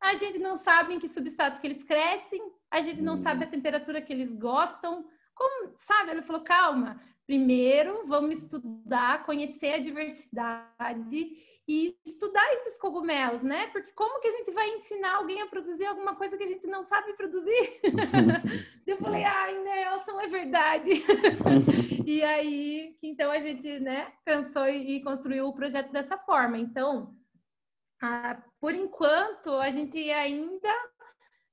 A 0.00 0.14
gente 0.14 0.38
não 0.38 0.56
sabe 0.56 0.94
em 0.94 0.98
que 0.98 1.06
substrato 1.06 1.60
que 1.60 1.66
eles 1.66 1.82
crescem, 1.82 2.40
a 2.70 2.80
gente 2.80 3.02
não 3.02 3.14
sabe 3.14 3.42
a 3.42 3.44
uhum. 3.44 3.50
temperatura 3.50 4.00
que 4.00 4.12
eles 4.12 4.32
gostam. 4.32 5.06
Como, 5.34 5.72
sabe? 5.76 6.12
Ele 6.12 6.22
falou, 6.22 6.42
calma, 6.44 6.98
primeiro 7.26 8.06
vamos 8.06 8.42
estudar, 8.42 9.24
conhecer 9.26 9.74
a 9.74 9.78
diversidade 9.78 11.50
e 11.72 11.96
estudar 12.04 12.52
esses 12.54 12.76
cogumelos, 12.78 13.44
né? 13.44 13.68
Porque 13.68 13.92
como 13.92 14.20
que 14.20 14.26
a 14.26 14.32
gente 14.32 14.50
vai 14.50 14.68
ensinar 14.70 15.14
alguém 15.14 15.40
a 15.40 15.46
produzir 15.46 15.86
alguma 15.86 16.16
coisa 16.16 16.36
que 16.36 16.42
a 16.42 16.46
gente 16.48 16.66
não 16.66 16.82
sabe 16.82 17.12
produzir? 17.12 17.80
eu 18.84 18.96
falei, 18.96 19.22
ai, 19.22 19.56
Nelson, 19.62 20.20
é 20.20 20.26
verdade. 20.26 20.90
e 22.04 22.24
aí, 22.24 22.96
então 23.04 23.30
a 23.30 23.38
gente, 23.38 23.78
né, 23.78 24.12
pensou 24.24 24.68
e 24.68 25.00
construiu 25.04 25.46
o 25.46 25.54
projeto 25.54 25.92
dessa 25.92 26.18
forma. 26.18 26.58
Então, 26.58 27.14
ah, 28.02 28.42
por 28.60 28.74
enquanto, 28.74 29.52
a 29.52 29.70
gente 29.70 30.10
ainda 30.10 30.74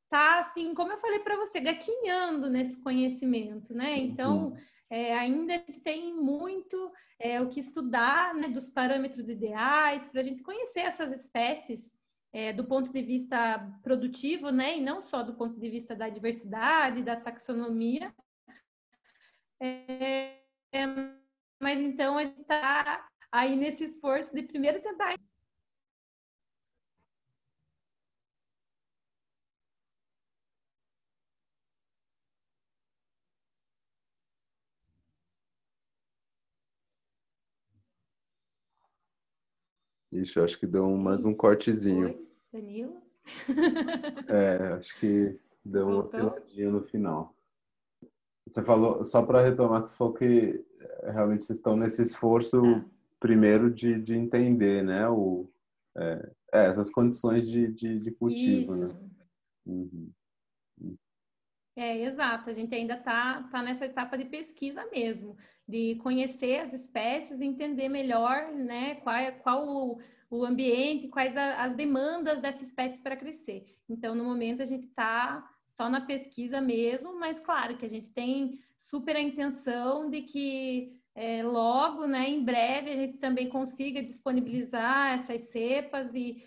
tá 0.10 0.40
assim, 0.40 0.74
como 0.74 0.94
eu 0.94 0.98
falei 0.98 1.20
para 1.20 1.36
você, 1.36 1.60
gatinhando 1.60 2.50
nesse 2.50 2.82
conhecimento, 2.82 3.72
né? 3.72 3.96
Então, 4.00 4.48
uhum 4.48 4.58
é, 4.90 5.18
ainda 5.18 5.60
tem 5.84 6.14
muito 6.14 6.92
é, 7.20 7.42
o 7.42 7.50
que 7.50 7.60
estudar 7.60 8.34
né, 8.34 8.48
dos 8.48 8.70
parâmetros 8.70 9.30
ideais 9.30 10.08
para 10.08 10.22
a 10.22 10.24
gente 10.24 10.44
conhecer 10.44 10.82
essas 10.82 11.12
espécies 11.12 11.98
é, 12.32 12.54
do 12.54 12.66
ponto 12.66 12.92
de 12.92 13.02
vista 13.02 13.60
produtivo, 13.82 14.50
né, 14.50 14.78
e 14.78 14.82
não 14.82 15.02
só 15.02 15.24
do 15.24 15.34
ponto 15.34 15.60
de 15.60 15.70
vista 15.70 15.96
da 15.96 16.10
diversidade, 16.10 17.04
da 17.04 17.16
taxonomia. 17.16 18.14
É, 19.60 20.38
mas 21.60 21.80
então 21.80 22.18
a 22.18 22.24
gente 22.24 22.42
está 22.42 23.08
aí 23.32 23.56
nesse 23.56 23.84
esforço 23.84 24.36
de 24.36 24.44
primeiro 24.44 24.82
tentar 24.82 25.16
Ixi, 40.22 40.40
acho 40.40 40.60
que 40.60 40.66
deu 40.66 40.90
mais 40.98 41.26
um 41.26 41.36
cortezinho. 41.36 42.08
Oi, 42.08 42.28
Danilo? 42.52 43.02
é, 44.28 44.74
acho 44.74 45.00
que 45.00 45.38
deu 45.64 45.88
uma 45.88 46.04
osciladinha 46.04 46.72
no 46.72 46.82
final. 46.82 47.36
Você 48.48 48.64
falou, 48.64 49.04
só 49.04 49.22
para 49.22 49.44
retomar, 49.44 49.82
você 49.82 49.94
falou 49.96 50.14
que 50.14 50.66
é, 50.80 51.12
realmente 51.12 51.44
vocês 51.44 51.60
estão 51.60 51.76
nesse 51.76 52.02
esforço 52.02 52.62
tá. 52.62 52.86
primeiro 53.20 53.70
de, 53.70 54.02
de 54.02 54.16
entender, 54.16 54.84
né, 54.84 55.08
o, 55.10 55.50
é, 55.96 56.32
é, 56.54 56.66
essas 56.68 56.90
condições 56.90 57.48
de, 57.48 57.68
de, 57.74 58.00
de 58.00 58.12
cultivo, 58.12 58.76
né? 58.76 58.78
Isso. 58.78 58.88
né? 58.88 59.10
Uhum. 59.66 60.10
É, 61.78 61.96
exato. 62.02 62.50
A 62.50 62.54
gente 62.54 62.74
ainda 62.74 62.96
está 62.96 63.44
tá 63.52 63.62
nessa 63.62 63.86
etapa 63.86 64.18
de 64.18 64.26
pesquisa 64.26 64.84
mesmo, 64.92 65.38
de 65.68 65.94
conhecer 66.02 66.62
as 66.62 66.74
espécies, 66.74 67.40
entender 67.40 67.88
melhor 67.88 68.52
né, 68.52 68.96
qual, 68.96 69.16
é, 69.16 69.32
qual 69.32 69.68
o, 69.68 70.02
o 70.28 70.44
ambiente, 70.44 71.08
quais 71.08 71.38
a, 71.38 71.64
as 71.64 71.76
demandas 71.76 72.42
dessa 72.42 72.64
espécie 72.64 73.00
para 73.00 73.16
crescer. 73.16 73.64
Então, 73.88 74.16
no 74.16 74.24
momento, 74.24 74.64
a 74.64 74.66
gente 74.66 74.88
está 74.88 75.48
só 75.68 75.88
na 75.88 76.02
pesquisa 76.02 76.60
mesmo, 76.60 77.14
mas 77.20 77.40
claro 77.40 77.78
que 77.78 77.86
a 77.86 77.90
gente 77.90 78.10
tem 78.10 78.60
super 78.76 79.16
a 79.16 79.22
intenção 79.22 80.10
de 80.10 80.24
que 80.24 81.00
é, 81.14 81.44
logo, 81.44 82.08
né, 82.08 82.28
em 82.28 82.44
breve, 82.44 82.90
a 82.90 82.96
gente 82.96 83.20
também 83.20 83.50
consiga 83.50 84.02
disponibilizar 84.02 85.14
essas 85.14 85.42
cepas 85.50 86.16
e, 86.16 86.44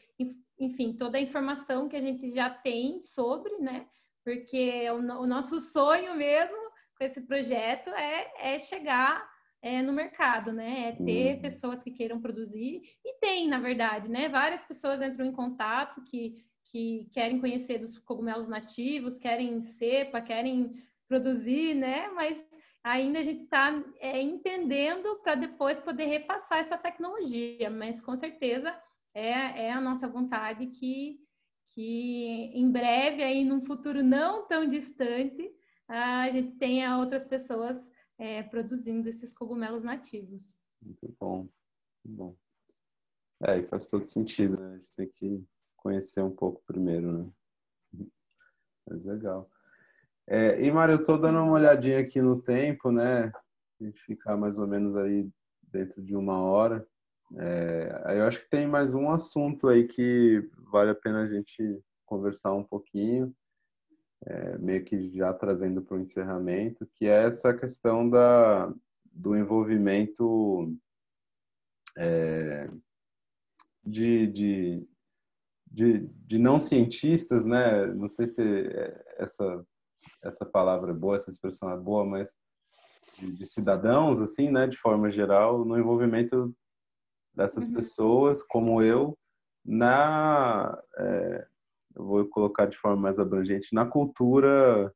enfim, 0.59 0.93
toda 0.93 1.19
a 1.19 1.21
informação 1.21 1.89
que 1.89 1.95
a 1.95 2.01
gente 2.01 2.33
já 2.33 2.51
tem 2.51 3.01
sobre, 3.01 3.57
né? 3.59 3.87
Porque 4.25 4.89
o, 4.91 4.97
o 4.97 5.27
nosso 5.27 5.59
sonho 5.61 6.17
mesmo 6.17 6.59
com 6.97 7.05
esse 7.05 7.23
projeto 7.23 7.89
é, 7.91 8.55
é 8.55 8.59
chegar 8.59 9.29
é, 9.63 9.83
no 9.83 9.93
mercado, 9.93 10.53
né? 10.53 10.89
É 10.89 11.05
ter 11.05 11.35
uhum. 11.35 11.43
pessoas 11.43 11.83
que 11.83 11.91
queiram 11.91 12.21
produzir. 12.21 12.83
E 13.05 13.19
tem, 13.21 13.49
na 13.49 13.59
verdade, 13.59 14.09
né? 14.09 14.29
Várias 14.29 14.63
pessoas 14.63 15.03
entram 15.03 15.27
em 15.27 15.33
contato 15.33 16.03
que, 16.03 16.45
que 16.67 17.09
querem 17.13 17.41
conhecer 17.41 17.79
dos 17.79 17.99
cogumelos 17.99 18.49
nativos, 18.49 19.19
querem 19.19 19.61
cepa, 19.61 20.21
querem 20.21 20.73
produzir, 21.07 21.75
né? 21.75 22.09
Mas 22.11 22.47
ainda 22.83 23.19
a 23.19 23.23
gente 23.23 23.45
está 23.45 23.83
é, 23.99 24.21
entendendo 24.21 25.21
para 25.23 25.35
depois 25.35 25.79
poder 25.79 26.07
repassar 26.07 26.59
essa 26.59 26.79
tecnologia. 26.79 27.69
Mas 27.69 28.01
com 28.01 28.17
certeza 28.17 28.75
é, 29.15 29.67
é 29.67 29.73
a 29.73 29.81
nossa 29.81 30.09
vontade 30.09 30.67
que 30.69 31.19
que 31.75 32.51
em 32.55 32.71
breve, 32.71 33.23
aí 33.23 33.45
num 33.45 33.61
futuro 33.61 34.03
não 34.03 34.47
tão 34.47 34.67
distante, 34.67 35.51
a 35.89 36.31
gente 36.31 36.57
tenha 36.57 36.99
outras 36.99 37.25
pessoas 37.25 37.91
é, 38.19 38.43
produzindo 38.43 39.09
esses 39.09 39.35
cogumelos 39.35 39.83
nativos. 39.83 40.57
Muito 40.83 41.17
bom, 41.19 41.49
muito 42.05 42.17
bom. 42.17 42.37
É, 43.43 43.59
e 43.59 43.67
faz 43.67 43.87
todo 43.87 44.07
sentido, 44.07 44.61
né? 44.61 44.75
A 44.75 44.77
gente 44.77 44.95
tem 44.95 45.09
que 45.09 45.45
conhecer 45.77 46.23
um 46.23 46.35
pouco 46.35 46.63
primeiro, 46.67 47.13
né? 47.13 47.31
Mas 48.87 49.05
legal. 49.05 49.51
É, 50.27 50.63
e, 50.63 50.71
Mário, 50.71 50.95
eu 50.95 51.03
tô 51.03 51.17
dando 51.17 51.39
uma 51.39 51.53
olhadinha 51.53 51.99
aqui 51.99 52.21
no 52.21 52.41
tempo, 52.41 52.93
né? 52.93 53.33
A 53.81 53.85
gente 53.85 54.01
ficar 54.03 54.37
mais 54.37 54.59
ou 54.59 54.67
menos 54.67 54.95
aí 54.97 55.29
dentro 55.63 56.03
de 56.03 56.15
uma 56.15 56.41
hora. 56.43 56.87
É, 57.37 58.19
eu 58.19 58.25
acho 58.25 58.41
que 58.41 58.51
tem 58.51 58.67
mais 58.67 58.93
um 58.93 59.11
assunto 59.11 59.69
aí 59.69 59.87
que 59.87 60.49
vale 60.71 60.91
a 60.91 60.95
pena 60.95 61.23
a 61.23 61.29
gente 61.29 61.81
conversar 62.05 62.53
um 62.53 62.65
pouquinho, 62.65 63.33
é, 64.27 64.59
meio 64.59 64.85
que 64.85 65.11
já 65.17 65.33
trazendo 65.33 65.81
para 65.81 65.97
o 65.97 66.01
encerramento, 66.01 66.89
que 66.95 67.07
é 67.07 67.27
essa 67.27 67.55
questão 67.55 68.09
da, 68.09 68.73
do 69.13 69.37
envolvimento 69.37 70.77
é, 71.97 72.69
de, 73.85 74.27
de, 74.27 74.89
de, 75.71 75.99
de, 76.27 76.39
não 76.39 76.59
cientistas, 76.59 77.45
né? 77.45 77.87
Não 77.87 78.09
sei 78.09 78.27
se 78.27 78.43
essa, 79.17 79.65
essa 80.23 80.45
palavra 80.45 80.91
é 80.91 80.95
boa, 80.95 81.17
essa 81.17 81.31
expressão 81.31 81.71
é 81.71 81.77
boa, 81.77 82.05
mas 82.05 82.37
de, 83.19 83.33
de 83.33 83.47
cidadãos, 83.47 84.21
assim, 84.21 84.51
né? 84.51 84.67
De 84.67 84.77
forma 84.77 85.11
geral, 85.11 85.65
no 85.65 85.79
envolvimento 85.79 86.55
dessas 87.35 87.67
uhum. 87.67 87.75
pessoas, 87.75 88.43
como 88.43 88.83
eu, 88.83 89.17
na, 89.65 90.79
é, 90.99 91.47
eu 91.97 92.05
vou 92.05 92.27
colocar 92.27 92.67
de 92.67 92.77
forma 92.77 93.01
mais 93.01 93.19
abrangente, 93.19 93.75
na 93.75 93.87
cultura 93.87 94.93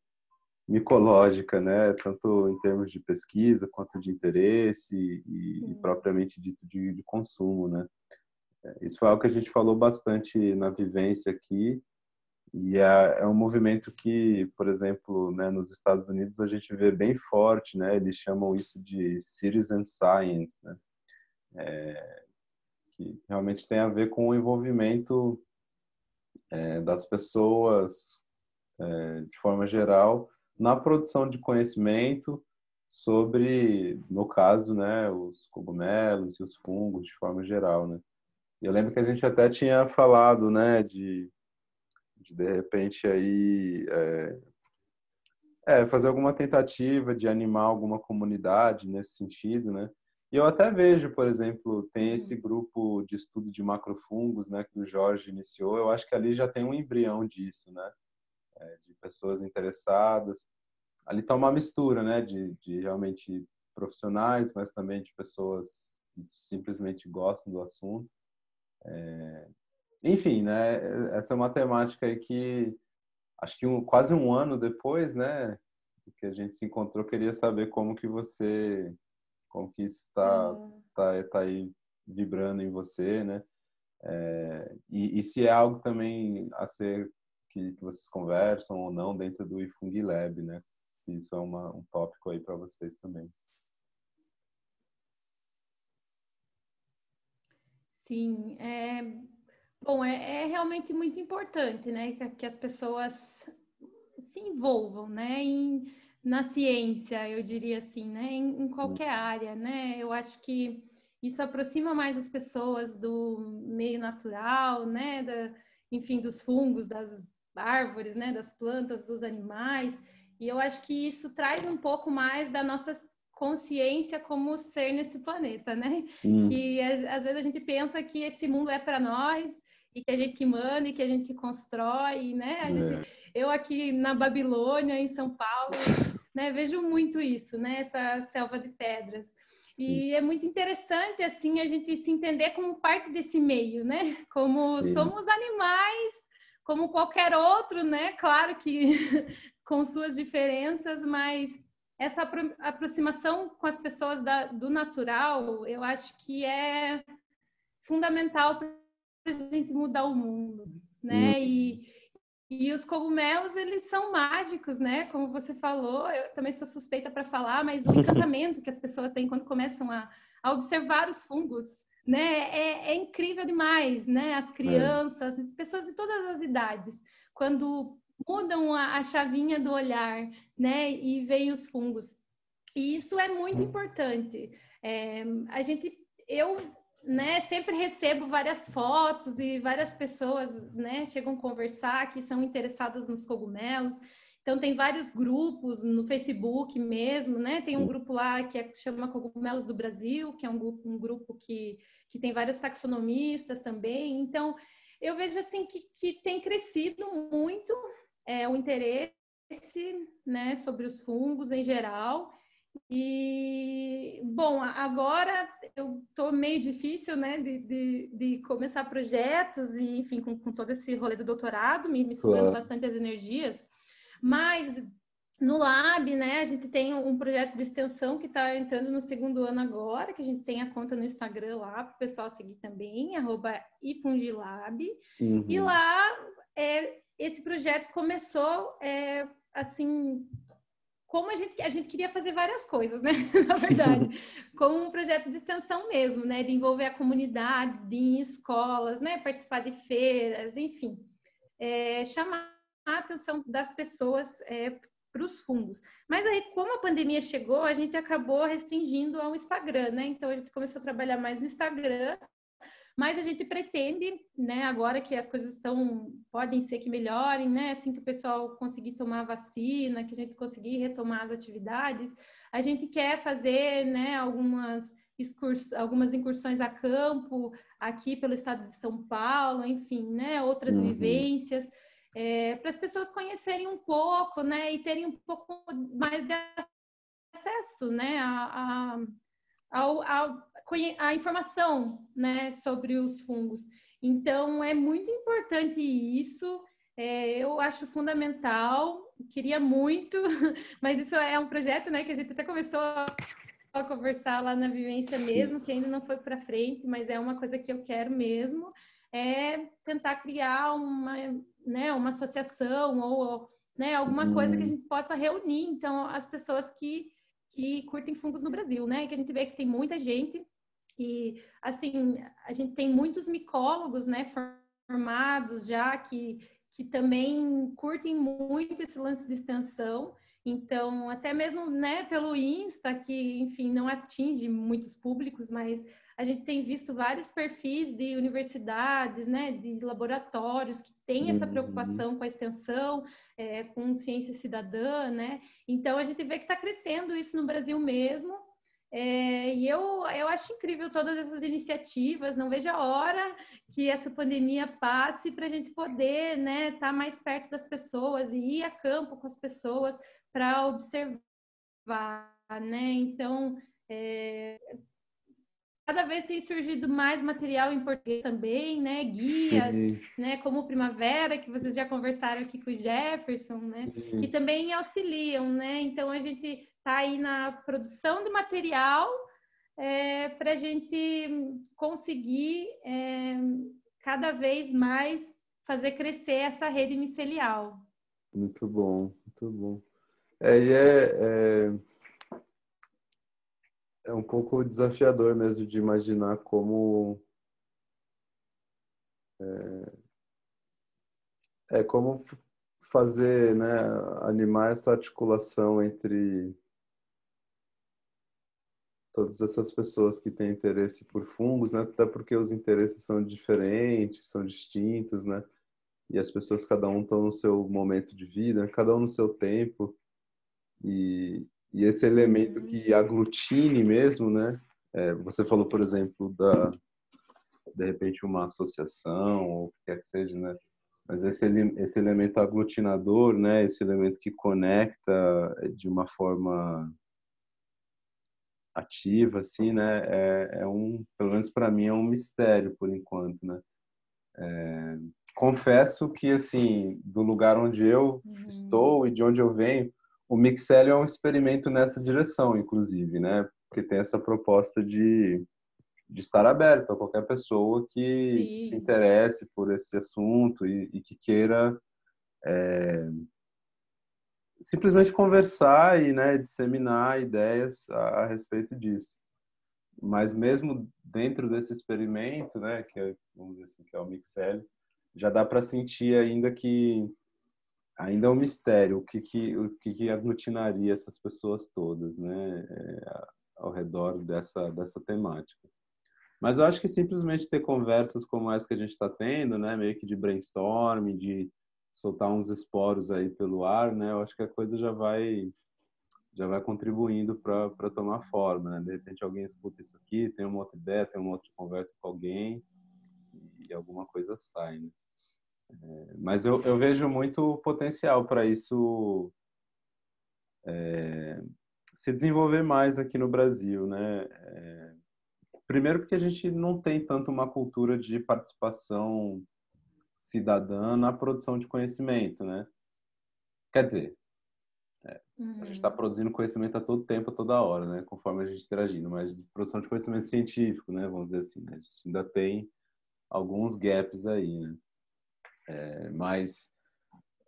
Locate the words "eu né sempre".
186.29-187.77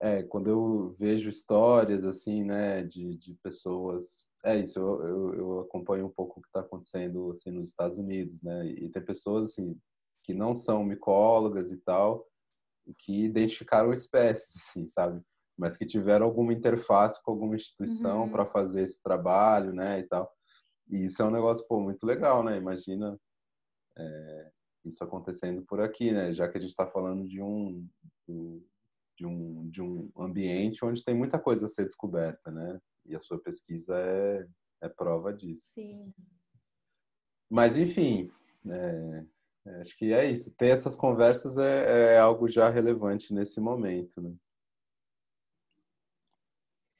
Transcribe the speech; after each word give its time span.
é, 0.01 0.23
quando 0.23 0.49
eu 0.49 0.97
vejo 0.99 1.29
histórias 1.29 2.05
assim, 2.05 2.45
né, 2.45 2.83
de, 2.83 3.17
de 3.17 3.35
pessoas, 3.43 4.27
é 4.45 4.59
isso, 4.59 4.79
eu, 4.79 5.07
eu, 5.07 5.35
eu 5.35 5.61
acompanho 5.61 6.07
um 6.07 6.11
pouco 6.11 6.39
o 6.39 6.43
que 6.43 6.49
está 6.49 6.61
acontecendo 6.61 7.33
assim 7.33 7.51
nos 7.51 7.69
Estados 7.69 7.99
Unidos, 7.99 8.43
né, 8.43 8.67
e 8.67 8.89
tem 8.91 9.03
pessoas 9.03 9.51
assim 9.51 9.79
que 10.23 10.35
não 10.35 10.55
são 10.55 10.85
micólogas 10.85 11.71
e 11.71 11.77
tal, 11.79 12.27
que 12.99 13.25
identificaram 13.25 13.93
espécies, 13.93 14.57
assim, 14.69 14.89
sabe, 14.89 15.23
mas 15.57 15.77
que 15.77 15.87
tiveram 15.87 16.27
alguma 16.27 16.53
interface 16.53 17.23
com 17.23 17.31
alguma 17.31 17.57
instituição 17.57 18.23
uhum. 18.23 18.31
para 18.31 18.45
fazer 18.47 18.83
esse 18.83 19.03
trabalho, 19.03 19.73
né, 19.73 20.01
e 20.01 20.05
tal. 20.05 20.31
E 20.91 21.05
isso 21.07 21.23
é 21.23 21.25
um 21.25 21.31
negócio 21.31 21.67
pô 21.67 21.81
muito 21.81 22.05
legal, 22.07 22.45
né? 22.45 22.57
Imagina 22.57 23.19
é, 23.99 24.53
isso 24.87 25.03
acontecendo 25.03 25.63
por 25.63 25.81
aqui, 25.81 26.13
né? 26.13 26.33
Já 26.33 26.49
que 26.49 26.59
a 26.59 26.61
gente 26.61 26.71
está 26.71 26.87
falando 26.87 27.27
de 27.27 27.43
um, 27.43 27.87
de 28.27 28.33
um 28.33 29.71
de 29.71 29.83
um 29.83 30.11
ambiente 30.19 30.85
onde 30.85 31.03
tem 31.03 31.15
muita 31.15 31.39
coisa 31.39 31.67
a 31.67 31.69
ser 31.69 31.85
descoberta, 31.85 32.51
né? 32.51 32.79
E 33.07 33.17
a 33.17 33.21
sua 33.21 33.39
pesquisa 33.39 33.97
é, 33.99 34.47
é 34.83 34.89
prova 34.89 35.33
disso. 35.33 35.73
Sim. 35.73 36.13
Mas 37.49 37.77
enfim, 37.77 38.31
é, 38.69 39.25
acho 39.81 39.97
que 39.97 40.13
é 40.13 40.31
isso. 40.31 40.55
Ter 40.57 40.69
essas 40.69 40.95
conversas 40.95 41.57
é, 41.57 42.15
é 42.15 42.19
algo 42.19 42.49
já 42.49 42.69
relevante 42.69 43.33
nesse 43.33 43.61
momento, 43.61 44.21
né? 44.21 44.35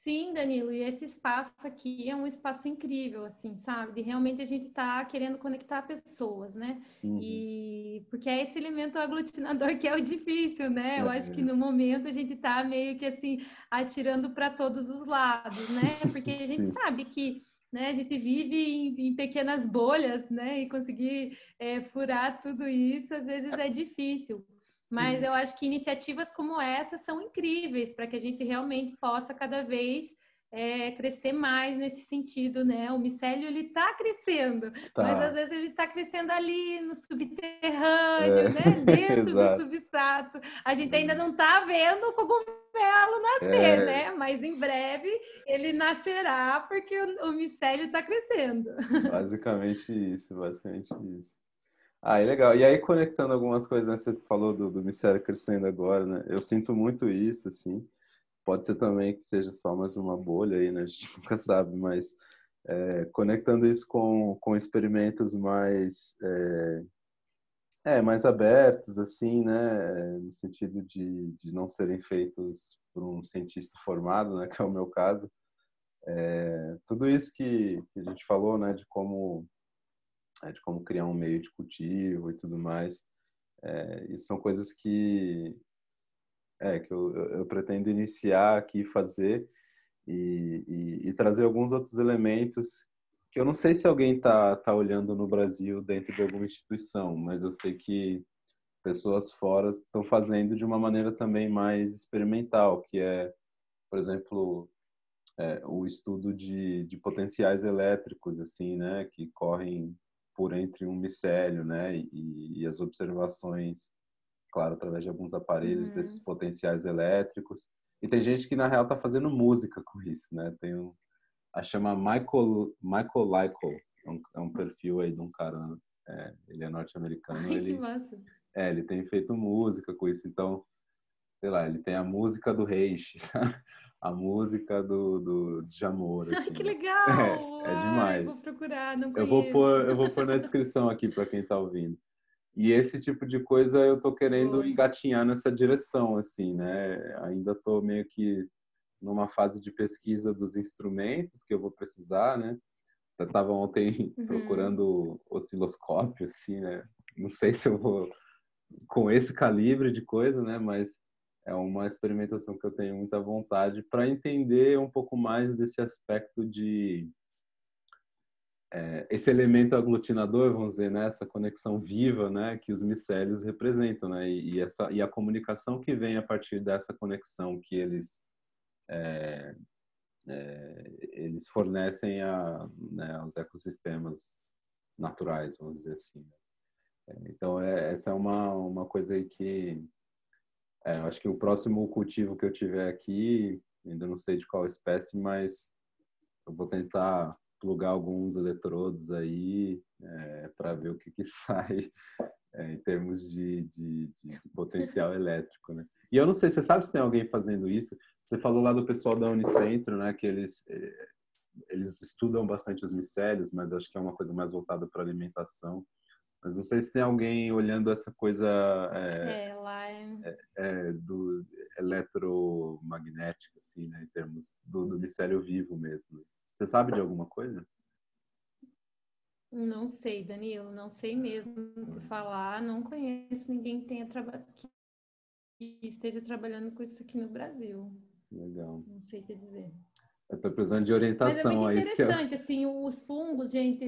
Sim, 0.07 0.31
Danilo, 0.31 0.71
e 0.71 0.83
esse 0.83 1.03
espaço 1.03 1.67
aqui 1.67 2.09
é 2.09 2.15
um 2.15 2.25
espaço 2.25 2.65
incrível, 2.65 3.25
assim, 3.25 3.57
sabe? 3.57 3.91
De 3.91 4.01
realmente 4.01 4.41
a 4.41 4.45
gente 4.45 4.69
tá 4.69 5.03
querendo 5.03 5.37
conectar 5.37 5.81
pessoas, 5.81 6.55
né? 6.55 6.81
Uhum. 7.03 7.19
E 7.21 8.05
porque 8.09 8.29
é 8.29 8.41
esse 8.41 8.57
elemento 8.57 8.97
aglutinador 8.97 9.77
que 9.77 9.85
é 9.85 9.93
o 9.93 9.99
difícil, 9.99 10.69
né? 10.69 11.01
Eu 11.01 11.09
acho 11.09 11.33
que 11.33 11.41
no 11.41 11.57
momento 11.57 12.07
a 12.07 12.11
gente 12.11 12.37
tá 12.37 12.63
meio 12.63 12.97
que 12.97 13.05
assim 13.05 13.45
atirando 13.69 14.29
para 14.29 14.49
todos 14.49 14.89
os 14.89 15.05
lados, 15.05 15.67
né? 15.71 15.99
Porque 16.09 16.31
a 16.31 16.47
gente 16.47 16.67
sabe 16.67 17.03
que 17.03 17.43
né, 17.69 17.89
a 17.89 17.93
gente 17.93 18.17
vive 18.17 18.55
em, 18.55 19.09
em, 19.09 19.13
pequenas 19.13 19.67
bolhas, 19.67 20.29
né? 20.29 20.61
E 20.61 20.69
conseguir 20.69 21.37
é, 21.59 21.81
furar 21.81 22.41
tudo 22.41 22.65
isso 22.65 23.13
às 23.13 23.25
vezes 23.25 23.51
é 23.51 23.67
difícil. 23.67 24.41
Mas 24.89 25.21
eu 25.21 25.33
acho 25.33 25.57
que 25.57 25.65
iniciativas 25.65 26.31
como 26.31 26.61
essa 26.61 26.97
são 26.97 27.21
incríveis 27.21 27.91
para 27.91 28.07
que 28.07 28.15
a 28.15 28.21
gente 28.21 28.43
realmente 28.43 28.95
possa 28.97 29.33
cada 29.33 29.61
vez 29.63 30.15
é, 30.51 30.91
crescer 30.91 31.33
mais 31.33 31.77
nesse 31.77 32.03
sentido, 32.03 32.63
né? 32.63 32.91
O 32.91 32.99
micélio 32.99 33.47
ele 33.47 33.67
está 33.67 33.93
crescendo, 33.93 34.71
tá. 34.93 35.03
mas 35.03 35.21
às 35.21 35.33
vezes 35.33 35.51
ele 35.51 35.67
está 35.67 35.85
crescendo 35.87 36.31
ali 36.31 36.79
no 36.81 36.95
subterrâneo, 36.95 38.39
é. 38.39 38.49
né? 38.49 38.83
Dentro 38.85 39.33
do 39.33 39.55
substrato. 39.57 40.39
A 40.63 40.73
gente 40.73 40.95
ainda 40.95 41.13
não 41.13 41.31
está 41.31 41.65
vendo 41.65 42.05
o 42.05 42.13
cogumelo 42.13 43.21
nascer, 43.21 43.81
é. 43.81 43.85
né? 43.85 44.11
Mas 44.11 44.41
em 44.41 44.57
breve 44.57 45.09
ele 45.45 45.73
nascerá 45.73 46.65
porque 46.67 46.97
o, 46.97 47.29
o 47.29 47.33
micélio 47.33 47.85
está 47.85 48.01
crescendo. 48.01 48.69
Basicamente 49.11 49.91
isso, 50.13 50.33
basicamente 50.33 50.93
isso. 50.93 51.36
Ah, 52.01 52.19
é 52.19 52.25
legal. 52.25 52.55
E 52.55 52.63
aí, 52.63 52.77
conectando 52.77 53.33
algumas 53.33 53.65
coisas, 53.65 53.87
né? 53.89 53.97
Você 53.97 54.13
falou 54.27 54.53
do, 54.55 54.69
do 54.69 54.83
mistério 54.83 55.21
crescendo 55.21 55.65
agora, 55.67 56.05
né? 56.05 56.23
Eu 56.27 56.41
sinto 56.41 56.75
muito 56.75 57.09
isso, 57.09 57.47
assim. 57.49 57.87
Pode 58.45 58.65
ser 58.65 58.75
também 58.75 59.15
que 59.15 59.23
seja 59.23 59.51
só 59.51 59.75
mais 59.75 59.97
uma 59.97 60.15
bolha 60.15 60.57
aí, 60.57 60.71
né? 60.71 60.83
A 60.83 60.85
gente 60.85 61.09
nunca 61.17 61.37
sabe, 61.37 61.75
mas 61.75 62.15
é, 62.65 63.05
conectando 63.05 63.65
isso 63.67 63.85
com, 63.87 64.37
com 64.39 64.55
experimentos 64.55 65.33
mais, 65.33 66.15
é, 66.23 66.83
é, 67.85 68.01
mais 68.01 68.25
abertos, 68.25 68.97
assim, 68.99 69.43
né? 69.43 70.17
No 70.19 70.31
sentido 70.31 70.81
de, 70.83 71.31
de 71.33 71.51
não 71.51 71.67
serem 71.67 71.99
feitos 72.01 72.77
por 72.93 73.03
um 73.03 73.23
cientista 73.23 73.77
formado, 73.83 74.37
né? 74.37 74.47
Que 74.55 74.61
é 74.61 74.65
o 74.65 74.71
meu 74.71 74.87
caso. 74.87 75.29
É, 76.07 76.77
tudo 76.87 77.09
isso 77.09 77.33
que, 77.33 77.81
que 77.91 77.99
a 77.99 78.03
gente 78.03 78.25
falou, 78.25 78.57
né? 78.57 78.73
De 78.73 78.85
como 78.87 79.47
é, 80.43 80.51
de 80.51 80.61
como 80.61 80.83
criar 80.83 81.05
um 81.05 81.13
meio 81.13 81.41
de 81.41 81.51
cultivo 81.51 82.29
e 82.31 82.33
tudo 82.33 82.57
mais. 82.57 83.03
É, 83.63 84.05
isso 84.11 84.25
são 84.25 84.39
coisas 84.39 84.71
que 84.73 85.55
é 86.59 86.79
que 86.79 86.91
eu, 86.91 87.15
eu 87.15 87.45
pretendo 87.45 87.89
iniciar 87.89 88.57
aqui 88.57 88.83
fazer 88.83 89.47
e, 90.07 90.63
e, 90.67 91.09
e, 91.09 91.13
trazer 91.13 91.43
alguns 91.43 91.71
outros 91.71 91.95
elementos 91.99 92.87
que 93.31 93.39
eu 93.39 93.45
não 93.45 93.53
sei 93.53 93.75
se 93.75 93.85
alguém 93.85 94.15
está 94.15 94.55
tá 94.55 94.73
olhando 94.73 95.15
no 95.15 95.27
Brasil 95.27 95.81
dentro 95.81 96.13
de 96.13 96.21
alguma 96.21 96.45
instituição, 96.45 97.15
mas 97.15 97.43
eu 97.43 97.51
sei 97.51 97.75
que 97.75 98.23
pessoas 98.83 99.31
fora 99.33 99.71
estão 99.71 100.01
fazendo 100.01 100.55
de 100.55 100.63
uma 100.63 100.79
maneira 100.79 101.11
também 101.11 101.49
mais 101.49 101.93
experimental, 101.93 102.81
que 102.81 102.99
é, 102.99 103.33
por 103.91 103.99
exemplo, 103.99 104.69
é, 105.37 105.61
o 105.65 105.85
estudo 105.85 106.33
de, 106.33 106.85
de 106.85 106.97
potenciais 106.97 107.63
elétricos, 107.63 108.39
assim, 108.39 108.77
né, 108.77 109.05
que 109.11 109.29
correm 109.33 109.95
por 110.37 110.53
entre 110.53 110.85
um 110.85 110.95
micélio, 110.95 111.65
né, 111.65 111.97
e, 111.97 112.61
e 112.61 112.67
as 112.67 112.79
observações, 112.79 113.89
claro, 114.51 114.75
através 114.75 115.03
de 115.03 115.09
alguns 115.09 115.33
aparelhos 115.33 115.89
uhum. 115.89 115.95
desses 115.95 116.19
potenciais 116.19 116.85
elétricos. 116.85 117.67
E 118.03 118.07
tem 118.07 118.21
gente 118.21 118.47
que 118.47 118.55
na 118.55 118.67
real 118.67 118.83
está 118.83 118.95
fazendo 118.95 119.31
música 119.31 119.81
com 119.83 119.99
isso, 120.03 120.27
né? 120.31 120.55
Tem 120.61 120.75
um, 120.75 120.93
a 121.55 121.63
chama 121.63 121.95
Michael 121.95 122.71
Michael 122.79 123.25
Lyko, 123.25 123.71
é 124.05 124.11
um, 124.11 124.21
é 124.35 124.39
um 124.39 124.53
perfil 124.53 125.01
aí 125.01 125.11
de 125.11 125.19
um 125.19 125.31
cara, 125.31 125.57
é, 126.07 126.33
ele 126.49 126.63
é 126.63 126.69
norte-americano. 126.69 127.51
Ele, 127.51 127.73
que 127.73 127.79
massa. 127.79 128.21
É, 128.55 128.69
ele 128.69 128.83
tem 128.83 129.03
feito 129.07 129.33
música 129.33 129.91
com 129.95 130.07
isso, 130.07 130.27
então, 130.27 130.63
sei 131.39 131.49
lá, 131.49 131.67
ele 131.67 131.79
tem 131.79 131.95
a 131.95 132.03
música 132.03 132.53
do 132.53 132.63
Reich, 132.63 133.13
a 134.01 134.11
música 134.11 134.81
do, 134.81 135.19
do. 135.19 135.67
Assim. 136.37 136.53
que 136.53 136.63
legal! 136.63 137.09
É, 137.65 137.71
é 137.71 137.75
demais. 137.75 138.25
vou 138.25 138.41
procurar, 138.41 138.97
não 138.97 139.11
conheço. 139.11 139.19
Eu 139.19 139.27
vou 139.27 139.51
pôr, 139.51 139.89
eu 139.89 139.95
vou 139.95 140.09
pôr 140.09 140.25
na 140.25 140.37
descrição 140.37 140.89
aqui 140.89 141.07
para 141.07 141.25
quem 141.25 141.39
está 141.39 141.57
ouvindo. 141.57 141.97
E 142.55 142.71
esse 142.71 142.99
tipo 142.99 143.25
de 143.25 143.39
coisa 143.39 143.85
eu 143.85 144.01
tô 144.01 144.11
querendo 144.11 144.65
engatinhar 144.65 145.23
nessa 145.23 145.51
direção, 145.51 146.17
assim, 146.17 146.55
né? 146.55 146.97
Ainda 147.25 147.53
tô 147.53 147.81
meio 147.81 148.03
que 148.05 148.47
numa 148.99 149.27
fase 149.27 149.61
de 149.61 149.71
pesquisa 149.71 150.33
dos 150.33 150.55
instrumentos 150.55 151.43
que 151.43 151.53
eu 151.53 151.59
vou 151.59 151.71
precisar, 151.71 152.37
né? 152.37 152.57
Eu 153.19 153.27
estava 153.27 153.51
ontem 153.51 154.13
uhum. 154.17 154.25
procurando 154.25 155.21
osciloscópio, 155.29 156.25
assim, 156.25 156.59
né? 156.59 156.83
Não 157.15 157.29
sei 157.29 157.53
se 157.53 157.69
eu 157.69 157.77
vou 157.77 158.09
com 158.87 159.09
esse 159.09 159.33
calibre 159.33 159.91
de 159.91 160.01
coisa, 160.01 160.41
né? 160.41 160.57
Mas 160.57 160.99
é 161.47 161.53
uma 161.55 161.87
experimentação 161.87 162.57
que 162.57 162.65
eu 162.65 162.71
tenho 162.71 162.95
muita 162.95 163.19
vontade 163.19 163.81
para 163.81 164.07
entender 164.07 164.77
um 164.77 164.89
pouco 164.89 165.15
mais 165.15 165.55
desse 165.55 165.81
aspecto 165.81 166.45
de 166.45 167.09
é, 168.73 169.07
esse 169.09 169.29
elemento 169.29 169.73
aglutinador, 169.73 170.51
vamos 170.51 170.71
dizer, 170.71 170.91
né, 170.91 171.07
essa 171.07 171.25
conexão 171.25 171.79
viva, 171.79 172.29
né, 172.29 172.57
que 172.57 172.73
os 172.73 172.81
micélios 172.81 173.43
representam, 173.43 174.09
né, 174.09 174.29
e, 174.29 174.55
e 174.55 174.59
essa 174.59 174.91
e 174.91 175.01
a 175.01 175.07
comunicação 175.07 175.79
que 175.79 175.95
vem 175.95 176.17
a 176.17 176.21
partir 176.21 176.59
dessa 176.59 176.93
conexão 176.93 177.61
que 177.61 177.75
eles 177.77 178.21
é, 178.89 179.55
é, 180.27 180.91
eles 181.13 181.47
fornecem 181.47 182.21
a, 182.21 182.69
né, 182.91 183.13
aos 183.15 183.37
ecossistemas 183.37 184.37
naturais, 184.99 185.55
vamos 185.57 185.77
dizer 185.77 185.93
assim. 185.93 186.27
É, 187.07 187.29
então, 187.29 187.61
é, 187.61 187.93
essa 187.93 188.11
é 188.11 188.13
uma, 188.13 188.53
uma 188.53 188.85
coisa 188.85 189.13
aí 189.13 189.23
que 189.23 189.81
é, 190.87 190.97
acho 190.99 191.19
que 191.19 191.27
o 191.27 191.37
próximo 191.37 191.85
cultivo 191.89 192.35
que 192.37 192.45
eu 192.45 192.51
tiver 192.51 192.87
aqui, 192.87 193.61
ainda 193.85 194.07
não 194.07 194.17
sei 194.17 194.37
de 194.37 194.47
qual 194.47 194.65
espécie, 194.65 195.17
mas 195.17 195.69
eu 196.47 196.53
vou 196.53 196.65
tentar 196.65 197.37
plugar 197.59 197.89
alguns 197.89 198.37
eletrodos 198.37 199.11
aí 199.11 199.83
é, 200.01 200.51
para 200.57 200.73
ver 200.73 200.91
o 200.91 200.97
que, 200.97 201.11
que 201.11 201.23
sai 201.25 201.91
é, 202.53 202.71
em 202.71 202.77
termos 202.77 203.29
de, 203.31 203.63
de, 203.63 204.07
de, 204.07 204.41
potencial 204.55 205.13
elétrico, 205.13 205.73
né? 205.73 205.85
E 206.09 206.15
eu 206.15 206.25
não 206.25 206.33
sei, 206.33 206.49
você 206.49 206.61
sabe 206.61 206.85
se 206.85 206.91
tem 206.91 207.01
alguém 207.01 207.27
fazendo 207.27 207.69
isso? 207.69 207.97
Você 208.25 208.37
falou 208.37 208.63
lá 208.63 208.71
do 208.71 208.85
pessoal 208.85 209.15
da 209.17 209.29
Unicentro, 209.29 209.97
né? 209.97 210.13
Que 210.13 210.25
eles 210.25 210.63
é, 210.69 211.07
eles 211.69 212.01
estudam 212.01 212.45
bastante 212.47 212.85
os 212.85 212.93
micélios, 212.93 213.51
mas 213.51 213.73
acho 213.73 213.91
que 213.91 213.97
é 213.97 214.01
uma 214.01 214.15
coisa 214.15 214.31
mais 214.33 214.51
voltada 214.51 214.87
para 214.87 215.01
alimentação. 215.01 215.85
Mas 216.43 216.55
não 216.55 216.63
sei 216.63 216.81
se 216.81 216.91
tem 216.91 217.01
alguém 217.01 217.51
olhando 217.51 217.91
essa 217.91 218.11
coisa 218.11 218.47
é, 218.93 219.49
é, 219.49 219.55
lá 219.55 219.89
é... 219.89 220.19
é, 220.23 220.37
é 220.57 220.93
do 220.93 221.45
eletromagnética, 221.77 223.57
assim, 223.57 223.87
né? 223.87 224.03
Em 224.03 224.07
termos 224.07 224.55
do, 224.63 224.85
do 224.85 224.99
micélio 224.99 225.41
vivo 225.41 225.75
mesmo. 225.77 226.25
Você 226.57 226.67
sabe 226.67 226.93
de 226.93 226.99
alguma 226.99 227.25
coisa? 227.25 227.65
Não 229.51 229.89
sei, 229.89 230.23
Danilo, 230.23 230.71
não 230.71 230.89
sei 230.89 231.15
mesmo 231.15 231.71
te 231.93 231.99
falar. 232.07 232.61
Não 232.61 232.83
conheço 232.83 233.51
ninguém 233.51 233.81
que, 233.81 233.87
tenha 233.87 234.07
traba... 234.07 234.45
que 235.57 235.79
esteja 235.81 236.21
trabalhando 236.21 236.71
com 236.71 236.83
isso 236.83 237.01
aqui 237.01 237.17
no 237.17 237.29
Brasil. 237.29 237.91
Legal. 238.31 238.83
Não 238.85 239.01
sei 239.01 239.21
te 239.21 239.35
dizer. 239.35 239.71
Eu 240.29 240.41
tô 240.41 240.51
precisando 240.51 240.85
de 240.85 240.93
orientação 240.93 241.61
Mas 241.61 241.69
é 241.69 241.73
muito 241.73 241.79
interessante, 241.79 242.33
aí, 242.33 242.39
assim, 242.39 242.65
os 242.65 243.01
fungos, 243.05 243.51
gente. 243.51 243.85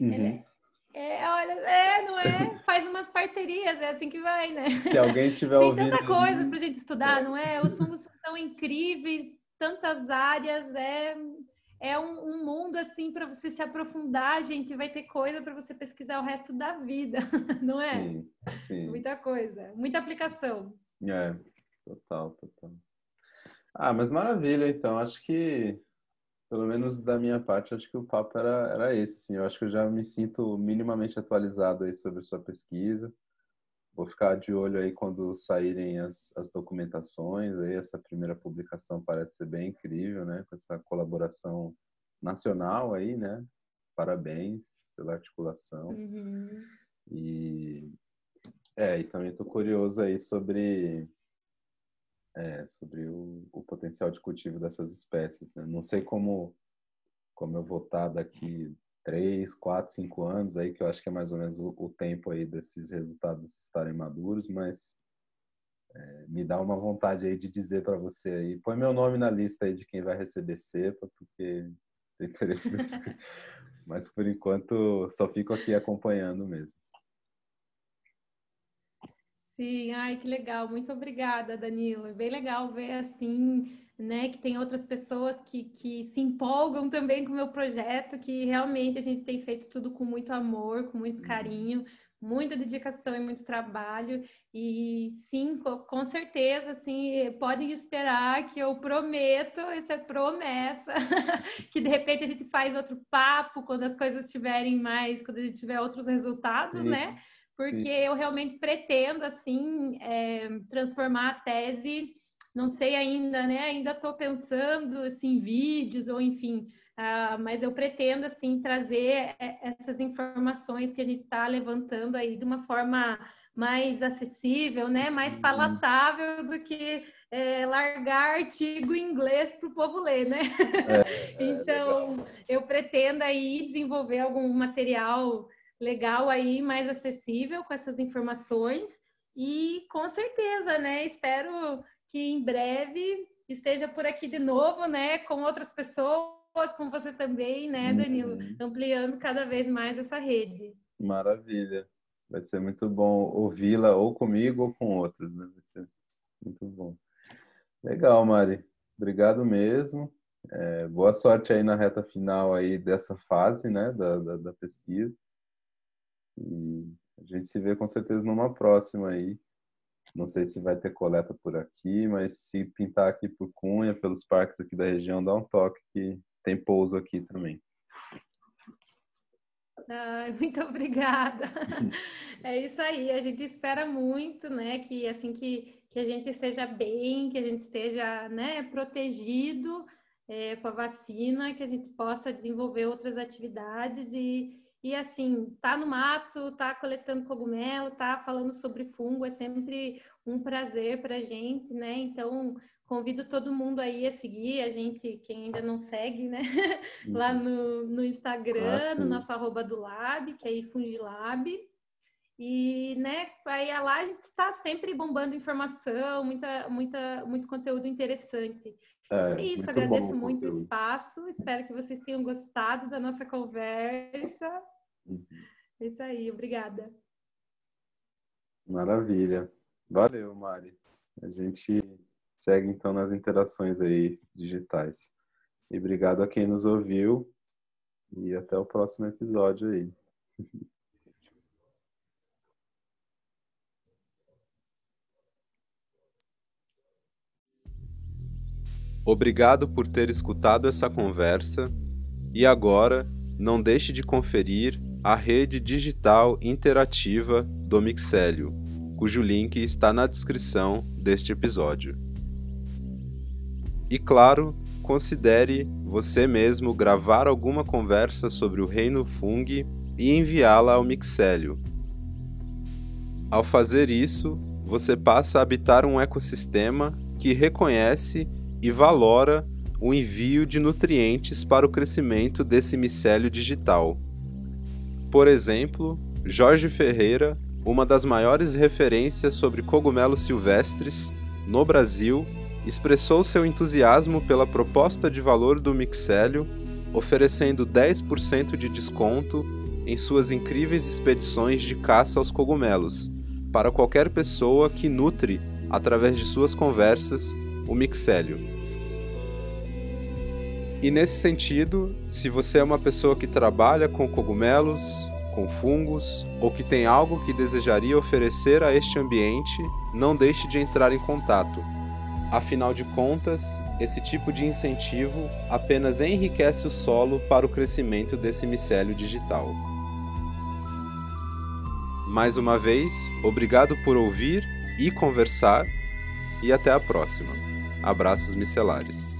Uhum. 0.00 0.12
É, 0.12 0.46
é, 0.94 1.28
olha, 1.28 1.52
é, 1.52 2.02
não 2.02 2.18
é? 2.18 2.58
Faz 2.64 2.86
umas 2.86 3.08
parcerias, 3.08 3.80
é 3.80 3.90
assim 3.90 4.08
que 4.08 4.20
vai, 4.20 4.52
né? 4.52 4.70
Se 4.80 4.96
alguém 4.98 5.34
tiver 5.34 5.58
Tem 5.58 5.68
ouvindo... 5.68 5.90
tanta 5.90 6.06
coisa 6.06 6.46
para 6.46 6.58
gente 6.58 6.78
estudar, 6.78 7.20
é. 7.20 7.24
não 7.24 7.36
é? 7.36 7.62
Os 7.62 7.76
fungos 7.76 8.00
são 8.00 8.12
tão 8.22 8.36
incríveis, 8.36 9.26
tantas 9.58 10.10
áreas, 10.10 10.74
é 10.74 11.16
é 11.82 11.98
um, 11.98 12.24
um 12.24 12.44
mundo 12.44 12.76
assim 12.76 13.12
para 13.12 13.26
você 13.26 13.50
se 13.50 13.60
aprofundar, 13.60 14.44
gente, 14.44 14.76
vai 14.76 14.88
ter 14.88 15.02
coisa 15.02 15.42
para 15.42 15.52
você 15.52 15.74
pesquisar 15.74 16.20
o 16.20 16.24
resto 16.24 16.52
da 16.52 16.78
vida, 16.78 17.18
não 17.60 17.80
é? 17.80 17.94
Sim, 17.94 18.30
sim. 18.68 18.86
Muita 18.86 19.16
coisa, 19.16 19.72
muita 19.74 19.98
aplicação. 19.98 20.72
É, 21.04 21.34
total, 21.84 22.30
total. 22.40 22.72
Ah, 23.74 23.92
mas 23.92 24.12
maravilha, 24.12 24.68
então, 24.68 24.96
acho 24.96 25.20
que 25.26 25.76
pelo 26.52 26.66
menos 26.66 27.00
da 27.00 27.18
minha 27.18 27.40
parte, 27.40 27.72
acho 27.72 27.90
que 27.90 27.96
o 27.96 28.04
papo 28.04 28.36
era, 28.36 28.74
era 28.74 28.94
esse, 28.94 29.20
sim. 29.20 29.36
Eu 29.36 29.46
acho 29.46 29.58
que 29.58 29.64
eu 29.64 29.70
já 29.70 29.88
me 29.88 30.04
sinto 30.04 30.58
minimamente 30.58 31.18
atualizado 31.18 31.84
aí 31.84 31.94
sobre 31.94 32.20
sua 32.20 32.38
pesquisa. 32.38 33.10
Vou 33.94 34.06
ficar 34.06 34.34
de 34.34 34.52
olho 34.52 34.78
aí 34.78 34.92
quando 34.92 35.34
saírem 35.34 35.98
as, 35.98 36.30
as 36.36 36.50
documentações. 36.50 37.58
Aí 37.58 37.72
essa 37.72 37.98
primeira 37.98 38.34
publicação 38.34 39.02
parece 39.02 39.36
ser 39.36 39.46
bem 39.46 39.70
incrível, 39.70 40.26
né? 40.26 40.44
Com 40.46 40.54
essa 40.54 40.78
colaboração 40.78 41.74
nacional 42.20 42.92
aí, 42.92 43.16
né? 43.16 43.42
Parabéns 43.96 44.60
pela 44.94 45.14
articulação. 45.14 45.88
Uhum. 45.88 46.62
E 47.10 47.90
é, 48.76 49.00
e 49.00 49.04
também 49.04 49.30
estou 49.30 49.46
curioso 49.46 50.02
aí 50.02 50.20
sobre 50.20 51.08
é, 52.36 52.66
sobre 52.66 53.06
o, 53.06 53.46
o, 53.52 53.62
potencial 53.62 54.10
de 54.10 54.20
cultivo 54.20 54.58
dessas 54.58 54.90
espécies. 54.90 55.54
Né? 55.54 55.64
Não 55.66 55.82
sei 55.82 56.02
como 56.02 56.54
como 57.34 57.56
eu 57.56 57.64
vou 57.64 57.82
estar 57.82 58.08
daqui 58.08 58.76
três, 59.04 59.52
quatro, 59.54 59.92
cinco 59.92 60.24
anos 60.24 60.56
aí, 60.56 60.72
que 60.72 60.82
eu 60.82 60.86
acho 60.86 61.02
que 61.02 61.08
é 61.08 61.12
mais 61.12 61.32
ou 61.32 61.38
menos 61.38 61.58
o, 61.58 61.74
o 61.76 61.90
tempo 61.90 62.30
aí 62.30 62.44
desses 62.44 62.90
resultados 62.90 63.56
estarem 63.58 63.92
maduros, 63.92 64.48
mas 64.48 64.94
é, 65.94 66.26
me 66.28 66.44
dá 66.44 66.60
uma 66.60 66.76
vontade 66.76 67.26
aí 67.26 67.36
de 67.36 67.48
dizer 67.48 67.82
para 67.82 67.96
você 67.96 68.30
aí, 68.30 68.58
põe 68.58 68.76
meu 68.76 68.92
nome 68.92 69.18
na 69.18 69.30
lista 69.30 69.64
aí 69.64 69.74
de 69.74 69.84
quem 69.84 70.02
vai 70.02 70.16
receber 70.16 70.56
cepa, 70.56 71.08
porque 71.18 71.70
tem 72.18 72.28
interesse 72.28 72.70
nesse... 72.70 72.94
mas 73.84 74.08
por 74.08 74.26
enquanto 74.26 75.08
só 75.10 75.28
fico 75.28 75.52
aqui 75.52 75.74
acompanhando 75.74 76.46
mesmo. 76.46 76.76
Sim, 79.56 79.92
ai 79.92 80.16
que 80.16 80.26
legal, 80.26 80.68
muito 80.68 80.92
obrigada, 80.92 81.56
Danilo. 81.56 82.06
É 82.06 82.12
bem 82.12 82.30
legal 82.30 82.72
ver 82.72 82.92
assim 82.92 83.78
né, 83.98 84.28
que 84.28 84.38
tem 84.38 84.58
outras 84.58 84.84
pessoas 84.84 85.36
que, 85.44 85.64
que 85.64 86.10
se 86.12 86.20
empolgam 86.20 86.90
também 86.90 87.24
com 87.24 87.32
o 87.32 87.36
meu 87.36 87.48
projeto, 87.48 88.18
que 88.18 88.44
realmente 88.44 88.98
a 88.98 89.02
gente 89.02 89.22
tem 89.22 89.40
feito 89.42 89.68
tudo 89.68 89.90
com 89.90 90.04
muito 90.04 90.32
amor, 90.32 90.88
com 90.90 90.98
muito 90.98 91.18
uhum. 91.18 91.28
carinho, 91.28 91.84
muita 92.20 92.56
dedicação 92.56 93.14
e 93.14 93.20
muito 93.20 93.44
trabalho. 93.44 94.22
E 94.52 95.10
sim, 95.28 95.58
com 95.58 96.04
certeza, 96.04 96.72
assim, 96.72 97.32
podem 97.38 97.70
esperar 97.70 98.46
que 98.48 98.58
eu 98.58 98.76
prometo, 98.76 99.60
isso 99.72 99.92
é 99.92 99.98
promessa, 99.98 100.94
que 101.70 101.80
de 101.80 101.88
repente 101.88 102.24
a 102.24 102.28
gente 102.28 102.44
faz 102.44 102.74
outro 102.74 103.00
papo 103.10 103.62
quando 103.62 103.84
as 103.84 103.96
coisas 103.96 104.26
estiverem 104.26 104.80
mais, 104.80 105.22
quando 105.22 105.38
a 105.38 105.42
gente 105.42 105.58
tiver 105.58 105.80
outros 105.80 106.06
resultados, 106.06 106.80
sim, 106.80 106.88
né? 106.88 107.16
Porque 107.56 107.82
sim. 107.82 107.88
eu 107.88 108.14
realmente 108.14 108.58
pretendo, 108.58 109.24
assim, 109.24 109.98
é, 110.00 110.48
transformar 110.68 111.28
a 111.28 111.34
tese 111.34 112.14
não 112.54 112.68
sei 112.68 112.94
ainda, 112.94 113.46
né? 113.46 113.58
Ainda 113.60 113.92
estou 113.92 114.12
pensando 114.12 114.98
assim, 114.98 115.38
vídeos 115.38 116.08
ou 116.08 116.20
enfim, 116.20 116.68
uh, 116.98 117.38
mas 117.40 117.62
eu 117.62 117.72
pretendo 117.72 118.26
assim 118.26 118.60
trazer 118.60 119.34
é, 119.38 119.58
essas 119.62 120.00
informações 120.00 120.92
que 120.92 121.00
a 121.00 121.04
gente 121.04 121.22
está 121.22 121.46
levantando 121.46 122.16
aí 122.16 122.36
de 122.36 122.44
uma 122.44 122.58
forma 122.58 123.18
mais 123.54 124.02
acessível, 124.02 124.88
né? 124.88 125.10
Mais 125.10 125.34
uhum. 125.34 125.40
palatável 125.40 126.44
do 126.44 126.58
que 126.60 127.04
é, 127.30 127.66
largar 127.66 128.40
artigo 128.40 128.94
em 128.94 129.10
inglês 129.10 129.52
para 129.52 129.68
o 129.68 129.74
povo 129.74 130.00
ler, 130.00 130.28
né? 130.28 130.40
É, 130.88 131.42
é, 131.42 131.50
então, 131.50 132.24
eu 132.48 132.62
pretendo 132.62 133.22
aí 133.24 133.66
desenvolver 133.66 134.20
algum 134.20 134.48
material 134.52 135.48
legal 135.82 136.30
aí, 136.30 136.62
mais 136.62 136.88
acessível 136.88 137.64
com 137.64 137.74
essas 137.74 137.98
informações 137.98 139.00
e 139.36 139.84
com 139.90 140.08
certeza, 140.08 140.78
né? 140.78 141.04
Espero 141.04 141.82
que 142.08 142.18
em 142.18 142.44
breve 142.44 143.26
esteja 143.48 143.88
por 143.88 144.06
aqui 144.06 144.28
de 144.28 144.38
novo, 144.38 144.86
né, 144.86 145.18
com 145.18 145.42
outras 145.42 145.70
pessoas, 145.70 146.72
com 146.76 146.88
você 146.88 147.12
também, 147.12 147.68
né, 147.68 147.92
Danilo, 147.92 148.36
uhum. 148.36 148.56
ampliando 148.60 149.18
cada 149.18 149.44
vez 149.44 149.68
mais 149.68 149.98
essa 149.98 150.18
rede. 150.18 150.74
Maravilha. 151.00 151.86
Vai 152.30 152.42
ser 152.42 152.60
muito 152.60 152.88
bom 152.88 153.30
ouvi-la 153.34 153.94
ou 153.96 154.14
comigo 154.14 154.62
ou 154.62 154.74
com 154.74 154.98
outros, 154.98 155.34
né? 155.34 155.46
Vai 155.52 155.62
ser 155.62 155.88
muito 156.42 156.64
bom. 156.64 156.96
Legal, 157.82 158.24
Mari. 158.24 158.64
Obrigado 158.96 159.44
mesmo. 159.44 160.10
É, 160.50 160.88
boa 160.88 161.12
sorte 161.12 161.52
aí 161.52 161.62
na 161.62 161.74
reta 161.74 162.02
final 162.02 162.54
aí 162.54 162.78
dessa 162.78 163.16
fase, 163.16 163.68
né, 163.68 163.92
da, 163.92 164.18
da, 164.18 164.36
da 164.36 164.52
pesquisa. 164.54 165.14
E 166.38 166.92
a 167.18 167.24
gente 167.24 167.48
se 167.48 167.58
vê 167.60 167.76
com 167.76 167.86
certeza 167.86 168.22
numa 168.22 168.52
próxima 168.52 169.10
aí. 169.10 169.38
Não 170.14 170.28
sei 170.28 170.44
se 170.44 170.60
vai 170.60 170.76
ter 170.76 170.90
coleta 170.90 171.34
por 171.42 171.56
aqui, 171.56 172.06
mas 172.06 172.38
se 172.38 172.64
pintar 172.64 173.08
aqui 173.08 173.28
por 173.28 173.50
Cunha, 173.54 173.94
pelos 173.94 174.24
parques 174.24 174.60
aqui 174.60 174.76
da 174.76 174.84
região, 174.84 175.24
dá 175.24 175.34
um 175.34 175.44
toque 175.44 175.80
que 175.92 176.20
tem 176.44 176.56
pouso 176.56 176.96
aqui 176.96 177.22
também. 177.22 177.62
Ai, 179.88 180.32
muito 180.32 180.60
obrigada. 180.60 181.46
É 182.44 182.58
isso 182.58 182.82
aí, 182.82 183.08
a 183.12 183.20
gente 183.20 183.40
espera 183.44 183.86
muito, 183.86 184.50
né, 184.50 184.80
que 184.80 185.06
assim 185.06 185.32
que, 185.32 185.80
que 185.88 186.00
a 186.00 186.02
gente 186.02 186.28
esteja 186.28 186.66
bem, 186.66 187.30
que 187.30 187.38
a 187.38 187.40
gente 187.40 187.60
esteja, 187.60 188.28
né, 188.28 188.64
protegido 188.64 189.86
é, 190.26 190.56
com 190.56 190.66
a 190.66 190.72
vacina, 190.72 191.54
que 191.54 191.62
a 191.62 191.66
gente 191.68 191.88
possa 191.90 192.32
desenvolver 192.32 192.86
outras 192.86 193.16
atividades 193.16 194.12
e, 194.12 194.60
e 194.82 194.96
assim, 194.96 195.56
tá 195.60 195.76
no 195.76 195.86
mato, 195.86 196.52
tá 196.56 196.74
coletando 196.74 197.24
cogumelo, 197.24 197.92
tá 197.92 198.18
falando 198.18 198.52
sobre 198.52 198.84
fungo, 198.84 199.24
é 199.24 199.30
sempre 199.30 200.02
um 200.26 200.40
prazer 200.40 201.00
para 201.00 201.16
a 201.16 201.20
gente, 201.20 201.72
né? 201.72 201.92
Então, 201.92 202.56
convido 202.84 203.28
todo 203.28 203.54
mundo 203.54 203.80
aí 203.80 204.04
a 204.06 204.10
seguir 204.10 204.60
a 204.60 204.70
gente, 204.70 205.18
quem 205.24 205.44
ainda 205.44 205.62
não 205.62 205.78
segue, 205.78 206.28
né? 206.28 206.42
Lá 207.08 207.32
uhum. 207.32 207.42
no, 207.42 207.86
no 207.86 208.04
Instagram, 208.04 208.80
ah, 208.80 208.94
no 208.96 209.06
nosso 209.06 209.32
arroba 209.32 209.62
do 209.62 209.78
Lab, 209.78 210.34
que 210.34 210.48
é 210.48 210.62
Fungilab. 210.64 211.48
E, 212.38 212.96
né, 212.96 213.28
aí 213.46 213.68
lá 213.68 214.00
a 214.00 214.04
gente 214.04 214.22
está 214.22 214.50
sempre 214.50 214.94
bombando 214.94 215.36
informação, 215.36 216.24
muita, 216.24 216.68
muita, 216.68 217.24
muito 217.24 217.46
conteúdo 217.46 217.86
interessante. 217.86 218.74
É, 219.10 219.40
é 219.40 219.42
isso, 219.44 219.70
agradeço 219.70 220.16
muito 220.16 220.46
o 220.46 220.48
espaço, 220.48 221.28
espero 221.28 221.66
que 221.66 221.72
vocês 221.72 222.00
tenham 222.00 222.22
gostado 222.22 222.90
da 222.90 222.98
nossa 222.98 223.24
conversa. 223.24 224.50
Uhum. 225.06 225.26
É 225.80 225.86
isso 225.86 226.02
aí, 226.02 226.30
obrigada. 226.30 226.92
Maravilha. 228.66 229.50
Valeu, 229.90 230.34
Mari. 230.34 230.76
A 231.20 231.28
gente 231.28 231.82
segue 232.40 232.68
então 232.68 232.92
nas 232.92 233.12
interações 233.12 233.80
aí 233.80 234.20
digitais. 234.34 235.12
E 235.70 235.78
obrigado 235.78 236.22
a 236.22 236.28
quem 236.28 236.46
nos 236.46 236.64
ouviu 236.64 237.30
e 238.16 238.34
até 238.34 238.56
o 238.56 238.64
próximo 238.64 239.06
episódio 239.06 239.68
aí. 239.68 239.92
Obrigado 249.04 249.68
por 249.68 249.88
ter 249.88 250.08
escutado 250.08 250.68
essa 250.68 250.88
conversa 250.88 251.68
e 252.32 252.46
agora 252.46 253.04
não 253.36 253.60
deixe 253.60 253.92
de 253.92 254.00
conferir 254.00 254.80
a 255.04 255.16
rede 255.16 255.58
digital 255.58 256.38
interativa 256.40 257.42
do 257.42 257.82
Mixélio, 257.82 258.54
cujo 258.96 259.20
link 259.20 259.56
está 259.56 259.92
na 259.92 260.06
descrição 260.06 260.84
deste 260.96 261.32
episódio. 261.32 261.98
E 263.90 263.98
claro, 263.98 264.54
considere 264.80 265.68
você 265.84 266.26
mesmo 266.28 266.72
gravar 266.72 267.26
alguma 267.26 267.64
conversa 267.64 268.30
sobre 268.30 268.62
o 268.62 268.66
reino 268.66 269.04
Fung 269.04 269.66
e 269.98 270.10
enviá-la 270.12 270.74
ao 270.74 270.84
Mixélio. 270.84 271.58
Ao 273.28 273.42
fazer 273.42 273.90
isso, 273.90 274.38
você 274.64 274.96
passa 274.96 275.40
a 275.40 275.42
habitar 275.42 275.84
um 275.84 276.00
ecossistema 276.00 276.94
que 277.18 277.32
reconhece 277.32 278.28
e 278.62 278.70
valora 278.70 279.42
o 279.80 279.92
envio 279.92 280.46
de 280.46 280.60
nutrientes 280.60 281.42
para 281.42 281.66
o 281.66 281.68
crescimento 281.68 282.44
desse 282.44 282.76
micélio 282.76 283.28
digital. 283.28 283.98
Por 285.12 285.28
exemplo, 285.28 285.98
Jorge 286.24 286.70
Ferreira, 286.70 287.38
uma 287.66 287.84
das 287.84 288.02
maiores 288.02 288.54
referências 288.54 289.34
sobre 289.34 289.60
cogumelos 289.60 290.22
silvestres 290.22 291.12
no 291.46 291.66
Brasil, 291.66 292.26
expressou 292.64 293.22
seu 293.22 293.44
entusiasmo 293.44 294.22
pela 294.22 294.46
proposta 294.46 295.10
de 295.10 295.20
valor 295.20 295.60
do 295.60 295.74
mixélio, 295.74 296.48
oferecendo 296.94 297.66
10% 297.66 298.56
de 298.56 298.70
desconto 298.70 299.44
em 299.86 299.98
suas 299.98 300.30
incríveis 300.30 300.90
expedições 300.90 301.60
de 301.60 301.74
caça 301.74 302.18
aos 302.18 302.30
cogumelos, 302.30 303.10
para 303.52 303.70
qualquer 303.70 304.08
pessoa 304.08 304.70
que 304.70 304.88
nutre, 304.88 305.42
através 305.68 306.16
de 306.16 306.24
suas 306.24 306.54
conversas, 306.54 307.34
o 307.68 307.74
mixélio. 307.74 308.51
E 310.82 310.90
nesse 310.90 311.20
sentido, 311.20 311.94
se 312.08 312.28
você 312.28 312.58
é 312.58 312.64
uma 312.64 312.78
pessoa 312.78 313.14
que 313.14 313.28
trabalha 313.28 313.88
com 313.88 314.08
cogumelos, 314.08 314.82
com 315.32 315.48
fungos, 315.48 316.26
ou 316.40 316.50
que 316.50 316.64
tem 316.64 316.86
algo 316.86 317.24
que 317.24 317.32
desejaria 317.32 317.96
oferecer 317.96 318.64
a 318.64 318.74
este 318.74 318.98
ambiente, 318.98 319.62
não 319.94 320.16
deixe 320.16 320.48
de 320.48 320.58
entrar 320.58 320.92
em 320.92 320.98
contato. 320.98 321.62
Afinal 322.32 322.74
de 322.74 322.82
contas, 322.82 323.62
esse 323.78 324.00
tipo 324.00 324.32
de 324.32 324.44
incentivo 324.44 325.30
apenas 325.48 326.00
enriquece 326.00 326.66
o 326.66 326.70
solo 326.70 327.20
para 327.28 327.46
o 327.46 327.48
crescimento 327.48 328.16
desse 328.16 328.44
micélio 328.44 328.94
digital. 328.94 329.54
Mais 332.08 332.36
uma 332.36 332.58
vez, 332.58 332.92
obrigado 333.22 333.76
por 333.84 333.96
ouvir 333.96 334.44
e 334.80 334.90
conversar, 334.90 335.64
e 336.42 336.52
até 336.52 336.72
a 336.72 336.80
próxima. 336.80 337.32
Abraços 337.82 338.34
micelares. 338.34 339.11